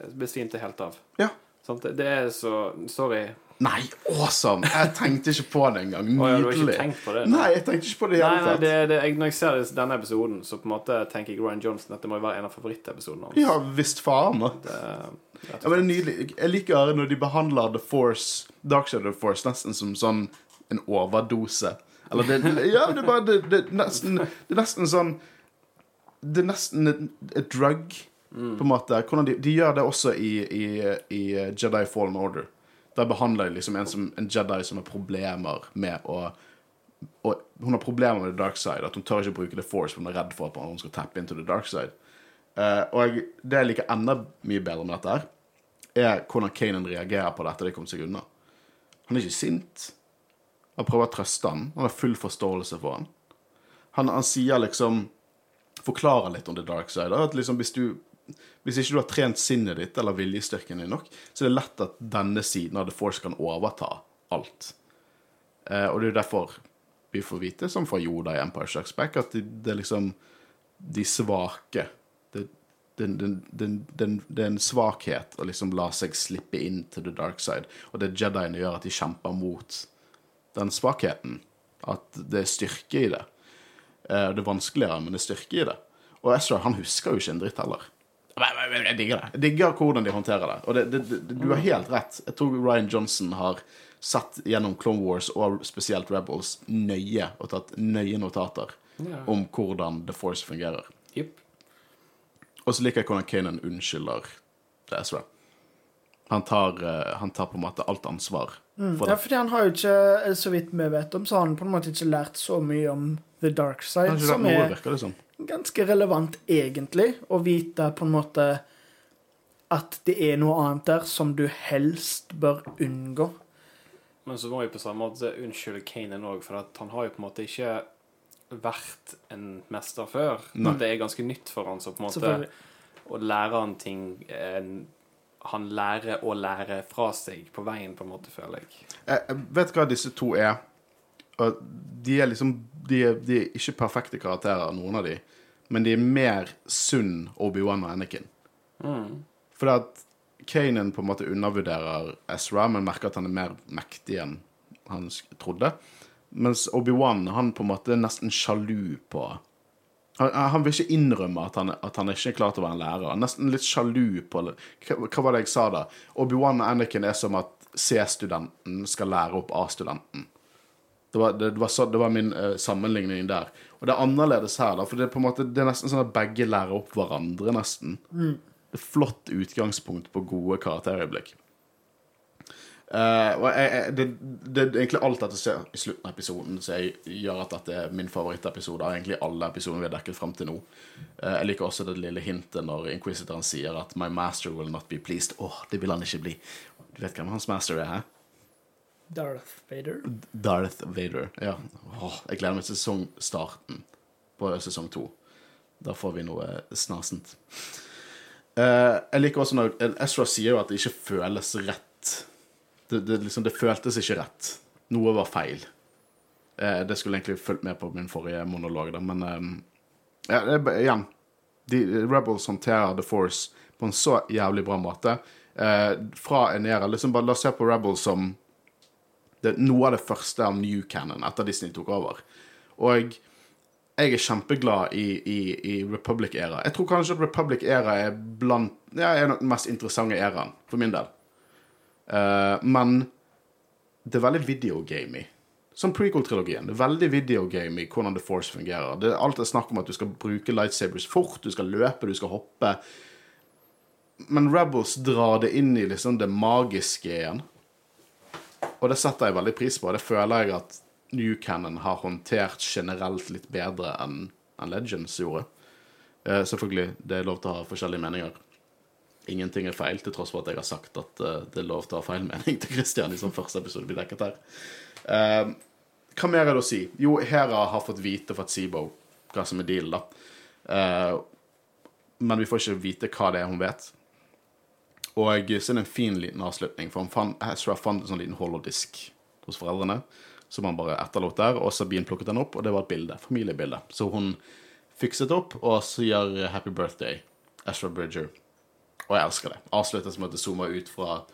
eh, 0.00 0.06
Besvimte 0.14 0.58
helt 0.58 0.80
av. 0.80 0.96
Ja. 1.18 1.28
Det- 1.66 1.96
Det 1.96 2.06
er 2.06 2.28
så 2.30 2.72
Sorry. 2.88 3.28
Nei, 3.62 3.84
awesome! 4.10 4.66
Jeg 4.66 4.90
tenkte 4.98 5.30
ikke 5.30 5.46
på 5.52 5.68
det 5.74 5.84
engang. 5.86 6.08
Nydelig. 6.18 6.74
det? 7.14 7.22
Nei, 7.30 7.44
jeg 7.54 7.62
tenkte 7.68 7.86
ikke 7.86 8.00
på 8.00 8.08
det 8.10 8.18
i 8.18 8.22
Nei, 8.24 8.54
det, 8.58 8.72
det, 8.90 8.96
jeg, 8.98 9.18
når 9.20 9.30
jeg 9.30 9.36
ser 9.38 9.60
denne 9.76 9.98
episoden, 10.00 10.40
så 10.46 10.58
på 10.58 10.66
en 10.68 10.74
måte 10.74 10.96
tenker 11.12 11.34
jeg 11.34 11.42
Ryan 11.42 11.62
Johnson 11.62 11.94
at 11.94 12.02
det 12.02 12.10
må 12.10 12.18
jo 12.18 12.24
være 12.26 12.42
en 12.42 12.48
av 12.48 12.54
favorittepisodene 12.56 13.30
hans. 13.30 13.38
Ja 13.38 13.58
visst 13.78 14.02
faen. 14.04 14.42
Det, 14.64 14.80
Ja, 15.44 15.58
men 15.68 15.72
det 15.72 15.78
er 15.78 15.88
nydelig. 15.90 16.14
Jeg 16.38 16.50
liker 16.50 16.94
når 16.96 17.10
de 17.10 17.16
behandler 17.20 17.74
The 17.74 17.82
Force 17.82 18.48
Dark 18.62 18.88
Shadow 18.88 19.12
of 19.12 19.20
Force 19.20 19.46
nesten 19.46 19.76
som 19.76 19.92
sånn 19.98 20.24
en 20.72 20.80
overdose. 20.88 21.76
Eller 22.10 22.24
det 22.28 22.66
Ja, 22.72 22.88
det 22.90 23.04
er 23.04 23.06
bare 23.06 23.24
det, 23.28 23.38
er 23.52 23.70
nesten, 23.76 24.18
det 24.18 24.56
er 24.56 24.60
nesten 24.60 24.88
sånn 24.88 25.14
Det 26.24 26.40
er 26.40 26.48
nesten 26.48 26.88
et, 26.88 27.00
et 27.36 27.48
drug, 27.52 27.92
på 28.32 28.64
en 28.64 28.70
måte. 28.70 29.02
De, 29.28 29.36
de 29.38 29.54
gjør 29.58 29.76
det 29.76 29.84
også 29.84 30.14
i, 30.16 30.32
i, 30.42 30.66
i 31.12 31.22
Jedi 31.52 31.84
Fallen 31.86 32.16
Order. 32.16 32.48
Der 32.94 33.08
behandler 33.10 33.48
de 33.48 33.58
liksom 33.58 33.76
en, 33.76 33.86
som, 33.86 34.12
en 34.16 34.28
Jedi 34.30 34.64
som 34.64 34.78
har 34.78 34.86
problemer 34.86 35.68
med 35.74 36.04
å 36.04 36.32
og 37.24 37.40
Hun 37.60 37.72
har 37.72 37.80
problemer 37.80 38.20
med 38.20 38.32
the 38.32 38.36
dark 38.36 38.56
side. 38.56 38.84
At 38.84 38.94
hun 38.96 39.02
tør 39.04 39.20
ikke 39.20 39.36
bruke 39.36 39.56
the 39.56 39.62
force, 39.62 39.94
for 39.94 40.00
hun 40.00 40.08
er 40.08 40.16
redd 40.18 40.32
for 40.36 40.48
at 40.48 40.56
hun 40.56 40.78
skal 40.80 40.90
tappe 40.90 41.20
into 41.20 41.34
the 41.34 41.44
dark 41.44 41.66
side. 41.68 41.92
Uh, 42.56 42.84
og 42.92 43.18
det 43.42 43.60
jeg 43.60 43.68
liker 43.68 43.90
enda 43.92 44.16
mye 44.46 44.62
bedre 44.64 44.86
med 44.86 44.94
dette, 44.94 45.14
her 45.94 46.08
er 46.08 46.24
hvordan 46.30 46.52
Kanan 46.54 46.86
reagerer 46.86 47.34
på 47.36 47.44
det 47.46 47.54
de 47.66 47.74
kom 47.74 47.86
seg 47.86 48.04
unna. 48.06 48.22
Han 49.06 49.16
er 49.16 49.26
ikke 49.26 49.36
sint. 49.36 49.90
Han 50.76 50.88
prøver 50.88 51.06
å 51.06 51.12
trøste 51.14 51.50
han. 51.50 51.68
Han 51.76 51.86
har 51.86 51.94
full 51.94 52.16
forståelse 52.18 52.80
for 52.82 52.98
han. 52.98 53.06
Han, 53.98 54.10
han 54.10 54.26
sier 54.26 54.62
liksom 54.62 55.08
Forklarer 55.84 56.30
litt 56.32 56.46
om 56.48 56.56
the 56.56 56.62
dark 56.64 56.88
side. 56.88 57.12
At 57.12 57.34
liksom 57.36 57.58
hvis 57.60 57.74
du 57.74 57.98
hvis 58.64 58.78
ikke 58.80 58.94
du 58.94 59.00
har 59.00 59.08
trent 59.10 59.40
sinnet 59.40 59.76
ditt 59.80 59.98
eller 60.00 60.16
viljestyrken 60.16 60.80
din 60.80 60.92
nok, 60.94 61.10
så 61.32 61.44
er 61.44 61.50
det 61.50 61.58
lett 61.58 61.82
at 61.84 61.98
denne 62.00 62.42
siden 62.46 62.78
av 62.80 62.88
The 62.88 62.96
Force 62.96 63.20
kan 63.20 63.36
overta 63.36 63.90
alt. 64.34 64.70
Eh, 65.70 65.88
og 65.88 66.00
det 66.00 66.08
er 66.08 66.12
jo 66.12 66.20
derfor 66.20 66.54
vi 67.14 67.22
får 67.22 67.42
vite, 67.42 67.68
som 67.70 67.86
fra 67.86 68.00
Yoda 68.02 68.34
i 68.36 68.40
Empire 68.42 68.66
Strikes 68.66 68.96
Back, 68.96 69.16
at 69.20 69.36
det, 69.36 69.44
det 69.62 69.74
er 69.74 69.78
liksom 69.82 70.12
de 70.78 71.04
svake 71.06 71.86
det, 72.34 72.48
det, 72.98 73.06
det, 73.06 73.28
det, 73.52 73.68
det, 73.94 74.08
det 74.26 74.42
er 74.42 74.50
en 74.50 74.58
svakhet 74.60 75.36
å 75.38 75.46
liksom 75.46 75.72
la 75.76 75.90
seg 75.94 76.16
slippe 76.18 76.58
inn 76.58 76.82
til 76.90 77.06
the 77.06 77.14
dark 77.14 77.40
side. 77.42 77.68
Og 77.92 78.02
det 78.02 78.14
Jediene 78.18 78.58
gjør, 78.58 78.80
at 78.80 78.88
de 78.88 78.92
kjemper 78.92 79.36
mot 79.36 79.78
den 80.58 80.70
svakheten. 80.74 81.38
At 81.86 82.06
det 82.16 82.42
er 82.42 82.50
styrke 82.50 83.06
i 83.06 83.12
det. 83.14 83.24
Eh, 84.08 84.30
Det 84.34 84.42
er 84.42 84.46
vanskeligere, 84.50 85.00
men 85.00 85.14
det 85.14 85.20
er 85.22 85.26
styrke 85.28 85.60
i 85.60 85.66
det. 85.70 85.76
Og 86.24 86.32
Ezra 86.34 86.58
han 86.64 86.78
husker 86.78 87.12
jo 87.12 87.22
ikke 87.22 87.34
en 87.34 87.42
dritt 87.42 87.58
heller. 87.60 87.82
Jeg 88.36 88.96
digger 88.98 89.20
det. 89.20 89.28
Jeg 89.36 89.40
digger 89.44 89.72
hvordan 89.78 90.04
de 90.04 90.10
håndterer 90.10 90.46
det. 90.50 90.56
Og 90.66 90.74
det, 90.74 90.84
det, 90.90 91.00
det, 91.10 91.36
du 91.38 91.48
har 91.52 91.60
helt 91.62 91.90
rett. 91.92 92.20
Jeg 92.26 92.34
tror 92.38 92.56
Ryan 92.64 92.88
Johnson 92.90 93.32
har 93.38 93.60
sett 94.04 94.40
gjennom 94.44 94.74
Clone 94.80 95.00
Wars 95.06 95.30
og 95.32 95.60
spesielt 95.64 96.10
Rebels 96.12 96.56
nøye 96.66 97.30
og 97.38 97.50
tatt 97.54 97.76
nøye 97.78 98.18
notater 98.20 98.74
Ja. 98.98 99.24
om 99.26 99.46
hvordan 99.50 100.04
The 100.06 100.12
Force 100.14 100.44
fungerer. 100.46 100.84
Yep. 101.16 101.32
Og 102.66 102.74
så 102.76 102.82
liker 102.86 103.02
jeg 103.02 103.08
hvordan 103.08 103.26
Kanan 103.26 103.56
unnskylder 103.66 104.28
det 104.90 105.00
Ezra. 105.00 105.22
Han 106.30 106.42
tar, 106.46 106.78
eh, 106.82 107.16
han 107.18 107.30
tar 107.34 107.46
på 107.50 107.58
en 107.58 107.64
måte 107.66 107.82
alt 107.90 108.06
ansvar 108.06 108.54
for 108.76 109.08
Ja, 109.08 109.14
det. 109.14 109.18
fordi 109.22 109.34
han 109.36 109.48
har 109.48 109.64
jo 109.64 109.72
ikke, 109.72 110.34
så 110.36 110.50
vidt 110.50 110.70
vi 110.72 110.88
vet 110.88 111.14
om, 111.14 111.26
så 111.26 111.36
har 111.36 111.46
han 111.46 111.56
på 111.56 111.64
en 111.66 111.70
måte 111.74 111.90
ikke 111.90 112.06
lært 112.10 112.36
så 112.40 112.60
mye 112.62 112.88
om 112.90 113.18
the 113.40 113.50
dark 113.50 113.82
side, 113.82 114.08
Han 114.08 114.16
har 114.16 114.22
ikke 114.22 114.32
som 114.32 114.42
lært 114.42 114.54
noe, 114.58 114.64
er 114.64 114.74
virker 114.74 114.90
det 114.94 115.00
som. 115.00 115.14
Ganske 115.38 115.86
relevant, 115.86 116.38
egentlig, 116.46 117.14
å 117.28 117.40
vite 117.42 117.90
på 117.96 118.06
en 118.06 118.14
måte 118.14 118.46
at 119.74 119.96
det 120.06 120.14
er 120.22 120.36
noe 120.38 120.58
annet 120.62 120.86
der 120.86 121.06
som 121.08 121.32
du 121.36 121.46
helst 121.48 122.34
bør 122.38 122.62
unngå. 122.78 123.30
Men 124.24 124.38
så 124.40 124.48
må 124.48 124.62
vi 124.62 124.70
på 124.72 124.80
samme 124.80 125.04
måte 125.04 125.34
unnskylde 125.42 125.82
Kanan 125.88 126.24
òg, 126.28 126.44
for 126.44 126.60
at 126.62 126.78
han 126.80 126.92
har 126.94 127.08
jo 127.08 127.14
på 127.16 127.20
en 127.20 127.26
måte 127.26 127.44
ikke 127.44 127.72
vært 128.64 129.16
en 129.34 129.48
mester 129.72 130.08
før. 130.08 130.44
Nei. 130.54 130.72
At 130.72 130.80
det 130.80 130.90
er 130.90 131.00
ganske 131.02 131.26
nytt 131.26 131.52
for 131.52 131.68
han, 131.68 131.82
så 131.82 131.92
på 131.92 132.04
en 132.04 132.08
måte 132.08 132.52
å 133.04 133.20
lære 133.20 133.58
han 133.60 133.74
ting 133.76 134.04
eh, 134.32 134.64
Han 135.50 135.66
lærer 135.76 136.22
å 136.24 136.32
lære 136.32 136.78
fra 136.88 137.10
seg 137.12 137.50
på 137.52 137.66
veien, 137.66 137.92
på 137.92 138.06
en 138.06 138.14
måte, 138.14 138.30
føler 138.32 138.62
jeg. 138.62 138.86
Jeg, 139.04 139.18
jeg 139.28 139.42
vet 139.58 139.74
hva 139.76 139.84
disse 139.90 140.14
to 140.16 140.30
er. 140.40 140.54
Og 141.42 141.60
de 142.04 142.20
er 142.20 142.30
liksom 142.30 142.56
de 142.84 143.00
er, 143.00 143.14
de 143.24 143.38
er 143.40 143.54
ikke 143.56 143.78
perfekte 143.78 144.20
karakterer, 144.20 144.72
noen 144.76 144.98
av 145.00 145.06
de. 145.06 145.16
Men 145.72 145.86
de 145.86 145.94
er 145.96 146.02
mer 146.02 146.50
sunn 146.68 147.30
Obi-Wan 147.40 147.86
og 147.86 147.94
Anakin. 147.94 148.26
Fordi 149.56 149.76
at 149.78 150.02
Kanan 150.44 150.90
på 150.92 151.00
en 151.00 151.08
måte 151.08 151.24
undervurderer 151.30 152.12
Ezra, 152.28 152.66
men 152.68 152.84
merker 152.84 153.08
at 153.08 153.16
han 153.16 153.30
er 153.30 153.32
mer 153.32 153.54
mektig 153.72 154.18
enn 154.20 154.36
han 154.90 155.08
trodde. 155.40 155.72
Mens 156.36 156.66
Obi-Wan 156.76 157.24
han 157.32 157.54
på 157.56 157.64
en 157.64 157.70
måte 157.72 157.94
er 157.94 158.02
nesten 158.02 158.32
sjalu 158.34 158.98
på 159.08 159.30
han, 160.18 160.30
han 160.34 160.62
vil 160.62 160.70
ikke 160.70 160.94
innrømme 160.94 161.42
at 161.48 161.56
han, 161.58 161.72
at 161.74 161.96
han 161.98 162.12
ikke 162.12 162.30
er 162.30 162.36
klar 162.38 162.52
til 162.54 162.62
å 162.62 162.68
være 162.68 162.76
en 162.76 162.82
lærer. 162.84 163.06
Han 163.08 163.18
er 163.18 163.24
Nesten 163.24 163.50
litt 163.50 163.66
sjalu 163.66 164.20
på. 164.30 164.44
Hva, 164.86 164.96
hva 165.08 165.24
var 165.26 165.34
det 165.34 165.40
jeg 165.42 165.50
sa 165.50 165.64
da? 165.74 165.80
Obi-Wan 166.22 166.62
og 166.62 166.68
Anakin 166.68 167.06
er 167.08 167.16
som 167.18 167.34
at 167.40 167.50
C-studenten 167.74 168.84
skal 168.86 169.10
lære 169.10 169.40
opp 169.40 169.50
A-studenten. 169.58 170.28
Det 171.14 171.20
var, 171.20 171.36
det, 171.38 171.52
det, 171.54 171.60
var 171.62 171.70
så, 171.70 171.84
det 171.86 171.98
var 171.98 172.10
min 172.10 172.32
uh, 172.34 172.56
sammenligning 172.58 173.28
der. 173.30 173.52
Og 173.78 173.86
det 173.86 173.94
er 173.94 174.02
annerledes 174.02 174.56
her, 174.58 174.72
da, 174.74 174.86
for 174.90 174.98
det 174.98 175.06
er 175.06 175.12
på 175.12 175.20
en 175.20 175.28
måte, 175.28 175.46
det 175.46 175.62
er 175.62 175.68
nesten 175.68 175.92
sånn 175.92 176.02
at 176.02 176.10
begge 176.16 176.48
lærer 176.48 176.74
opp 176.74 176.90
hverandre, 176.96 177.54
nesten. 177.54 178.00
Det 178.10 178.80
er 178.80 178.82
flott 178.82 179.30
utgangspunkt 179.30 180.10
på 180.10 180.24
gode 180.26 180.58
karakterøyeblikk. 180.64 181.36
Uh, 182.94 183.30
og 183.38 183.46
jeg, 183.48 183.68
jeg, 183.70 183.92
det, 183.96 184.04
det 184.54 184.64
er 184.64 184.76
egentlig 184.82 185.00
alt 185.06 185.22
dette 185.22 185.38
skjer 185.38 185.62
i 185.74 185.80
slutten 185.80 186.06
av 186.06 186.12
episoden 186.12 186.58
som 186.62 186.76
jeg, 186.76 186.96
gjør 187.24 187.40
at 187.42 187.54
dette 187.56 187.76
er 187.78 187.94
min 187.94 188.10
favorittepisode 188.12 188.86
av 188.86 188.96
egentlig 188.98 189.20
alle 189.24 189.48
episodene 189.54 189.82
vi 189.84 189.88
har 189.88 189.94
dekket 189.94 190.18
fram 190.18 190.34
til 190.34 190.50
nå. 190.50 190.56
Uh, 191.22 191.36
jeg 191.38 191.48
liker 191.52 191.68
også 191.68 191.86
det 191.88 191.94
lille 192.02 192.22
hintet 192.26 192.66
når 192.66 192.90
Inquisitoren 192.96 193.46
sier 193.46 193.78
at 193.78 193.94
'My 193.94 194.10
master 194.10 194.50
will 194.54 194.74
not 194.74 194.90
be 194.90 194.98
pleased'. 194.98 195.38
Åh, 195.38 195.62
det 195.70 195.78
vil 195.82 195.94
han 195.94 196.02
ikke 196.02 196.22
bli. 196.26 196.34
Du 196.90 197.02
vet 197.06 197.14
hvem 197.14 197.30
hans 197.34 197.48
master 197.50 197.78
er? 197.78 197.94
hæ? 197.94 198.02
Darth 199.14 199.62
Vader. 199.70 200.00
Darth 200.32 200.86
Vader. 200.86 201.30
Ja. 201.40 201.56
Åh, 202.00 202.20
jeg 202.28 202.40
gleder 202.40 202.58
meg 202.58 202.66
til 202.66 202.78
sesongstarten 202.78 203.82
på 204.40 204.50
sesong 204.64 204.90
to. 204.92 205.06
Da 205.84 205.94
får 205.96 206.16
vi 206.18 206.24
noe 206.26 206.48
snasent. 206.74 207.36
Uh, 208.54 209.02
jeg 209.12 209.20
liker 209.20 209.42
også 209.42 209.58
når 209.58 209.72
Ezra 210.02 210.26
sier 210.30 210.54
jo 210.54 210.60
at 210.60 210.70
det 210.70 210.78
ikke 210.80 210.94
føles 211.10 211.54
rett. 211.66 212.12
Det, 212.90 213.00
det, 213.06 213.20
liksom, 213.24 213.46
det 213.46 213.54
føltes 213.56 213.98
ikke 214.00 214.18
rett. 214.20 214.50
Noe 214.94 215.14
var 215.16 215.30
feil. 215.30 215.64
Uh, 216.60 216.82
det 216.86 216.98
skulle 216.98 217.18
egentlig 217.18 217.40
fulgt 217.42 217.66
med 217.66 217.78
på 217.80 217.90
min 217.94 218.10
forrige 218.10 218.44
monolog, 218.46 218.92
da, 218.94 219.02
men 219.02 219.22
um, 219.26 219.54
ja, 220.30 220.40
igjen 220.78 221.04
de, 221.70 221.80
Rebels 222.06 222.46
håndterer 222.46 222.94
The 222.94 223.02
Force 223.02 223.50
på 223.78 223.88
en 223.88 223.92
så 223.92 224.20
jævlig 224.30 224.64
bra 224.64 224.78
måte. 224.78 225.18
Uh, 225.54 225.98
fra 226.18 226.48
en 226.54 226.66
æra 226.66 226.86
liksom 226.90 227.12
bare 227.14 227.26
La 227.26 227.34
oss 227.34 227.42
se 227.42 227.52
på 227.54 227.66
Rebels 227.66 228.02
som 228.06 228.32
det, 229.44 229.54
noe 229.60 229.88
av 229.88 229.96
det 229.96 230.02
første 230.04 230.44
av 230.46 230.56
New 230.58 230.82
Canon 230.90 231.24
etter 231.26 231.46
Disney 231.46 231.72
tok 231.74 231.92
over. 231.94 232.20
Og 232.82 233.14
jeg 233.94 234.10
er 234.10 234.22
kjempeglad 234.22 234.94
i, 234.98 235.06
i, 235.30 235.40
i 235.70 235.74
Republic-æra. 235.86 236.64
Jeg 236.66 236.74
tror 236.74 236.88
kanskje 236.90 237.14
at 237.14 237.22
Republic-æra 237.22 237.98
er 238.08 238.16
blant 238.40 238.74
ja, 238.94 239.12
er 239.14 239.30
den 239.30 239.50
mest 239.50 239.68
interessante 239.70 240.18
æraen, 240.18 240.50
for 240.70 240.82
min 240.82 240.94
del. 240.94 241.06
Uh, 242.10 242.58
men 242.62 243.04
Det 244.04 244.18
er 244.18 244.26
veldig 244.26 244.42
videogamey. 244.44 245.22
Som 245.74 245.94
prequel-trilogien. 245.96 246.66
Det 246.68 246.74
er 246.74 246.82
veldig 246.82 247.08
videogamey 247.10 247.86
hvordan 247.90 248.14
The 248.14 248.22
Force 248.22 248.52
fungerer. 248.52 248.98
Det 249.00 249.08
er 249.10 249.22
alltid 249.22 249.48
snakk 249.48 249.72
om 249.72 249.80
at 249.80 249.88
du 249.88 249.94
skal 249.96 250.10
bruke 250.20 250.52
lightsabers 250.52 251.06
fort, 251.08 251.40
du 251.42 251.50
skal 251.50 251.70
løpe, 251.72 252.06
du 252.06 252.14
skal 252.14 252.30
hoppe. 252.34 252.74
Men 254.28 254.52
Rebels 254.54 254.94
drar 255.02 255.40
det 255.42 255.54
inn 255.56 255.72
i 255.76 255.86
liksom 255.90 256.20
det 256.20 256.28
magiske 256.30 257.10
igjen. 257.10 257.42
Og 258.84 258.92
det 258.92 259.00
setter 259.00 259.30
jeg 259.30 259.38
veldig 259.38 259.56
pris 259.56 259.80
på. 259.80 259.92
Det 259.96 260.02
føler 260.04 260.44
jeg 260.44 260.56
at 260.58 260.78
New 261.16 261.34
Cannon 261.40 261.78
har 261.80 262.02
håndtert 262.02 262.60
generelt 262.60 263.30
litt 263.32 263.48
bedre 263.52 263.94
enn 264.02 264.26
Legends 264.68 265.16
gjorde. 265.20 265.46
Eh, 266.28 266.42
selvfølgelig, 266.44 266.90
det 267.00 267.18
er 267.18 267.28
lov 267.28 267.40
til 267.40 267.52
å 267.52 267.58
ha 267.58 267.68
forskjellige 267.68 268.04
meninger. 268.04 268.36
Ingenting 269.32 269.68
er 269.68 269.76
feil, 269.76 270.00
til 270.04 270.12
tross 270.12 270.34
for 270.34 270.44
at 270.44 270.50
jeg 270.52 270.60
har 270.60 270.66
sagt 270.68 270.98
at 271.00 271.20
uh, 271.24 271.44
det 271.48 271.62
er 271.62 271.68
lov 271.68 271.86
til 271.88 271.96
å 271.96 272.02
ha 272.02 272.04
feil 272.04 272.26
mening 272.28 272.58
til 272.60 272.74
Christian 272.76 273.12
i 273.12 273.20
sånn 273.20 273.32
første 273.32 273.62
episode 273.62 273.88
blir 273.88 273.96
dekket 274.02 274.24
her. 274.26 274.34
Eh, 275.04 275.54
hva 276.14 276.30
mer 276.30 276.44
er 276.44 276.52
det 276.52 276.60
å 276.60 276.66
si? 276.66 276.82
Jo, 277.00 277.16
Hera 277.24 277.64
har 277.72 277.84
fått 277.84 278.02
vite 278.04 278.36
fra 278.36 278.44
Seabo 278.48 278.86
hva 279.34 279.46
som 279.48 279.62
er 279.62 279.68
dealen, 279.68 279.96
da. 279.96 280.28
Eh, 280.76 281.14
men 282.24 282.40
vi 282.40 282.48
får 282.48 282.60
ikke 282.60 282.82
vite 282.84 283.10
hva 283.16 283.32
det 283.32 283.40
er 283.42 283.48
hun 283.48 283.60
vet. 283.60 283.88
Og 285.14 285.28
så 285.28 285.34
er 285.36 285.42
det 285.46 285.68
en 285.78 285.86
fin 285.86 286.16
liten 286.18 286.42
avslutning, 286.42 286.90
for 286.90 287.04
han 287.04 287.10
fant, 287.10 287.42
Ezra 287.52 287.76
fant 287.78 288.02
en 288.02 288.08
sånn 288.08 288.18
liten 288.18 288.38
holodisk 288.38 288.98
hos 289.46 289.58
foreldrene 289.60 290.00
som 290.54 290.64
han 290.68 290.76
bare 290.78 290.96
etterlot 291.02 291.36
der, 291.38 291.58
og 291.58 291.72
Sabine 291.74 292.06
plukket 292.06 292.28
den 292.30 292.38
opp, 292.38 292.54
og 292.54 292.62
det 292.62 292.70
var 292.74 292.84
et 292.84 292.90
bilde, 292.92 293.16
familiebilde. 293.18 293.80
Så 293.90 294.06
hun 294.12 294.34
fikset 294.98 295.32
opp 295.34 295.56
og 295.62 295.82
sier 295.82 296.48
'Happy 296.48 296.70
Birthday', 296.70 297.22
Ezra 297.66 297.88
Bridger. 297.88 298.28
Og 299.08 299.16
jeg 299.16 299.24
elsker 299.24 299.48
det. 299.48 299.58
Avsluttes 299.72 300.18
med 300.18 300.26
at 300.28 300.32
det 300.32 300.40
zoomer 300.40 300.66
ut 300.70 300.88
fra 300.88 301.24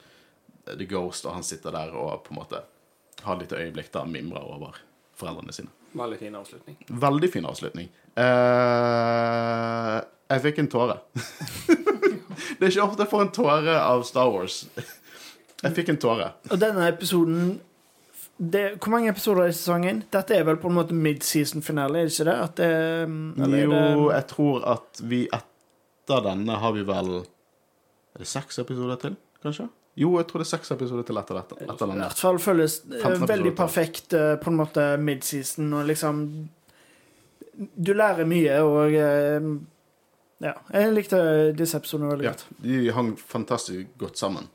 The 0.67 0.87
Ghost, 0.87 1.27
og 1.27 1.35
han 1.35 1.43
sitter 1.43 1.71
der 1.71 1.91
og 1.91 2.25
på 2.25 2.35
en 2.35 2.41
måte 2.41 2.63
har 3.23 3.37
et 3.37 3.43
lite 3.43 3.57
øyeblikk 3.57 3.95
han 3.95 4.13
mimrer 4.13 4.41
over 4.41 4.77
foreldrene 5.15 5.53
sine. 5.53 5.69
Veldig 5.93 6.19
fin 6.19 6.35
avslutning. 6.35 6.77
Veldig 6.89 7.33
fin 7.33 7.45
avslutning. 7.45 7.89
Eh, 8.17 10.01
jeg 10.31 10.43
fikk 10.43 10.59
en 10.59 10.69
tåre. 10.69 10.99
det 12.01 12.67
er 12.67 12.71
ikke 12.71 12.87
ofte 12.87 13.05
jeg 13.05 13.13
får 13.13 13.25
en 13.27 13.33
tåre 13.37 13.77
av 13.81 14.05
Star 14.09 14.31
Wars. 14.33 14.63
Jeg 15.61 15.77
fikk 15.77 15.91
en 15.93 16.01
tåre. 16.01 16.31
Og 16.51 16.61
denne 16.61 16.87
episoden 16.89 17.59
det, 18.41 18.79
Hvor 18.81 18.95
mange 18.95 19.11
episoder 19.13 19.43
er 19.45 19.51
i 19.53 19.57
sesongen? 19.57 19.99
Dette 20.13 20.33
er 20.33 20.47
vel 20.49 20.57
på 20.57 20.71
en 20.71 20.79
måte 20.79 20.97
mid-season 20.97 21.61
finale, 21.61 22.01
er 22.01 22.09
det 22.09 22.15
ikke 22.15 22.29
det? 22.31 22.37
At 22.47 22.55
det 22.57 22.71
eller 23.45 23.59
er 23.59 23.67
Jo, 23.67 23.75
det, 23.75 24.15
jeg 24.15 24.27
tror 24.31 24.65
at 24.73 25.03
vi 25.11 25.19
etter 25.29 26.23
denne 26.25 26.57
har 26.63 26.73
vi 26.73 26.87
vel 26.89 27.11
Er 27.21 28.25
det 28.25 28.31
seks 28.31 28.63
episoder 28.63 28.97
til, 29.03 29.19
kanskje? 29.45 29.69
Jo, 30.01 30.15
jeg 30.17 30.29
tror 30.31 30.41
det 30.41 30.47
er 30.47 30.53
seks 30.55 30.73
episoder 30.73 31.05
til 31.05 31.21
etter 31.21 31.37
dette. 31.37 31.59
Etter 31.67 31.93
I 31.93 31.99
hvert 31.99 32.23
fall 32.23 32.41
føles 32.41 32.79
eh, 32.89 33.03
15 33.03 33.29
veldig 33.29 33.53
perfekt 33.59 34.17
eh, 34.17 34.33
på 34.41 34.49
en 34.53 34.59
måte 34.63 34.87
mid-season, 35.03 35.69
og 35.77 35.91
liksom 35.91 36.25
Du 37.77 37.93
lærer 37.93 38.25
mye, 38.25 38.57
og 38.65 38.97
eh, 38.97 39.51
Ja. 40.41 40.55
Jeg 40.73 40.95
likte 40.97 41.19
disse 41.57 41.77
episodene 41.77 42.11
veldig 42.15 42.25
Ja, 42.25 42.31
godt. 42.33 42.45
de 42.65 42.91
hang 42.97 43.11
fantastisk 43.19 43.91
godt 44.01 44.17
sammen. 44.21 44.47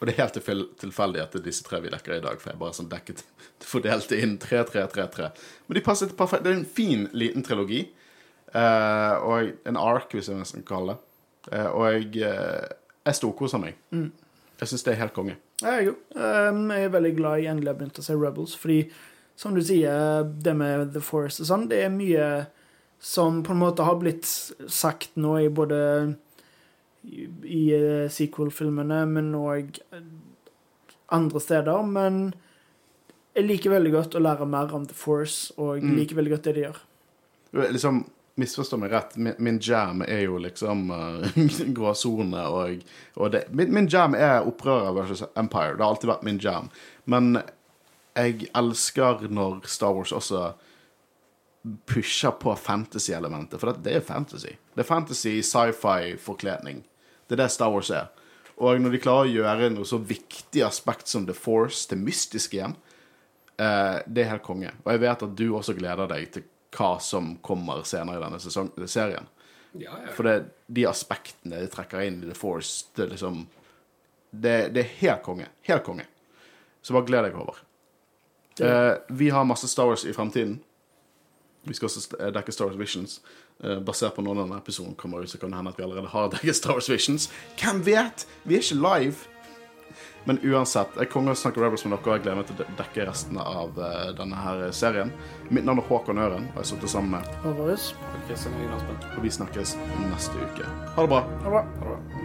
Og 0.00 0.06
det 0.06 0.14
er 0.14 0.22
helt 0.24 0.34
tilfell- 0.36 0.68
tilfeldig 0.80 1.22
at 1.22 1.32
det 1.32 1.40
er 1.40 1.44
disse 1.50 1.64
tre 1.64 1.80
vi 1.80 1.88
dekker 1.92 2.16
i 2.18 2.20
dag, 2.24 2.38
for 2.40 2.50
jeg 2.52 2.58
bare 2.60 2.72
sånn 2.76 2.88
dekket 2.88 3.22
fordelte 3.64 4.18
inn 4.20 4.38
3-3-3-3. 4.38 5.30
Men 5.68 5.74
de 5.78 5.84
passet 5.84 6.16
perfekt. 6.16 6.44
Det 6.44 6.52
er 6.52 6.58
en 6.58 6.64
fin, 6.68 7.06
liten 7.12 7.42
trilogi. 7.44 7.86
eh, 8.54 9.14
og 9.26 9.52
en 9.66 9.76
ark, 9.76 10.12
hvis 10.12 10.28
jeg 10.28 10.36
nesten 10.38 10.62
kan 10.64 10.76
kalle 10.76 10.94
det. 10.94 11.52
Eh, 11.52 11.66
og 11.66 11.86
jeg, 11.92 12.22
eh, 12.24 12.68
jeg 13.06 13.14
storkoser 13.14 13.60
meg. 13.60 13.74
Jeg 13.92 14.68
syns 14.70 14.84
det 14.86 14.94
er 14.94 15.00
helt 15.02 15.12
konge. 15.14 15.36
Jeg. 15.62 15.88
Um, 16.14 16.70
jeg 16.70 16.84
er 16.84 16.92
veldig 16.92 17.16
glad 17.16 17.40
jeg 17.42 17.50
endelig 17.52 17.68
har 17.72 17.76
begynt 17.80 17.98
å 18.00 18.04
se 18.04 18.14
Rebels, 18.16 18.54
fordi 18.56 18.90
som 19.36 19.54
du 19.54 19.60
sier, 19.62 20.24
det 20.40 20.54
med 20.56 20.92
The 20.94 21.00
Force 21.04 21.40
og 21.42 21.46
sånn, 21.48 21.68
det 21.68 21.82
er 21.84 21.90
mye 21.92 22.46
som 22.98 23.42
på 23.42 23.52
en 23.52 23.60
måte 23.60 23.84
har 23.86 23.98
blitt 24.00 24.26
sagt 24.68 25.16
nå 25.20 25.36
i 25.40 25.48
både 25.52 25.80
i, 27.44 27.62
eh, 27.74 28.08
sequel-filmene, 28.10 29.04
men 29.06 29.34
òg 29.34 29.78
andre 31.12 31.40
steder. 31.40 31.86
Men 31.86 32.34
jeg 33.36 33.46
liker 33.46 33.70
veldig 33.76 33.92
godt 33.94 34.18
å 34.18 34.22
lære 34.22 34.48
mer 34.48 34.74
om 34.74 34.86
The 34.86 34.96
Force, 34.96 35.52
og 35.58 35.76
jeg 35.78 35.96
liker 35.98 36.18
veldig 36.18 36.34
godt 36.34 36.48
det 36.48 36.54
de 36.56 36.66
gjør. 36.66 36.84
Liksom, 37.72 38.04
Misforstå 38.36 38.76
meg 38.76 38.90
rett, 38.92 39.14
min, 39.16 39.32
min 39.40 39.58
jam 39.64 40.02
er 40.04 40.26
jo 40.26 40.36
liksom 40.36 40.90
uh, 40.92 41.38
gråsone, 41.76 42.42
og, 42.52 42.82
og 43.16 43.30
det, 43.32 43.46
min, 43.48 43.70
min 43.72 43.86
jam 43.88 44.12
er 44.12 44.44
opprører 44.44 44.92
versus 44.92 45.22
Empire. 45.40 45.78
Det 45.78 45.80
har 45.80 45.94
alltid 45.94 46.10
vært 46.10 46.26
min 46.26 46.40
jam. 46.44 46.68
Men 47.08 47.38
jeg 48.16 48.50
elsker 48.52 49.24
når 49.32 49.64
Star 49.64 49.96
Wars 49.96 50.12
også 50.12 50.50
pusher 51.86 52.30
på 52.30 52.54
fantasy-elementet, 52.56 53.60
for 53.60 53.72
det, 53.72 53.82
det 53.86 53.96
er 53.98 54.04
fantasy. 54.06 54.54
Det 54.74 54.84
er 54.84 54.88
fantasy 54.88 55.38
sci-fi-forkledning. 55.42 56.84
Det 57.26 57.34
er 57.36 57.42
det 57.42 57.50
Star 57.54 57.72
Wars 57.74 57.90
er. 57.90 58.10
Og 58.56 58.80
når 58.80 58.94
de 58.94 59.00
klarer 59.02 59.28
å 59.28 59.34
gjøre 59.34 59.70
noe 59.74 59.88
så 59.88 59.98
viktig 60.00 60.62
aspekt 60.64 61.10
som 61.10 61.26
The 61.28 61.34
Force 61.36 61.88
til 61.90 62.00
mystisk 62.00 62.54
igjen, 62.56 62.76
eh, 63.58 63.98
det 64.06 64.24
er 64.24 64.30
helt 64.34 64.46
konge. 64.46 64.72
Og 64.84 64.92
jeg 64.94 65.02
vet 65.02 65.24
at 65.26 65.34
du 65.36 65.46
også 65.50 65.76
gleder 65.76 66.08
deg 66.12 66.30
til 66.32 66.46
hva 66.76 66.96
som 67.02 67.34
kommer 67.44 67.84
senere 67.88 68.20
i 68.20 68.24
denne 68.24 68.40
sesong, 68.42 68.70
serien. 68.88 69.28
Ja, 69.76 69.92
ja. 69.92 70.12
For 70.16 70.24
det, 70.24 70.36
de 70.72 70.86
aspektene 70.88 71.60
de 71.60 71.68
trekker 71.72 72.04
inn 72.06 72.22
i 72.22 72.30
The 72.30 72.36
Force, 72.36 72.86
det 72.96 73.06
er 73.06 73.14
liksom 73.16 73.46
Det, 74.36 74.68
det 74.74 74.82
er 74.82 74.96
helt 75.00 75.22
konge. 75.24 75.46
Helt 75.64 75.84
konge. 75.86 76.04
Så 76.82 76.92
bare 76.92 77.06
gled 77.08 77.24
deg, 77.24 77.36
Håvard. 77.38 77.60
Eh, 78.60 78.94
vi 79.08 79.30
har 79.30 79.46
masse 79.48 79.68
Star 79.70 79.86
Wars 79.88 80.04
i 80.04 80.12
fremtiden. 80.12 80.58
Vi 81.66 81.74
skal 81.74 81.90
også 81.90 82.16
eh, 82.20 82.32
dekke 82.34 82.54
Star 82.54 82.70
Wars 82.70 82.78
Visions. 82.80 83.20
Eh, 83.64 83.78
basert 83.84 84.16
på 84.16 84.24
når 84.24 84.42
denne 84.44 84.58
episoden 84.60 84.94
kommer 84.98 85.24
ut, 85.24 85.30
så 85.30 85.40
kan 85.42 85.50
det 85.50 85.60
hende 85.60 85.72
at 85.74 85.80
vi 85.80 85.86
allerede 85.86 86.12
har 86.12 86.28
dekket 86.34 86.58
Star 86.58 86.78
Wars 86.78 86.90
Visions. 86.90 87.30
Hvem 87.60 87.82
vet? 87.86 88.26
Vi 88.44 88.58
er 88.58 88.64
ikke 88.64 88.82
live. 88.82 89.32
Men 90.26 90.40
uansett, 90.42 90.96
jeg 90.98 91.06
kommer 91.12 91.30
til 91.30 91.38
å 91.38 91.42
snakke 91.44 91.62
Rebels 91.62 91.84
med 91.86 91.92
dere, 91.94 92.02
og 92.02 92.16
jeg 92.16 92.24
gleder 92.24 92.38
meg 92.40 92.48
til 92.48 92.58
å 92.64 92.76
dekke 92.80 93.06
resten 93.06 93.38
av 93.38 93.78
eh, 93.78 94.08
denne 94.18 94.42
her 94.42 94.64
serien. 94.74 95.12
Mitt 95.54 95.66
navn 95.68 95.78
er 95.82 95.86
Håkon 95.86 96.18
Øren, 96.18 96.48
og 96.54 96.62
jeg 96.64 96.72
sitter 96.72 96.90
sammen 96.96 97.14
med 97.14 97.30
Aspen. 98.80 99.00
Og 99.14 99.22
vi 99.22 99.34
snakkes 99.38 99.76
neste 100.10 100.42
uke. 100.42 100.70
Ha 100.96 101.06
det 101.06 101.12
bra. 101.14 101.22
Ha 101.22 101.44
det 101.44 101.54
bra. 101.54 101.62
Ha 101.62 101.84
det 101.84 101.92
bra. 101.92 102.15